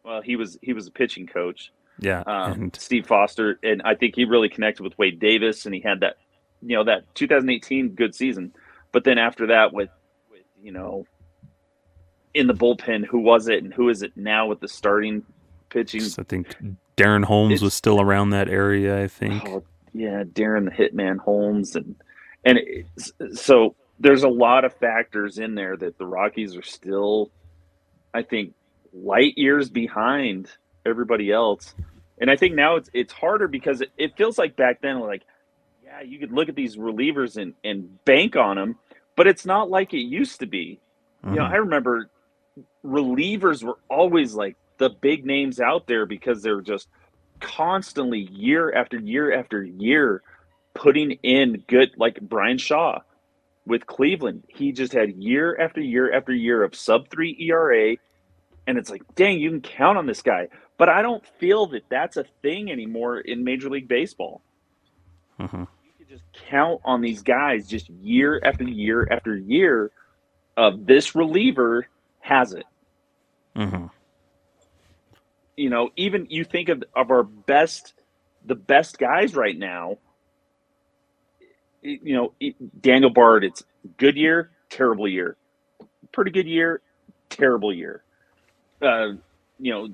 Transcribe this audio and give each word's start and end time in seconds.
Well, 0.08 0.22
he 0.22 0.36
was 0.36 0.56
he 0.62 0.72
was 0.72 0.86
a 0.86 0.90
pitching 0.90 1.26
coach. 1.26 1.70
Yeah, 1.98 2.22
um, 2.26 2.52
and... 2.52 2.76
Steve 2.76 3.06
Foster, 3.06 3.58
and 3.62 3.82
I 3.84 3.94
think 3.94 4.14
he 4.16 4.24
really 4.24 4.48
connected 4.48 4.82
with 4.82 4.96
Wade 4.96 5.20
Davis, 5.20 5.66
and 5.66 5.74
he 5.74 5.82
had 5.82 6.00
that 6.00 6.16
you 6.62 6.76
know 6.76 6.84
that 6.84 7.14
2018 7.14 7.90
good 7.90 8.14
season. 8.14 8.54
But 8.90 9.04
then 9.04 9.18
after 9.18 9.48
that, 9.48 9.74
with 9.74 9.90
with 10.30 10.44
you 10.62 10.72
know 10.72 11.06
in 12.32 12.46
the 12.46 12.54
bullpen, 12.54 13.04
who 13.04 13.18
was 13.18 13.48
it, 13.48 13.62
and 13.62 13.74
who 13.74 13.90
is 13.90 14.02
it 14.02 14.16
now 14.16 14.46
with 14.46 14.60
the 14.60 14.68
starting 14.68 15.26
pitching? 15.68 16.00
I 16.18 16.22
think 16.22 16.56
Darren 16.96 17.24
Holmes 17.24 17.54
it's, 17.54 17.62
was 17.62 17.74
still 17.74 18.00
around 18.00 18.30
that 18.30 18.48
area. 18.48 19.02
I 19.02 19.08
think. 19.08 19.46
Oh, 19.46 19.62
yeah, 19.92 20.22
Darren 20.24 20.64
the 20.64 20.70
Hitman 20.70 21.18
Holmes, 21.18 21.76
and 21.76 21.96
and 22.46 22.60
so 23.34 23.74
there's 24.00 24.22
a 24.22 24.28
lot 24.28 24.64
of 24.64 24.72
factors 24.72 25.36
in 25.36 25.54
there 25.54 25.76
that 25.76 25.98
the 25.98 26.06
Rockies 26.06 26.56
are 26.56 26.62
still, 26.62 27.30
I 28.14 28.22
think, 28.22 28.54
light 28.92 29.36
years 29.36 29.70
behind 29.70 30.50
everybody 30.86 31.30
else. 31.30 31.74
And 32.20 32.30
I 32.30 32.36
think 32.36 32.54
now 32.54 32.76
it's 32.76 32.90
it's 32.92 33.12
harder 33.12 33.48
because 33.48 33.80
it, 33.80 33.90
it 33.96 34.16
feels 34.16 34.38
like 34.38 34.56
back 34.56 34.80
then, 34.80 35.00
like, 35.00 35.22
yeah, 35.84 36.02
you 36.02 36.18
could 36.18 36.32
look 36.32 36.48
at 36.48 36.56
these 36.56 36.76
relievers 36.76 37.36
and, 37.40 37.54
and 37.64 38.04
bank 38.04 38.36
on 38.36 38.56
them, 38.56 38.76
but 39.16 39.26
it's 39.26 39.46
not 39.46 39.70
like 39.70 39.94
it 39.94 39.98
used 39.98 40.40
to 40.40 40.46
be. 40.46 40.80
Mm-hmm. 41.24 41.34
You 41.34 41.40
know, 41.40 41.44
mm-hmm. 41.44 41.54
I 41.54 41.58
remember 41.58 42.10
relievers 42.84 43.62
were 43.62 43.78
always 43.88 44.34
like 44.34 44.56
the 44.78 44.90
big 44.90 45.24
names 45.24 45.60
out 45.60 45.86
there 45.86 46.06
because 46.06 46.42
they're 46.42 46.60
just 46.60 46.88
constantly 47.40 48.20
year 48.32 48.72
after 48.72 48.98
year 48.98 49.32
after 49.32 49.62
year 49.62 50.22
putting 50.74 51.12
in 51.22 51.62
good 51.66 51.90
like 51.96 52.20
Bryan 52.20 52.58
Shaw 52.58 53.00
with 53.66 53.86
Cleveland. 53.86 54.44
He 54.48 54.72
just 54.72 54.92
had 54.92 55.16
year 55.16 55.58
after 55.60 55.80
year 55.80 56.12
after 56.12 56.32
year 56.32 56.62
of 56.62 56.74
sub 56.74 57.08
3 57.10 57.36
ERA 57.40 57.96
and 58.68 58.76
it's 58.76 58.90
like, 58.90 59.02
"Dang, 59.14 59.40
you 59.40 59.50
can 59.50 59.62
count 59.62 59.96
on 59.96 60.06
this 60.06 60.22
guy." 60.22 60.48
But 60.76 60.88
I 60.88 61.02
don't 61.02 61.26
feel 61.40 61.66
that 61.68 61.84
that's 61.88 62.16
a 62.16 62.24
thing 62.42 62.70
anymore 62.70 63.18
in 63.18 63.42
Major 63.42 63.70
League 63.70 63.88
Baseball. 63.88 64.42
Mm-hmm. 65.40 65.60
You 65.60 65.66
can 65.98 66.08
just 66.08 66.22
count 66.48 66.80
on 66.84 67.00
these 67.00 67.22
guys 67.22 67.66
just 67.66 67.88
year 67.88 68.40
after 68.44 68.64
year 68.64 69.08
after 69.10 69.34
year 69.36 69.90
of 70.56 70.86
this 70.86 71.14
reliever 71.14 71.88
has 72.20 72.52
it. 72.52 72.66
Mm-hmm. 73.56 73.86
You 75.56 75.70
know, 75.70 75.90
even 75.96 76.26
you 76.28 76.44
think 76.44 76.68
of 76.68 76.84
of 76.94 77.10
our 77.10 77.22
best, 77.24 77.94
the 78.44 78.54
best 78.54 78.98
guys 78.98 79.34
right 79.34 79.58
now. 79.58 79.98
You 81.80 82.34
know, 82.40 82.52
Daniel 82.80 83.10
Bard. 83.10 83.44
It's 83.44 83.64
good 83.96 84.16
year, 84.16 84.50
terrible 84.68 85.08
year, 85.08 85.36
pretty 86.12 86.32
good 86.32 86.46
year, 86.46 86.82
terrible 87.30 87.72
year. 87.72 88.04
Uh, 88.80 89.12
you 89.58 89.72
know, 89.72 89.88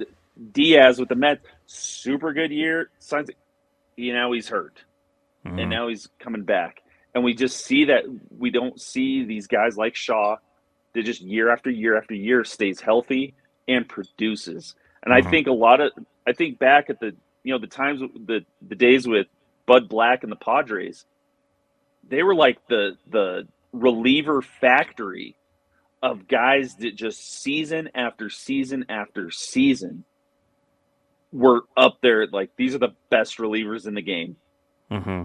Diaz 0.52 0.98
with 0.98 1.08
the 1.08 1.14
Mets, 1.14 1.44
super 1.66 2.32
good 2.32 2.50
year. 2.50 2.90
Signs, 2.98 3.30
you 3.96 4.12
know, 4.12 4.32
he's 4.32 4.48
hurt, 4.48 4.84
Mm-hmm. 5.46 5.58
and 5.58 5.70
now 5.70 5.88
he's 5.88 6.08
coming 6.18 6.42
back. 6.44 6.82
And 7.14 7.22
we 7.22 7.34
just 7.34 7.64
see 7.64 7.84
that 7.86 8.04
we 8.30 8.50
don't 8.50 8.80
see 8.80 9.24
these 9.24 9.46
guys 9.46 9.76
like 9.76 9.94
Shaw 9.94 10.36
that 10.94 11.02
just 11.04 11.20
year 11.20 11.50
after 11.50 11.70
year 11.70 11.96
after 11.98 12.14
year 12.14 12.44
stays 12.44 12.80
healthy 12.80 13.34
and 13.68 13.88
produces. 13.88 14.74
And 15.04 15.12
I 15.14 15.20
Mhm. 15.20 15.30
think 15.30 15.46
a 15.46 15.52
lot 15.52 15.80
of 15.80 15.92
I 16.26 16.32
think 16.32 16.58
back 16.58 16.90
at 16.90 16.98
the 17.00 17.14
you 17.44 17.52
know 17.52 17.58
the 17.58 17.66
times 17.66 18.00
the 18.26 18.44
the 18.66 18.74
days 18.74 19.06
with 19.06 19.26
Bud 19.66 19.88
Black 19.88 20.22
and 20.22 20.32
the 20.32 20.36
Padres, 20.36 21.04
they 22.08 22.22
were 22.22 22.34
like 22.34 22.58
the 22.68 22.96
the 23.06 23.46
reliever 23.72 24.42
factory 24.42 25.36
of 26.04 26.28
guys 26.28 26.76
that 26.76 26.94
just 26.94 27.42
season 27.42 27.88
after 27.94 28.28
season 28.28 28.84
after 28.90 29.30
season 29.30 30.04
were 31.32 31.62
up 31.76 31.98
there 32.02 32.26
like 32.28 32.50
these 32.56 32.74
are 32.74 32.78
the 32.78 32.94
best 33.10 33.38
relievers 33.38 33.86
in 33.86 33.94
the 33.94 34.02
game 34.02 34.36
Mm-hmm. 34.90 35.22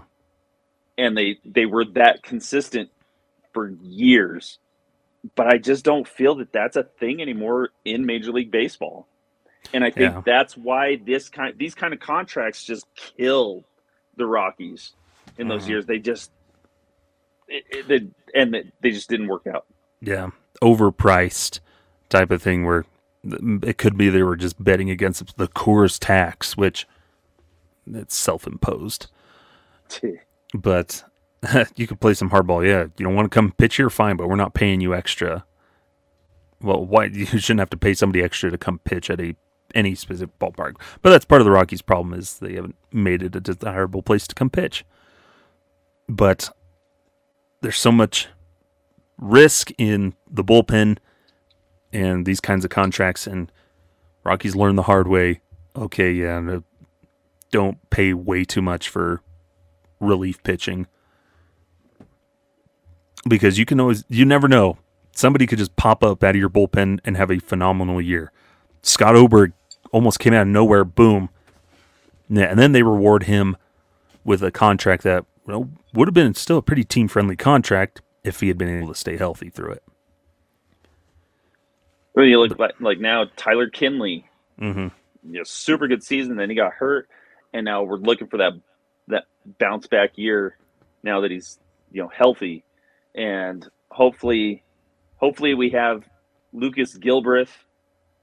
and 0.98 1.18
they 1.18 1.38
they 1.46 1.66
were 1.66 1.84
that 1.96 2.24
consistent 2.24 2.90
for 3.54 3.70
years 3.84 4.58
but 5.36 5.48
i 5.48 5.58
just 5.58 5.84
don't 5.84 6.08
feel 6.08 6.36
that 6.36 6.54
that's 6.54 6.78
a 6.78 6.84
thing 6.84 7.22
anymore 7.22 7.70
in 7.84 8.06
major 8.06 8.32
league 8.32 8.52
baseball 8.52 9.06
and 9.74 9.84
i 9.84 9.92
think 9.92 10.14
Yeah. 10.14 10.22
that's 10.26 10.56
why 10.56 10.96
this 11.06 11.28
kind 11.30 11.54
these 11.58 11.76
kind 11.76 11.94
of 11.94 12.00
contracts 12.00 12.64
just 12.64 12.86
kill 12.96 13.66
the 14.16 14.26
rockies 14.26 14.94
in 15.38 15.48
those 15.50 15.66
Mhm. 15.66 15.70
years 15.70 15.86
they 15.86 16.00
just 16.00 16.32
it, 17.50 17.64
it, 17.70 17.88
they- 17.90 18.40
and 18.40 18.54
they- 18.54 18.72
they 18.82 18.92
just 18.92 19.10
didn't 19.10 19.28
work 19.28 19.46
out 19.46 19.66
Yeah, 20.02 20.30
overpriced 20.62 21.60
type 22.10 22.32
of 22.32 22.42
thing 22.42 22.66
where 22.66 22.86
it 23.24 23.78
could 23.78 23.98
be 23.98 24.10
they 24.10 24.24
were 24.24 24.36
just 24.36 24.64
betting 24.64 24.90
against 24.90 25.38
the 25.38 25.48
Coors 25.48 25.98
tax, 26.00 26.56
which 26.58 26.88
it's 27.88 28.16
self-imposed. 28.16 29.08
But 30.52 31.04
you 31.76 31.86
could 31.88 32.00
play 32.00 32.14
some 32.14 32.32
hardball. 32.32 32.66
Yeah, 32.66 32.86
you 32.98 33.06
don't 33.06 33.16
want 33.16 33.32
to 33.32 33.36
come 33.36 33.52
pitch 33.52 33.76
here, 33.76 33.90
fine, 33.90 34.16
but 34.16 34.28
we're 34.28 34.36
not 34.36 34.54
paying 34.54 34.82
you 34.82 34.96
extra. 34.96 35.46
Well, 36.62 36.86
why 36.86 37.06
you 37.14 37.26
shouldn't 37.26 37.60
have 37.60 37.70
to 37.70 37.78
pay 37.78 37.94
somebody 37.94 38.24
extra 38.24 38.50
to 38.52 38.58
come 38.58 38.80
pitch 38.80 39.10
at 39.10 39.22
a 39.22 39.36
any 39.76 39.94
specific 39.94 40.38
ballpark. 40.40 40.82
But 41.04 41.12
that's 41.12 41.26
part 41.26 41.42
of 41.42 41.46
the 41.46 41.52
Rockies' 41.52 41.84
problem 41.84 42.18
is 42.18 42.40
they 42.40 42.56
haven't 42.56 42.76
made 42.92 43.22
it 43.22 43.36
a 43.36 43.40
desirable 43.40 44.02
place 44.02 44.26
to 44.28 44.34
come 44.34 44.50
pitch. 44.50 44.84
But 46.08 46.50
there's 47.62 47.78
so 47.78 47.92
much 47.92 48.30
risk 49.20 49.72
in 49.78 50.16
the 50.30 50.44
bullpen 50.44 50.98
and 51.92 52.26
these 52.26 52.40
kinds 52.40 52.64
of 52.64 52.72
contracts, 52.72 53.28
and 53.28 53.52
Rockies 54.24 54.56
learn 54.56 54.76
the 54.76 54.84
hard 54.84 55.08
way. 55.08 55.42
Okay, 55.76 56.12
yeah, 56.12 56.60
don't 57.52 57.90
pay 57.90 58.14
way 58.14 58.44
too 58.44 58.62
much 58.62 58.90
for 58.90 59.22
relief 60.00 60.42
pitching. 60.44 60.88
Because 63.28 63.58
you 63.58 63.66
can 63.66 63.80
always 63.80 64.06
you 64.08 64.26
never 64.26 64.48
know. 64.48 64.78
Somebody 65.14 65.46
could 65.46 65.58
just 65.58 65.76
pop 65.76 66.04
up 66.04 66.24
out 66.24 66.36
of 66.36 66.40
your 66.40 66.50
bullpen 66.50 67.00
and 67.04 67.18
have 67.18 67.30
a 67.30 67.40
phenomenal 67.40 68.00
year. 68.02 68.32
Scott 68.82 69.16
oberg 69.16 69.52
almost 69.92 70.20
came 70.20 70.34
out 70.34 70.44
of 70.44 70.48
nowhere 70.48 70.86
boom. 70.86 71.30
Yeah, 72.30 72.46
and 72.46 72.58
then 72.58 72.72
they 72.72 72.84
reward 72.84 73.24
him 73.24 73.58
with 74.24 74.42
a 74.44 74.52
contract 74.52 75.04
that 75.04 75.26
well, 75.46 75.70
would 75.94 76.08
have 76.08 76.14
been 76.14 76.36
still 76.36 76.58
a 76.58 76.62
pretty 76.62 76.84
team 76.84 77.08
friendly 77.08 77.36
contract 77.36 78.02
if 78.24 78.40
he 78.40 78.48
had 78.48 78.58
been 78.58 78.70
able 78.70 78.88
to 78.88 79.00
stay 79.00 79.18
healthy 79.18 79.50
through 79.50 79.72
it 79.72 79.84
Well, 82.14 82.26
you 82.26 82.40
look 82.40 82.58
like, 82.60 82.80
like 82.82 83.00
now 83.00 83.26
Tyler 83.38 83.70
Kinley, 83.70 84.30
mm-hmm. 84.60 84.88
you 85.32 85.38
know, 85.40 85.44
super 85.44 85.88
good 85.88 86.04
season. 86.04 86.36
Then 86.36 86.50
he 86.50 86.56
got 86.56 86.74
hurt, 86.74 87.08
and 87.54 87.64
now 87.64 87.84
we're 87.84 87.98
looking 87.98 88.28
for 88.28 88.38
that 88.38 88.54
that 89.08 89.24
bounce 89.58 89.88
back 89.88 90.18
year. 90.18 90.58
Now 91.02 91.22
that 91.22 91.32
he's 91.32 91.60
you 91.92 92.02
know 92.02 92.10
healthy, 92.10 92.66
and 93.16 93.66
hopefully, 93.90 94.64
hopefully 95.16 95.54
we 95.54 95.70
have 95.70 96.04
Lucas 96.52 96.98
Gilbreath 96.98 97.56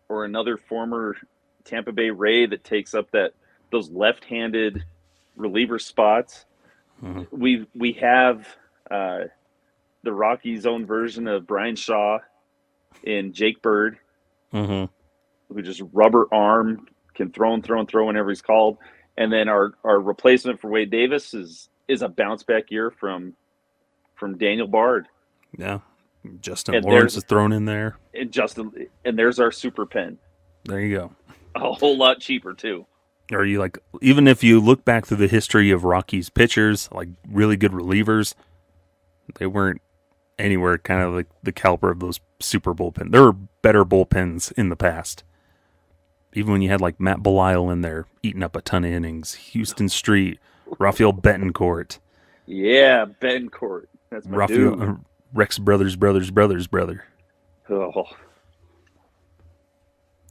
or 0.09 0.25
another 0.25 0.57
former 0.57 1.17
Tampa 1.65 1.93
Bay 1.93 2.11
Ray 2.11 2.47
that 2.47 2.65
takes 2.65 2.95
up 2.95 3.11
that 3.13 3.33
those 3.71 3.91
left-handed 3.91 4.85
reliever 5.37 5.79
spots. 5.79 6.45
Mhm. 7.03 7.27
We 7.31 7.67
we 7.75 7.93
have 7.95 8.47
uh, 8.91 9.25
the 10.07 10.13
Rockies' 10.15 10.65
own 10.65 10.87
version 10.87 11.29
of 11.29 11.47
Bryan 11.47 11.77
Shaw 11.77 12.19
and 13.07 13.35
Jake 13.35 13.61
Bird 13.61 13.99
Mm-hmm. 14.55 15.53
who 15.53 15.63
just 15.63 15.83
rubber 15.93 16.29
arm 16.33 16.87
can 17.15 17.31
throw 17.31 17.53
and 17.53 17.63
throw 17.63 17.81
and 17.81 17.89
throw 17.89 18.07
whenever 18.07 18.31
he's 18.31 18.41
called. 18.41 18.79
And 19.19 19.31
then 19.31 19.49
our 19.49 19.75
our 19.85 20.01
replacement 20.01 20.61
for 20.61 20.71
Wade 20.71 20.91
Davis 20.91 21.35
is 21.35 21.69
is 21.89 22.01
a 22.03 22.09
bounce 22.09 22.43
back 22.45 22.71
year 22.71 22.91
from 22.91 23.35
from 24.15 24.39
Daniel 24.39 24.67
Bard 24.67 25.09
yeah 25.59 25.79
justin 26.41 26.75
And 26.75 26.85
lawrence 26.85 27.17
is 27.17 27.25
thrown 27.25 27.53
in 27.53 27.67
there 27.67 27.99
and 28.15 28.33
Justin. 28.33 28.73
And 29.05 29.19
there's 29.19 29.39
our 29.39 29.53
super 29.53 29.85
pen, 29.87 30.19
there 30.65 30.81
you 30.81 30.97
go 30.97 31.13
a 31.57 31.73
whole 31.73 31.97
lot 31.97 32.21
cheaper 32.21 32.53
too. 32.55 32.87
Are 33.33 33.45
you 33.45 33.59
like 33.59 33.79
even 34.01 34.29
if 34.29 34.45
you 34.45 34.61
look 34.61 34.85
back 34.85 35.07
through 35.07 35.17
the 35.19 35.27
history 35.27 35.71
of 35.71 35.85
Rockies 35.85 36.31
pitchers, 36.31 36.89
like 36.93 37.09
really 37.29 37.57
good 37.57 37.73
relievers, 37.73 38.35
they 39.39 39.47
weren't 39.47 39.81
anywhere 40.39 40.79
kind 40.79 41.03
of 41.03 41.15
like 41.15 41.27
the 41.43 41.53
caliber 41.53 41.91
of 41.91 42.01
those 42.01 42.21
super 42.41 42.75
bullpen. 42.75 43.11
There 43.13 43.23
were 43.23 43.33
better 43.33 43.85
bullpens 43.85 44.53
in 44.53 44.69
the 44.69 44.77
past. 44.77 45.25
Even 46.35 46.53
when 46.53 46.63
you 46.63 46.69
had 46.69 46.81
like 46.83 47.01
Matt 47.01 47.23
Belisle 47.23 47.73
in 47.73 47.81
there 47.81 48.07
eating 48.23 48.43
up 48.43 48.55
a 48.57 48.61
ton 48.61 48.85
of 48.85 48.93
innings, 48.93 49.35
Houston 49.35 49.89
Street, 49.89 50.39
Rafael 50.79 51.13
Betancourt, 51.13 51.99
Yeah, 52.45 53.07
Betancourt. 53.07 53.87
That's 54.11 54.27
my 54.27 54.37
Rafael 54.37 54.77
dude. 54.77 54.89
uh, 54.89 54.95
Rex 55.33 55.59
Brothers, 55.59 55.97
Brothers, 55.97 56.31
Brothers, 56.31 56.67
brother. 56.67 57.05
Oh, 57.71 58.05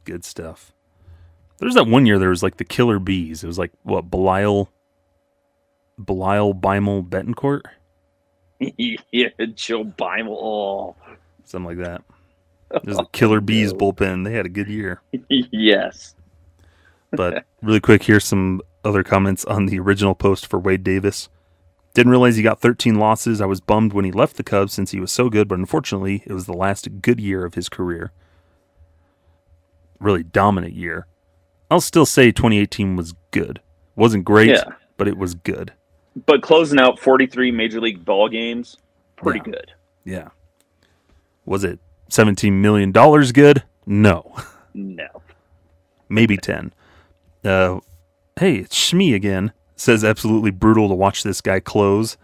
Good 0.04 0.24
stuff. 0.24 0.72
There's 1.58 1.74
that 1.76 1.88
one 1.88 2.06
year 2.06 2.20
there 2.20 2.30
was 2.30 2.44
like 2.44 2.58
the 2.58 2.64
killer 2.66 3.00
bees. 3.00 3.44
It 3.44 3.48
was 3.48 3.58
like 3.58 3.72
what 3.84 4.12
Belisle, 4.12 4.68
Belisle, 6.00 6.60
Beimel, 6.60 7.08
Betancourt. 7.08 7.62
yeah, 9.12 9.30
Joe 9.54 9.84
Beimel. 9.84 10.38
Oh, 10.40 10.96
something 11.44 11.78
like 11.78 11.86
that. 11.86 12.04
There's 12.84 12.98
the 12.98 13.06
Killer 13.12 13.42
Bees 13.42 13.74
bullpen. 13.74 14.24
They 14.26 14.34
had 14.34 14.46
a 14.46 14.50
good 14.50 14.68
year. 14.68 15.02
yes. 15.30 16.16
But 17.12 17.46
really 17.62 17.80
quick, 17.80 18.04
here's 18.04 18.26
some 18.26 18.62
other 18.84 19.04
comments 19.04 19.46
on 19.46 19.68
the 19.68 19.80
original 19.80 20.16
post 20.16 20.48
for 20.48 20.60
Wade 20.60 20.84
Davis. 20.84 21.30
Didn't 21.94 22.12
realize 22.12 22.36
he 22.36 22.44
got 22.44 22.60
13 22.60 22.96
losses. 22.96 23.40
I 23.40 23.46
was 23.46 23.62
bummed 23.62 23.94
when 23.94 24.04
he 24.04 24.12
left 24.12 24.36
the 24.36 24.44
Cubs 24.44 24.74
since 24.74 24.92
he 24.92 25.00
was 25.00 25.12
so 25.12 25.30
good, 25.30 25.48
but 25.48 25.60
unfortunately, 25.60 26.24
it 26.26 26.34
was 26.34 26.46
the 26.46 26.54
last 26.54 27.02
good 27.02 27.20
year 27.22 27.46
of 27.46 27.54
his 27.54 27.70
career. 27.70 28.12
Really 30.00 30.24
dominant 30.24 30.74
year. 30.74 31.08
I'll 31.72 31.80
still 31.82 32.06
say 32.06 32.32
2018 32.32 32.96
was 32.98 33.14
good. 33.32 33.62
Wasn't 33.96 34.26
great, 34.26 34.50
Yeah. 34.50 34.64
but 34.98 35.08
it 35.08 35.18
was 35.18 35.36
good. 35.36 35.72
But 36.26 36.42
closing 36.42 36.80
out 36.80 37.00
43 37.00 37.52
major 37.52 37.82
league 37.82 38.06
ball 38.06 38.30
games, 38.30 38.78
pretty 39.18 39.40
Yeah. 39.40 39.52
good. 39.52 39.72
Yeah. 40.06 40.30
Was 41.46 41.64
it 41.64 41.80
17 42.10 42.62
million 42.62 42.92
dollars 42.92 43.32
good? 43.32 43.64
No. 43.86 44.36
No. 44.74 45.08
maybe 46.10 46.38
10. 46.38 46.74
Uh, 47.44 47.80
hey, 48.40 48.58
it's 48.58 48.76
Shmi 48.78 49.14
again. 49.16 49.52
Says 49.76 50.04
absolutely 50.04 50.52
brutal 50.52 50.88
to 50.90 50.94
watch 50.96 51.24
this 51.24 51.42
guy 51.42 51.60
close. 51.60 52.18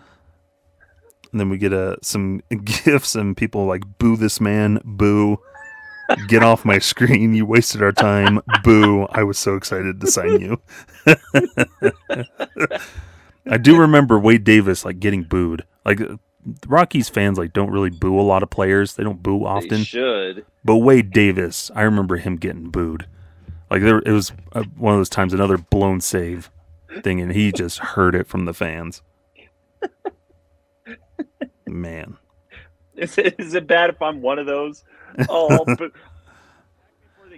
And 1.32 1.40
then 1.40 1.50
we 1.50 1.58
get 1.58 1.74
uh, 1.74 1.96
some 2.02 2.42
gifts 2.64 3.16
and 3.16 3.36
people 3.38 3.66
like, 3.66 3.84
boo 4.00 4.16
this 4.18 4.40
man, 4.42 4.80
boo. 4.84 5.40
Get 6.28 6.44
off 6.44 6.66
my 6.66 6.78
screen. 6.80 7.34
You 7.34 7.46
wasted 7.46 7.82
our 7.82 7.92
time. 7.94 8.42
Boo. 8.64 9.06
I 9.12 9.24
was 9.24 9.38
so 9.40 9.56
excited 9.56 10.02
to 10.02 10.08
sign 10.08 10.42
you. 10.42 10.62
I 13.50 13.58
do 13.58 13.78
remember 13.78 14.20
Wade 14.20 14.44
Davis 14.44 14.86
like 14.86 15.00
getting 15.00 15.24
booed. 15.24 15.66
Like 15.86 16.00
Rockies 16.68 17.10
fans 17.10 17.38
like 17.38 17.54
don't 17.54 17.72
really 17.72 17.90
boo 17.90 18.20
a 18.20 18.22
lot 18.22 18.44
of 18.44 18.50
players. 18.50 18.96
They 18.96 19.04
don't 19.04 19.22
boo 19.24 19.40
They 19.40 19.46
often. 19.46 19.84
should. 19.84 20.46
But 20.64 20.78
Wade 20.78 21.12
Davis, 21.12 21.72
I 21.76 21.82
remember 21.84 22.18
him 22.18 22.36
getting 22.36 22.70
booed. 22.70 23.08
Like 23.70 23.82
there, 23.82 24.00
it 24.00 24.12
was 24.12 24.32
uh, 24.54 24.64
one 24.78 24.94
of 24.94 25.00
those 25.00 25.10
times 25.10 25.34
another 25.34 25.58
blown 25.58 26.02
save 26.02 26.52
thing, 27.04 27.22
and 27.22 27.32
he 27.32 27.52
just 27.52 27.80
heard 27.80 28.16
it 28.16 28.28
from 28.28 28.46
the 28.46 28.54
fans. 28.54 29.02
Man, 31.68 32.18
Is 32.98 33.18
it, 33.18 33.36
is 33.40 33.54
it 33.54 33.66
bad 33.66 33.90
if 33.90 34.02
I'm 34.02 34.22
one 34.22 34.40
of 34.40 34.46
those? 34.46 34.84
Oh, 35.30 35.50
I'll 35.50 35.66
boo, 35.66 35.92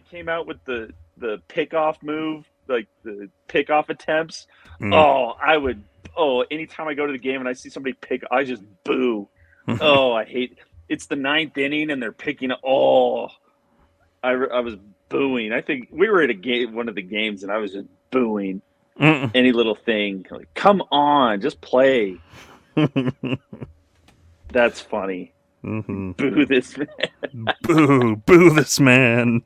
came 0.09 0.29
out 0.29 0.45
with 0.45 0.63
the 0.65 0.91
the 1.17 1.41
pick 1.47 1.73
off 1.73 2.01
move, 2.03 2.45
like 2.67 2.87
the 3.03 3.29
pick 3.47 3.69
off 3.69 3.89
attempts. 3.89 4.47
Mm. 4.79 4.93
Oh, 4.93 5.35
I 5.41 5.57
would. 5.57 5.83
Oh, 6.15 6.41
anytime 6.51 6.87
I 6.87 6.93
go 6.93 7.05
to 7.05 7.11
the 7.11 7.17
game 7.19 7.39
and 7.39 7.49
I 7.49 7.53
see 7.53 7.69
somebody 7.69 7.93
pick, 7.93 8.23
I 8.31 8.43
just 8.43 8.63
boo. 8.83 9.27
oh, 9.81 10.13
I 10.13 10.25
hate. 10.25 10.57
It's 10.89 11.05
the 11.07 11.15
ninth 11.15 11.57
inning 11.57 11.89
and 11.91 12.01
they're 12.01 12.11
picking. 12.11 12.51
Oh, 12.63 13.29
I, 14.21 14.31
I 14.31 14.59
was 14.59 14.75
booing. 15.09 15.51
I 15.53 15.61
think 15.61 15.89
we 15.91 16.09
were 16.09 16.21
at 16.21 16.29
a 16.29 16.33
game, 16.35 16.73
one 16.75 16.89
of 16.89 16.95
the 16.95 17.01
games, 17.01 17.43
and 17.43 17.51
I 17.51 17.57
was 17.57 17.71
just 17.73 17.87
booing 18.11 18.61
Mm. 18.99 19.31
any 19.33 19.51
little 19.51 19.73
thing. 19.73 20.23
Like, 20.29 20.53
come 20.53 20.83
on, 20.91 21.41
just 21.41 21.59
play. 21.61 22.19
That's 24.51 24.79
funny. 24.81 25.33
Mhm. 25.63 26.15
Boo 26.17 26.45
this 26.45 26.77
man. 26.77 27.47
boo, 27.63 28.15
boo 28.17 28.49
this 28.51 28.79
man. 28.79 29.41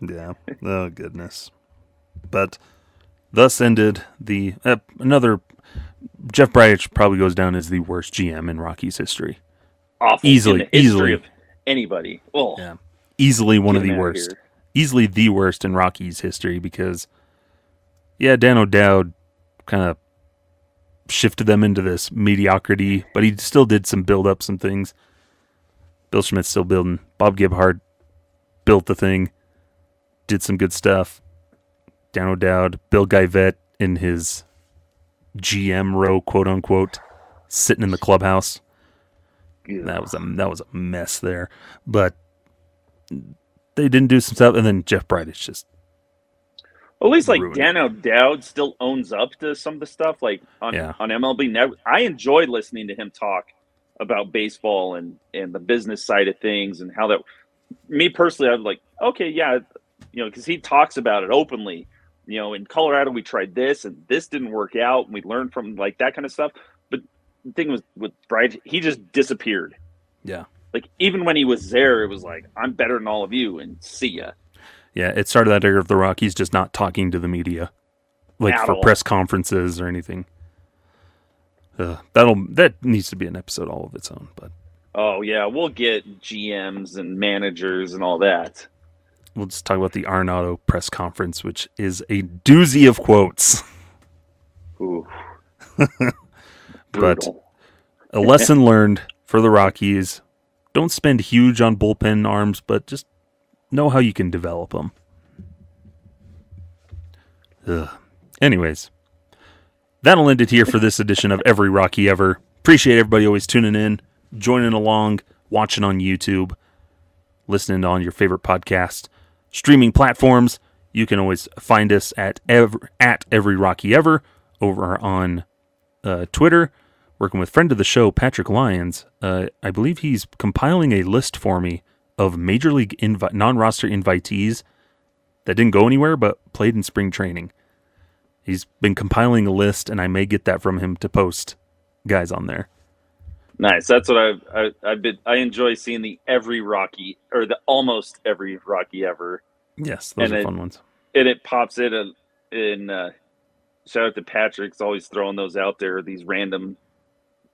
Yeah. 0.00 0.34
Oh 0.62 0.88
goodness. 0.90 1.50
But 2.30 2.58
thus 3.32 3.60
ended 3.60 4.02
the 4.20 4.54
uh, 4.64 4.76
another. 4.98 5.40
Jeff 6.32 6.50
Bridich 6.50 6.92
probably 6.94 7.18
goes 7.18 7.34
down 7.34 7.54
as 7.54 7.68
the 7.68 7.80
worst 7.80 8.14
GM 8.14 8.50
in 8.50 8.60
Rockies 8.60 8.98
history. 8.98 9.38
Awful. 10.00 10.28
Easily, 10.28 10.60
in 10.62 10.68
the 10.70 10.78
history 10.78 10.86
easily. 10.86 11.12
of 11.12 11.22
anybody. 11.66 12.22
Oh, 12.34 12.54
Yeah. 12.58 12.76
Easily 13.18 13.58
one 13.58 13.74
Get 13.74 13.82
of 13.82 13.88
the 13.88 13.96
worst. 13.96 14.34
Easily 14.74 15.06
the 15.06 15.28
worst 15.28 15.64
in 15.64 15.74
Rockies 15.74 16.20
history 16.20 16.60
because, 16.60 17.08
yeah, 18.18 18.36
Dan 18.36 18.58
O'Dowd 18.58 19.12
kind 19.66 19.82
of 19.82 19.96
shifted 21.08 21.48
them 21.48 21.64
into 21.64 21.82
this 21.82 22.12
mediocrity, 22.12 23.04
but 23.12 23.24
he 23.24 23.36
still 23.38 23.64
did 23.64 23.86
some 23.86 24.02
build 24.04 24.26
up 24.26 24.42
some 24.42 24.58
things. 24.58 24.94
Bill 26.10 26.22
Schmidt's 26.22 26.48
still 26.48 26.64
building. 26.64 27.00
Bob 27.18 27.36
Gebhard 27.36 27.80
built 28.64 28.86
the 28.86 28.94
thing, 28.94 29.30
did 30.28 30.42
some 30.44 30.56
good 30.58 30.72
stuff. 30.72 31.20
Dan 32.12 32.28
O'Dowd, 32.28 32.78
Bill 32.90 33.06
Geivett 33.06 33.54
in 33.80 33.96
his 33.96 34.44
GM 35.36 35.94
row, 35.94 36.20
quote 36.20 36.48
unquote, 36.48 37.00
sitting 37.48 37.82
in 37.84 37.90
the 37.90 37.98
clubhouse. 37.98 38.60
That 39.68 40.00
was 40.00 40.14
a 40.14 40.18
that 40.36 40.48
was 40.48 40.62
a 40.62 40.76
mess 40.76 41.18
there, 41.18 41.50
but 41.86 42.14
they 43.10 43.88
didn't 43.88 44.08
do 44.08 44.20
some 44.20 44.34
stuff, 44.34 44.54
and 44.56 44.66
then 44.66 44.84
Jeff 44.84 45.06
Bridich 45.08 45.30
is 45.32 45.38
just 45.40 45.66
At 47.02 47.08
least 47.08 47.28
like. 47.28 47.40
Dan 47.54 47.76
O'Dowd 47.76 48.44
still 48.44 48.76
owns 48.80 49.12
up 49.12 49.32
to 49.40 49.54
some 49.54 49.74
of 49.74 49.80
the 49.80 49.86
stuff 49.86 50.22
like 50.22 50.42
on 50.62 50.74
Yeah. 50.74 50.94
on 50.98 51.10
MLB 51.10 51.50
Network. 51.52 51.78
I 51.86 52.00
enjoy 52.00 52.44
listening 52.44 52.88
to 52.88 52.94
him 52.94 53.10
talk 53.10 53.46
about 54.00 54.32
baseball 54.32 54.94
and 54.94 55.18
and 55.34 55.54
the 55.54 55.58
business 55.60 56.04
side 56.04 56.28
of 56.28 56.38
things 56.38 56.80
and 56.80 56.90
how 56.94 57.08
that. 57.08 57.20
Me 57.88 58.08
personally, 58.08 58.50
I'm 58.50 58.64
like, 58.64 58.80
okay, 59.02 59.28
yeah, 59.28 59.58
you 60.12 60.22
know, 60.22 60.28
because 60.30 60.44
he 60.44 60.58
talks 60.58 60.96
about 60.96 61.24
it 61.24 61.30
openly. 61.30 61.86
You 62.26 62.38
know, 62.38 62.54
in 62.54 62.66
Colorado, 62.66 63.10
we 63.10 63.22
tried 63.22 63.54
this 63.54 63.84
and 63.84 64.04
this 64.08 64.28
didn't 64.28 64.50
work 64.50 64.76
out, 64.76 65.06
and 65.06 65.14
we 65.14 65.22
learned 65.22 65.52
from 65.52 65.76
like 65.76 65.98
that 65.98 66.14
kind 66.14 66.24
of 66.26 66.32
stuff. 66.32 66.52
But 66.90 67.00
the 67.44 67.52
thing 67.52 67.70
was 67.70 67.82
with 67.96 68.12
Bridich, 68.28 68.60
he 68.64 68.80
just 68.80 69.00
disappeared. 69.12 69.76
yeah 70.24 70.44
Like 70.74 70.88
even 70.98 71.24
when 71.24 71.36
he 71.36 71.44
was 71.46 71.70
there, 71.70 72.02
it 72.04 72.08
was 72.08 72.22
like, 72.22 72.44
I'm 72.56 72.72
better 72.72 72.98
than 72.98 73.08
all 73.08 73.24
of 73.24 73.32
you, 73.32 73.58
and 73.60 73.76
see 73.80 74.08
ya. 74.08 74.32
yeah. 74.94 75.08
It 75.16 75.28
started 75.28 75.50
that 75.50 75.64
era 75.64 75.80
of 75.80 75.88
the 75.88 75.96
Rockies 75.96 76.34
just 76.34 76.52
not 76.52 76.72
talking 76.74 77.10
to 77.12 77.18
the 77.18 77.28
media, 77.28 77.70
like 78.38 78.54
At 78.54 78.66
for 78.66 78.74
all. 78.74 78.82
press 78.82 79.02
conferences 79.02 79.80
or 79.80 79.86
anything. 79.88 80.26
Uh, 81.78 81.96
that'll 82.12 82.44
that 82.50 82.74
needs 82.84 83.08
to 83.08 83.16
be 83.16 83.26
an 83.26 83.36
episode 83.36 83.68
all 83.68 83.84
of 83.86 83.94
its 83.94 84.10
own, 84.10 84.28
but 84.36 84.50
Oh 84.94 85.22
yeah, 85.22 85.46
we'll 85.46 85.68
get 85.68 86.20
GMs 86.20 86.98
and 86.98 87.18
managers 87.18 87.94
and 87.94 88.02
all 88.02 88.18
that. 88.18 88.66
We'll 89.38 89.46
just 89.46 89.64
talk 89.64 89.76
about 89.76 89.92
the 89.92 90.02
Arenado 90.02 90.58
press 90.66 90.90
conference, 90.90 91.44
which 91.44 91.68
is 91.78 92.04
a 92.08 92.22
doozy 92.22 92.88
of 92.88 92.98
quotes. 92.98 93.62
Ooh. 94.80 95.06
But- 96.90 97.28
a 98.12 98.20
lesson 98.20 98.64
learned 98.64 99.02
for 99.26 99.40
the 99.40 99.50
Rockies. 99.50 100.22
Don't 100.72 100.90
spend 100.90 101.20
huge 101.20 101.60
on 101.60 101.76
bullpen 101.76 102.26
arms, 102.26 102.60
but 102.60 102.86
just 102.86 103.06
know 103.70 103.90
how 103.90 103.98
you 103.98 104.12
can 104.12 104.30
develop 104.30 104.70
them. 104.70 104.90
Ugh. 107.66 107.88
Anyways, 108.40 108.90
that'll 110.02 110.30
end 110.30 110.40
it 110.40 110.50
here 110.50 110.64
for 110.64 110.78
this 110.78 110.98
edition 110.98 111.30
of 111.30 111.42
Every 111.44 111.68
Rockie 111.68 112.08
Ever. 112.08 112.40
Appreciate 112.60 112.98
everybody 112.98 113.26
always 113.26 113.46
tuning 113.46 113.74
in, 113.76 114.00
joining 114.36 114.72
along, 114.72 115.20
watching 115.50 115.84
on 115.84 116.00
YouTube, 116.00 116.54
listening 117.46 117.84
on 117.84 118.02
your 118.02 118.12
favorite 118.12 118.42
podcast 118.42 119.08
streaming 119.50 119.92
platforms. 119.92 120.58
You 120.92 121.06
can 121.06 121.18
always 121.18 121.48
find 121.58 121.92
us 121.92 122.12
at 122.16 122.40
at 122.48 123.24
Every 123.30 123.56
Rockie 123.56 123.94
Ever 123.94 124.22
over 124.60 125.00
on 125.00 125.44
uh, 126.02 126.26
Twitter, 126.32 126.72
working 127.18 127.40
with 127.40 127.50
friend 127.50 127.70
of 127.70 127.78
the 127.78 127.84
show 127.84 128.10
Patrick 128.10 128.48
Lyons. 128.48 129.04
Uh, 129.20 129.46
I 129.62 129.70
believe 129.70 129.98
he's 129.98 130.26
compiling 130.38 130.92
a 130.92 131.02
list 131.02 131.36
for 131.36 131.60
me 131.60 131.82
of 132.16 132.36
major 132.36 132.72
league 132.72 132.96
invi- 133.00 133.32
non-roster 133.32 133.88
invitees 133.88 134.62
that 135.44 135.54
didn't 135.54 135.72
go 135.72 135.86
anywhere 135.86 136.16
but 136.16 136.38
played 136.52 136.74
in 136.74 136.82
spring 136.82 137.10
training. 137.10 137.52
He's 138.42 138.66
been 138.80 138.94
compiling 138.94 139.46
a 139.46 139.52
list, 139.52 139.90
and 139.90 140.00
I 140.00 140.06
may 140.06 140.24
get 140.24 140.44
that 140.46 140.62
from 140.62 140.78
him 140.78 140.96
to 140.96 141.08
post 141.08 141.56
guys 142.06 142.32
on 142.32 142.46
there. 142.46 142.68
Nice. 143.58 143.86
That's 143.88 144.08
what 144.08 144.18
I've 144.18 144.42
I, 144.54 144.70
I've 144.84 145.02
been. 145.02 145.18
I 145.26 145.36
enjoy 145.36 145.74
seeing 145.74 146.00
the 146.02 146.18
every 146.28 146.60
Rocky 146.60 147.18
or 147.32 147.44
the 147.46 147.58
almost 147.66 148.20
every 148.24 148.56
Rocky 148.64 149.04
ever, 149.04 149.42
Yes, 149.76 150.12
those 150.12 150.26
And 150.26 150.34
are 150.34 150.38
it- 150.40 150.44
fun 150.44 150.58
ones. 150.58 150.80
and 151.14 151.26
it 151.28 151.42
pops 151.42 151.78
in 151.78 151.92
a, 151.94 152.04
in. 152.56 152.88
Uh, 152.90 153.10
shout 153.86 154.06
out 154.06 154.14
to 154.14 154.22
Patrick's 154.22 154.80
always 154.80 155.08
throwing 155.08 155.34
those 155.36 155.56
out 155.56 155.78
there. 155.78 156.02
These 156.02 156.24
random 156.24 156.76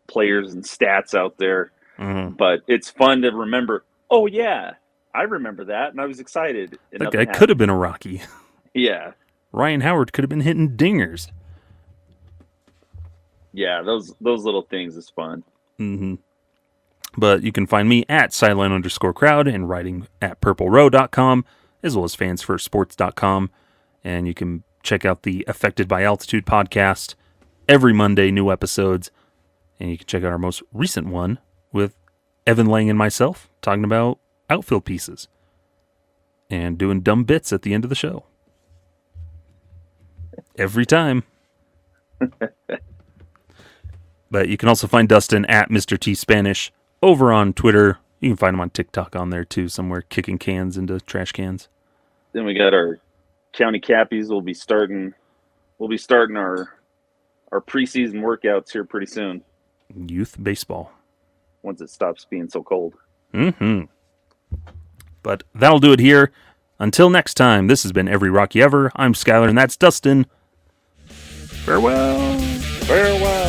players 0.06 0.52
and 0.52 0.62
stats 0.62 1.14
out 1.14 1.38
there, 1.38 1.72
Mhm. 1.98 2.36
but 2.36 2.60
it's 2.66 2.90
fun 2.90 3.22
to 3.22 3.30
remember. 3.30 3.84
Oh 4.10 4.26
yeah, 4.26 4.72
I 5.14 5.22
remember 5.22 5.64
that, 5.64 5.92
and 5.92 6.00
I 6.00 6.04
was 6.04 6.20
excited. 6.20 6.78
That 6.92 7.12
guy 7.12 7.20
happened. 7.20 7.36
could 7.36 7.48
have 7.48 7.58
been 7.58 7.70
a 7.70 7.76
Rocky. 7.76 8.20
Yeah, 8.76 9.12
Ryan 9.52 9.82
Howard 9.82 10.12
could 10.12 10.24
have 10.24 10.28
been 10.28 10.40
hitting 10.40 10.76
dingers. 10.76 11.30
yeah. 13.52 13.82
Those 13.82 14.12
those 14.20 14.44
little 14.44 14.62
things 14.62 14.96
is 14.96 15.08
fun. 15.10 15.44
Hmm 15.78 16.14
But 17.16 17.42
you 17.42 17.52
can 17.52 17.66
find 17.66 17.88
me 17.88 18.04
at 18.08 18.32
sideline 18.32 18.72
underscore 18.72 19.12
crowd 19.12 19.46
and 19.48 19.68
writing 19.68 20.06
at 20.20 20.40
purplerow.com 20.40 21.44
as 21.82 21.94
well 21.94 22.04
as 22.04 22.16
fansfirstsports.com. 22.16 23.50
And 24.02 24.26
you 24.26 24.34
can 24.34 24.64
check 24.82 25.04
out 25.04 25.22
the 25.22 25.44
Affected 25.46 25.86
by 25.86 26.02
Altitude 26.02 26.46
podcast 26.46 27.14
every 27.68 27.92
Monday, 27.92 28.30
new 28.30 28.50
episodes. 28.50 29.10
And 29.78 29.90
you 29.90 29.98
can 29.98 30.06
check 30.06 30.22
out 30.24 30.32
our 30.32 30.38
most 30.38 30.62
recent 30.72 31.08
one 31.08 31.38
with 31.72 31.94
Evan 32.46 32.66
Lang 32.66 32.88
and 32.88 32.98
myself 32.98 33.50
talking 33.62 33.84
about 33.84 34.18
outfield 34.50 34.84
pieces 34.84 35.28
and 36.50 36.78
doing 36.78 37.00
dumb 37.00 37.24
bits 37.24 37.52
at 37.52 37.62
the 37.62 37.74
end 37.74 37.84
of 37.84 37.90
the 37.90 37.96
show. 37.96 38.24
Every 40.56 40.86
time. 40.86 41.24
But 44.34 44.48
you 44.48 44.56
can 44.56 44.68
also 44.68 44.88
find 44.88 45.08
Dustin 45.08 45.44
at 45.44 45.70
Mr. 45.70 45.96
T 45.96 46.12
Spanish 46.12 46.72
over 47.00 47.32
on 47.32 47.52
Twitter. 47.52 47.98
You 48.18 48.30
can 48.30 48.36
find 48.36 48.54
him 48.54 48.60
on 48.60 48.70
TikTok 48.70 49.14
on 49.14 49.30
there 49.30 49.44
too, 49.44 49.68
somewhere 49.68 50.02
kicking 50.02 50.38
cans 50.38 50.76
into 50.76 50.98
trash 50.98 51.30
cans. 51.30 51.68
Then 52.32 52.44
we 52.44 52.52
got 52.52 52.74
our 52.74 52.98
county 53.52 53.78
cappies. 53.78 54.30
We'll 54.30 54.40
be 54.40 54.52
starting. 54.52 55.14
We'll 55.78 55.88
be 55.88 55.98
starting 55.98 56.36
our 56.36 56.80
our 57.52 57.60
preseason 57.60 58.22
workouts 58.22 58.72
here 58.72 58.82
pretty 58.82 59.06
soon. 59.06 59.40
Youth 59.94 60.36
baseball. 60.42 60.90
Once 61.62 61.80
it 61.80 61.90
stops 61.90 62.24
being 62.24 62.48
so 62.48 62.60
cold. 62.60 62.94
hmm 63.32 63.82
But 65.22 65.44
that'll 65.54 65.78
do 65.78 65.92
it 65.92 66.00
here. 66.00 66.32
Until 66.80 67.08
next 67.08 67.34
time, 67.34 67.68
this 67.68 67.84
has 67.84 67.92
been 67.92 68.08
Every 68.08 68.30
Rockie 68.30 68.62
Ever. 68.62 68.90
I'm 68.96 69.12
Skyler, 69.12 69.48
and 69.48 69.56
that's 69.56 69.76
Dustin. 69.76 70.26
Farewell. 71.06 72.36
Farewell. 72.40 73.43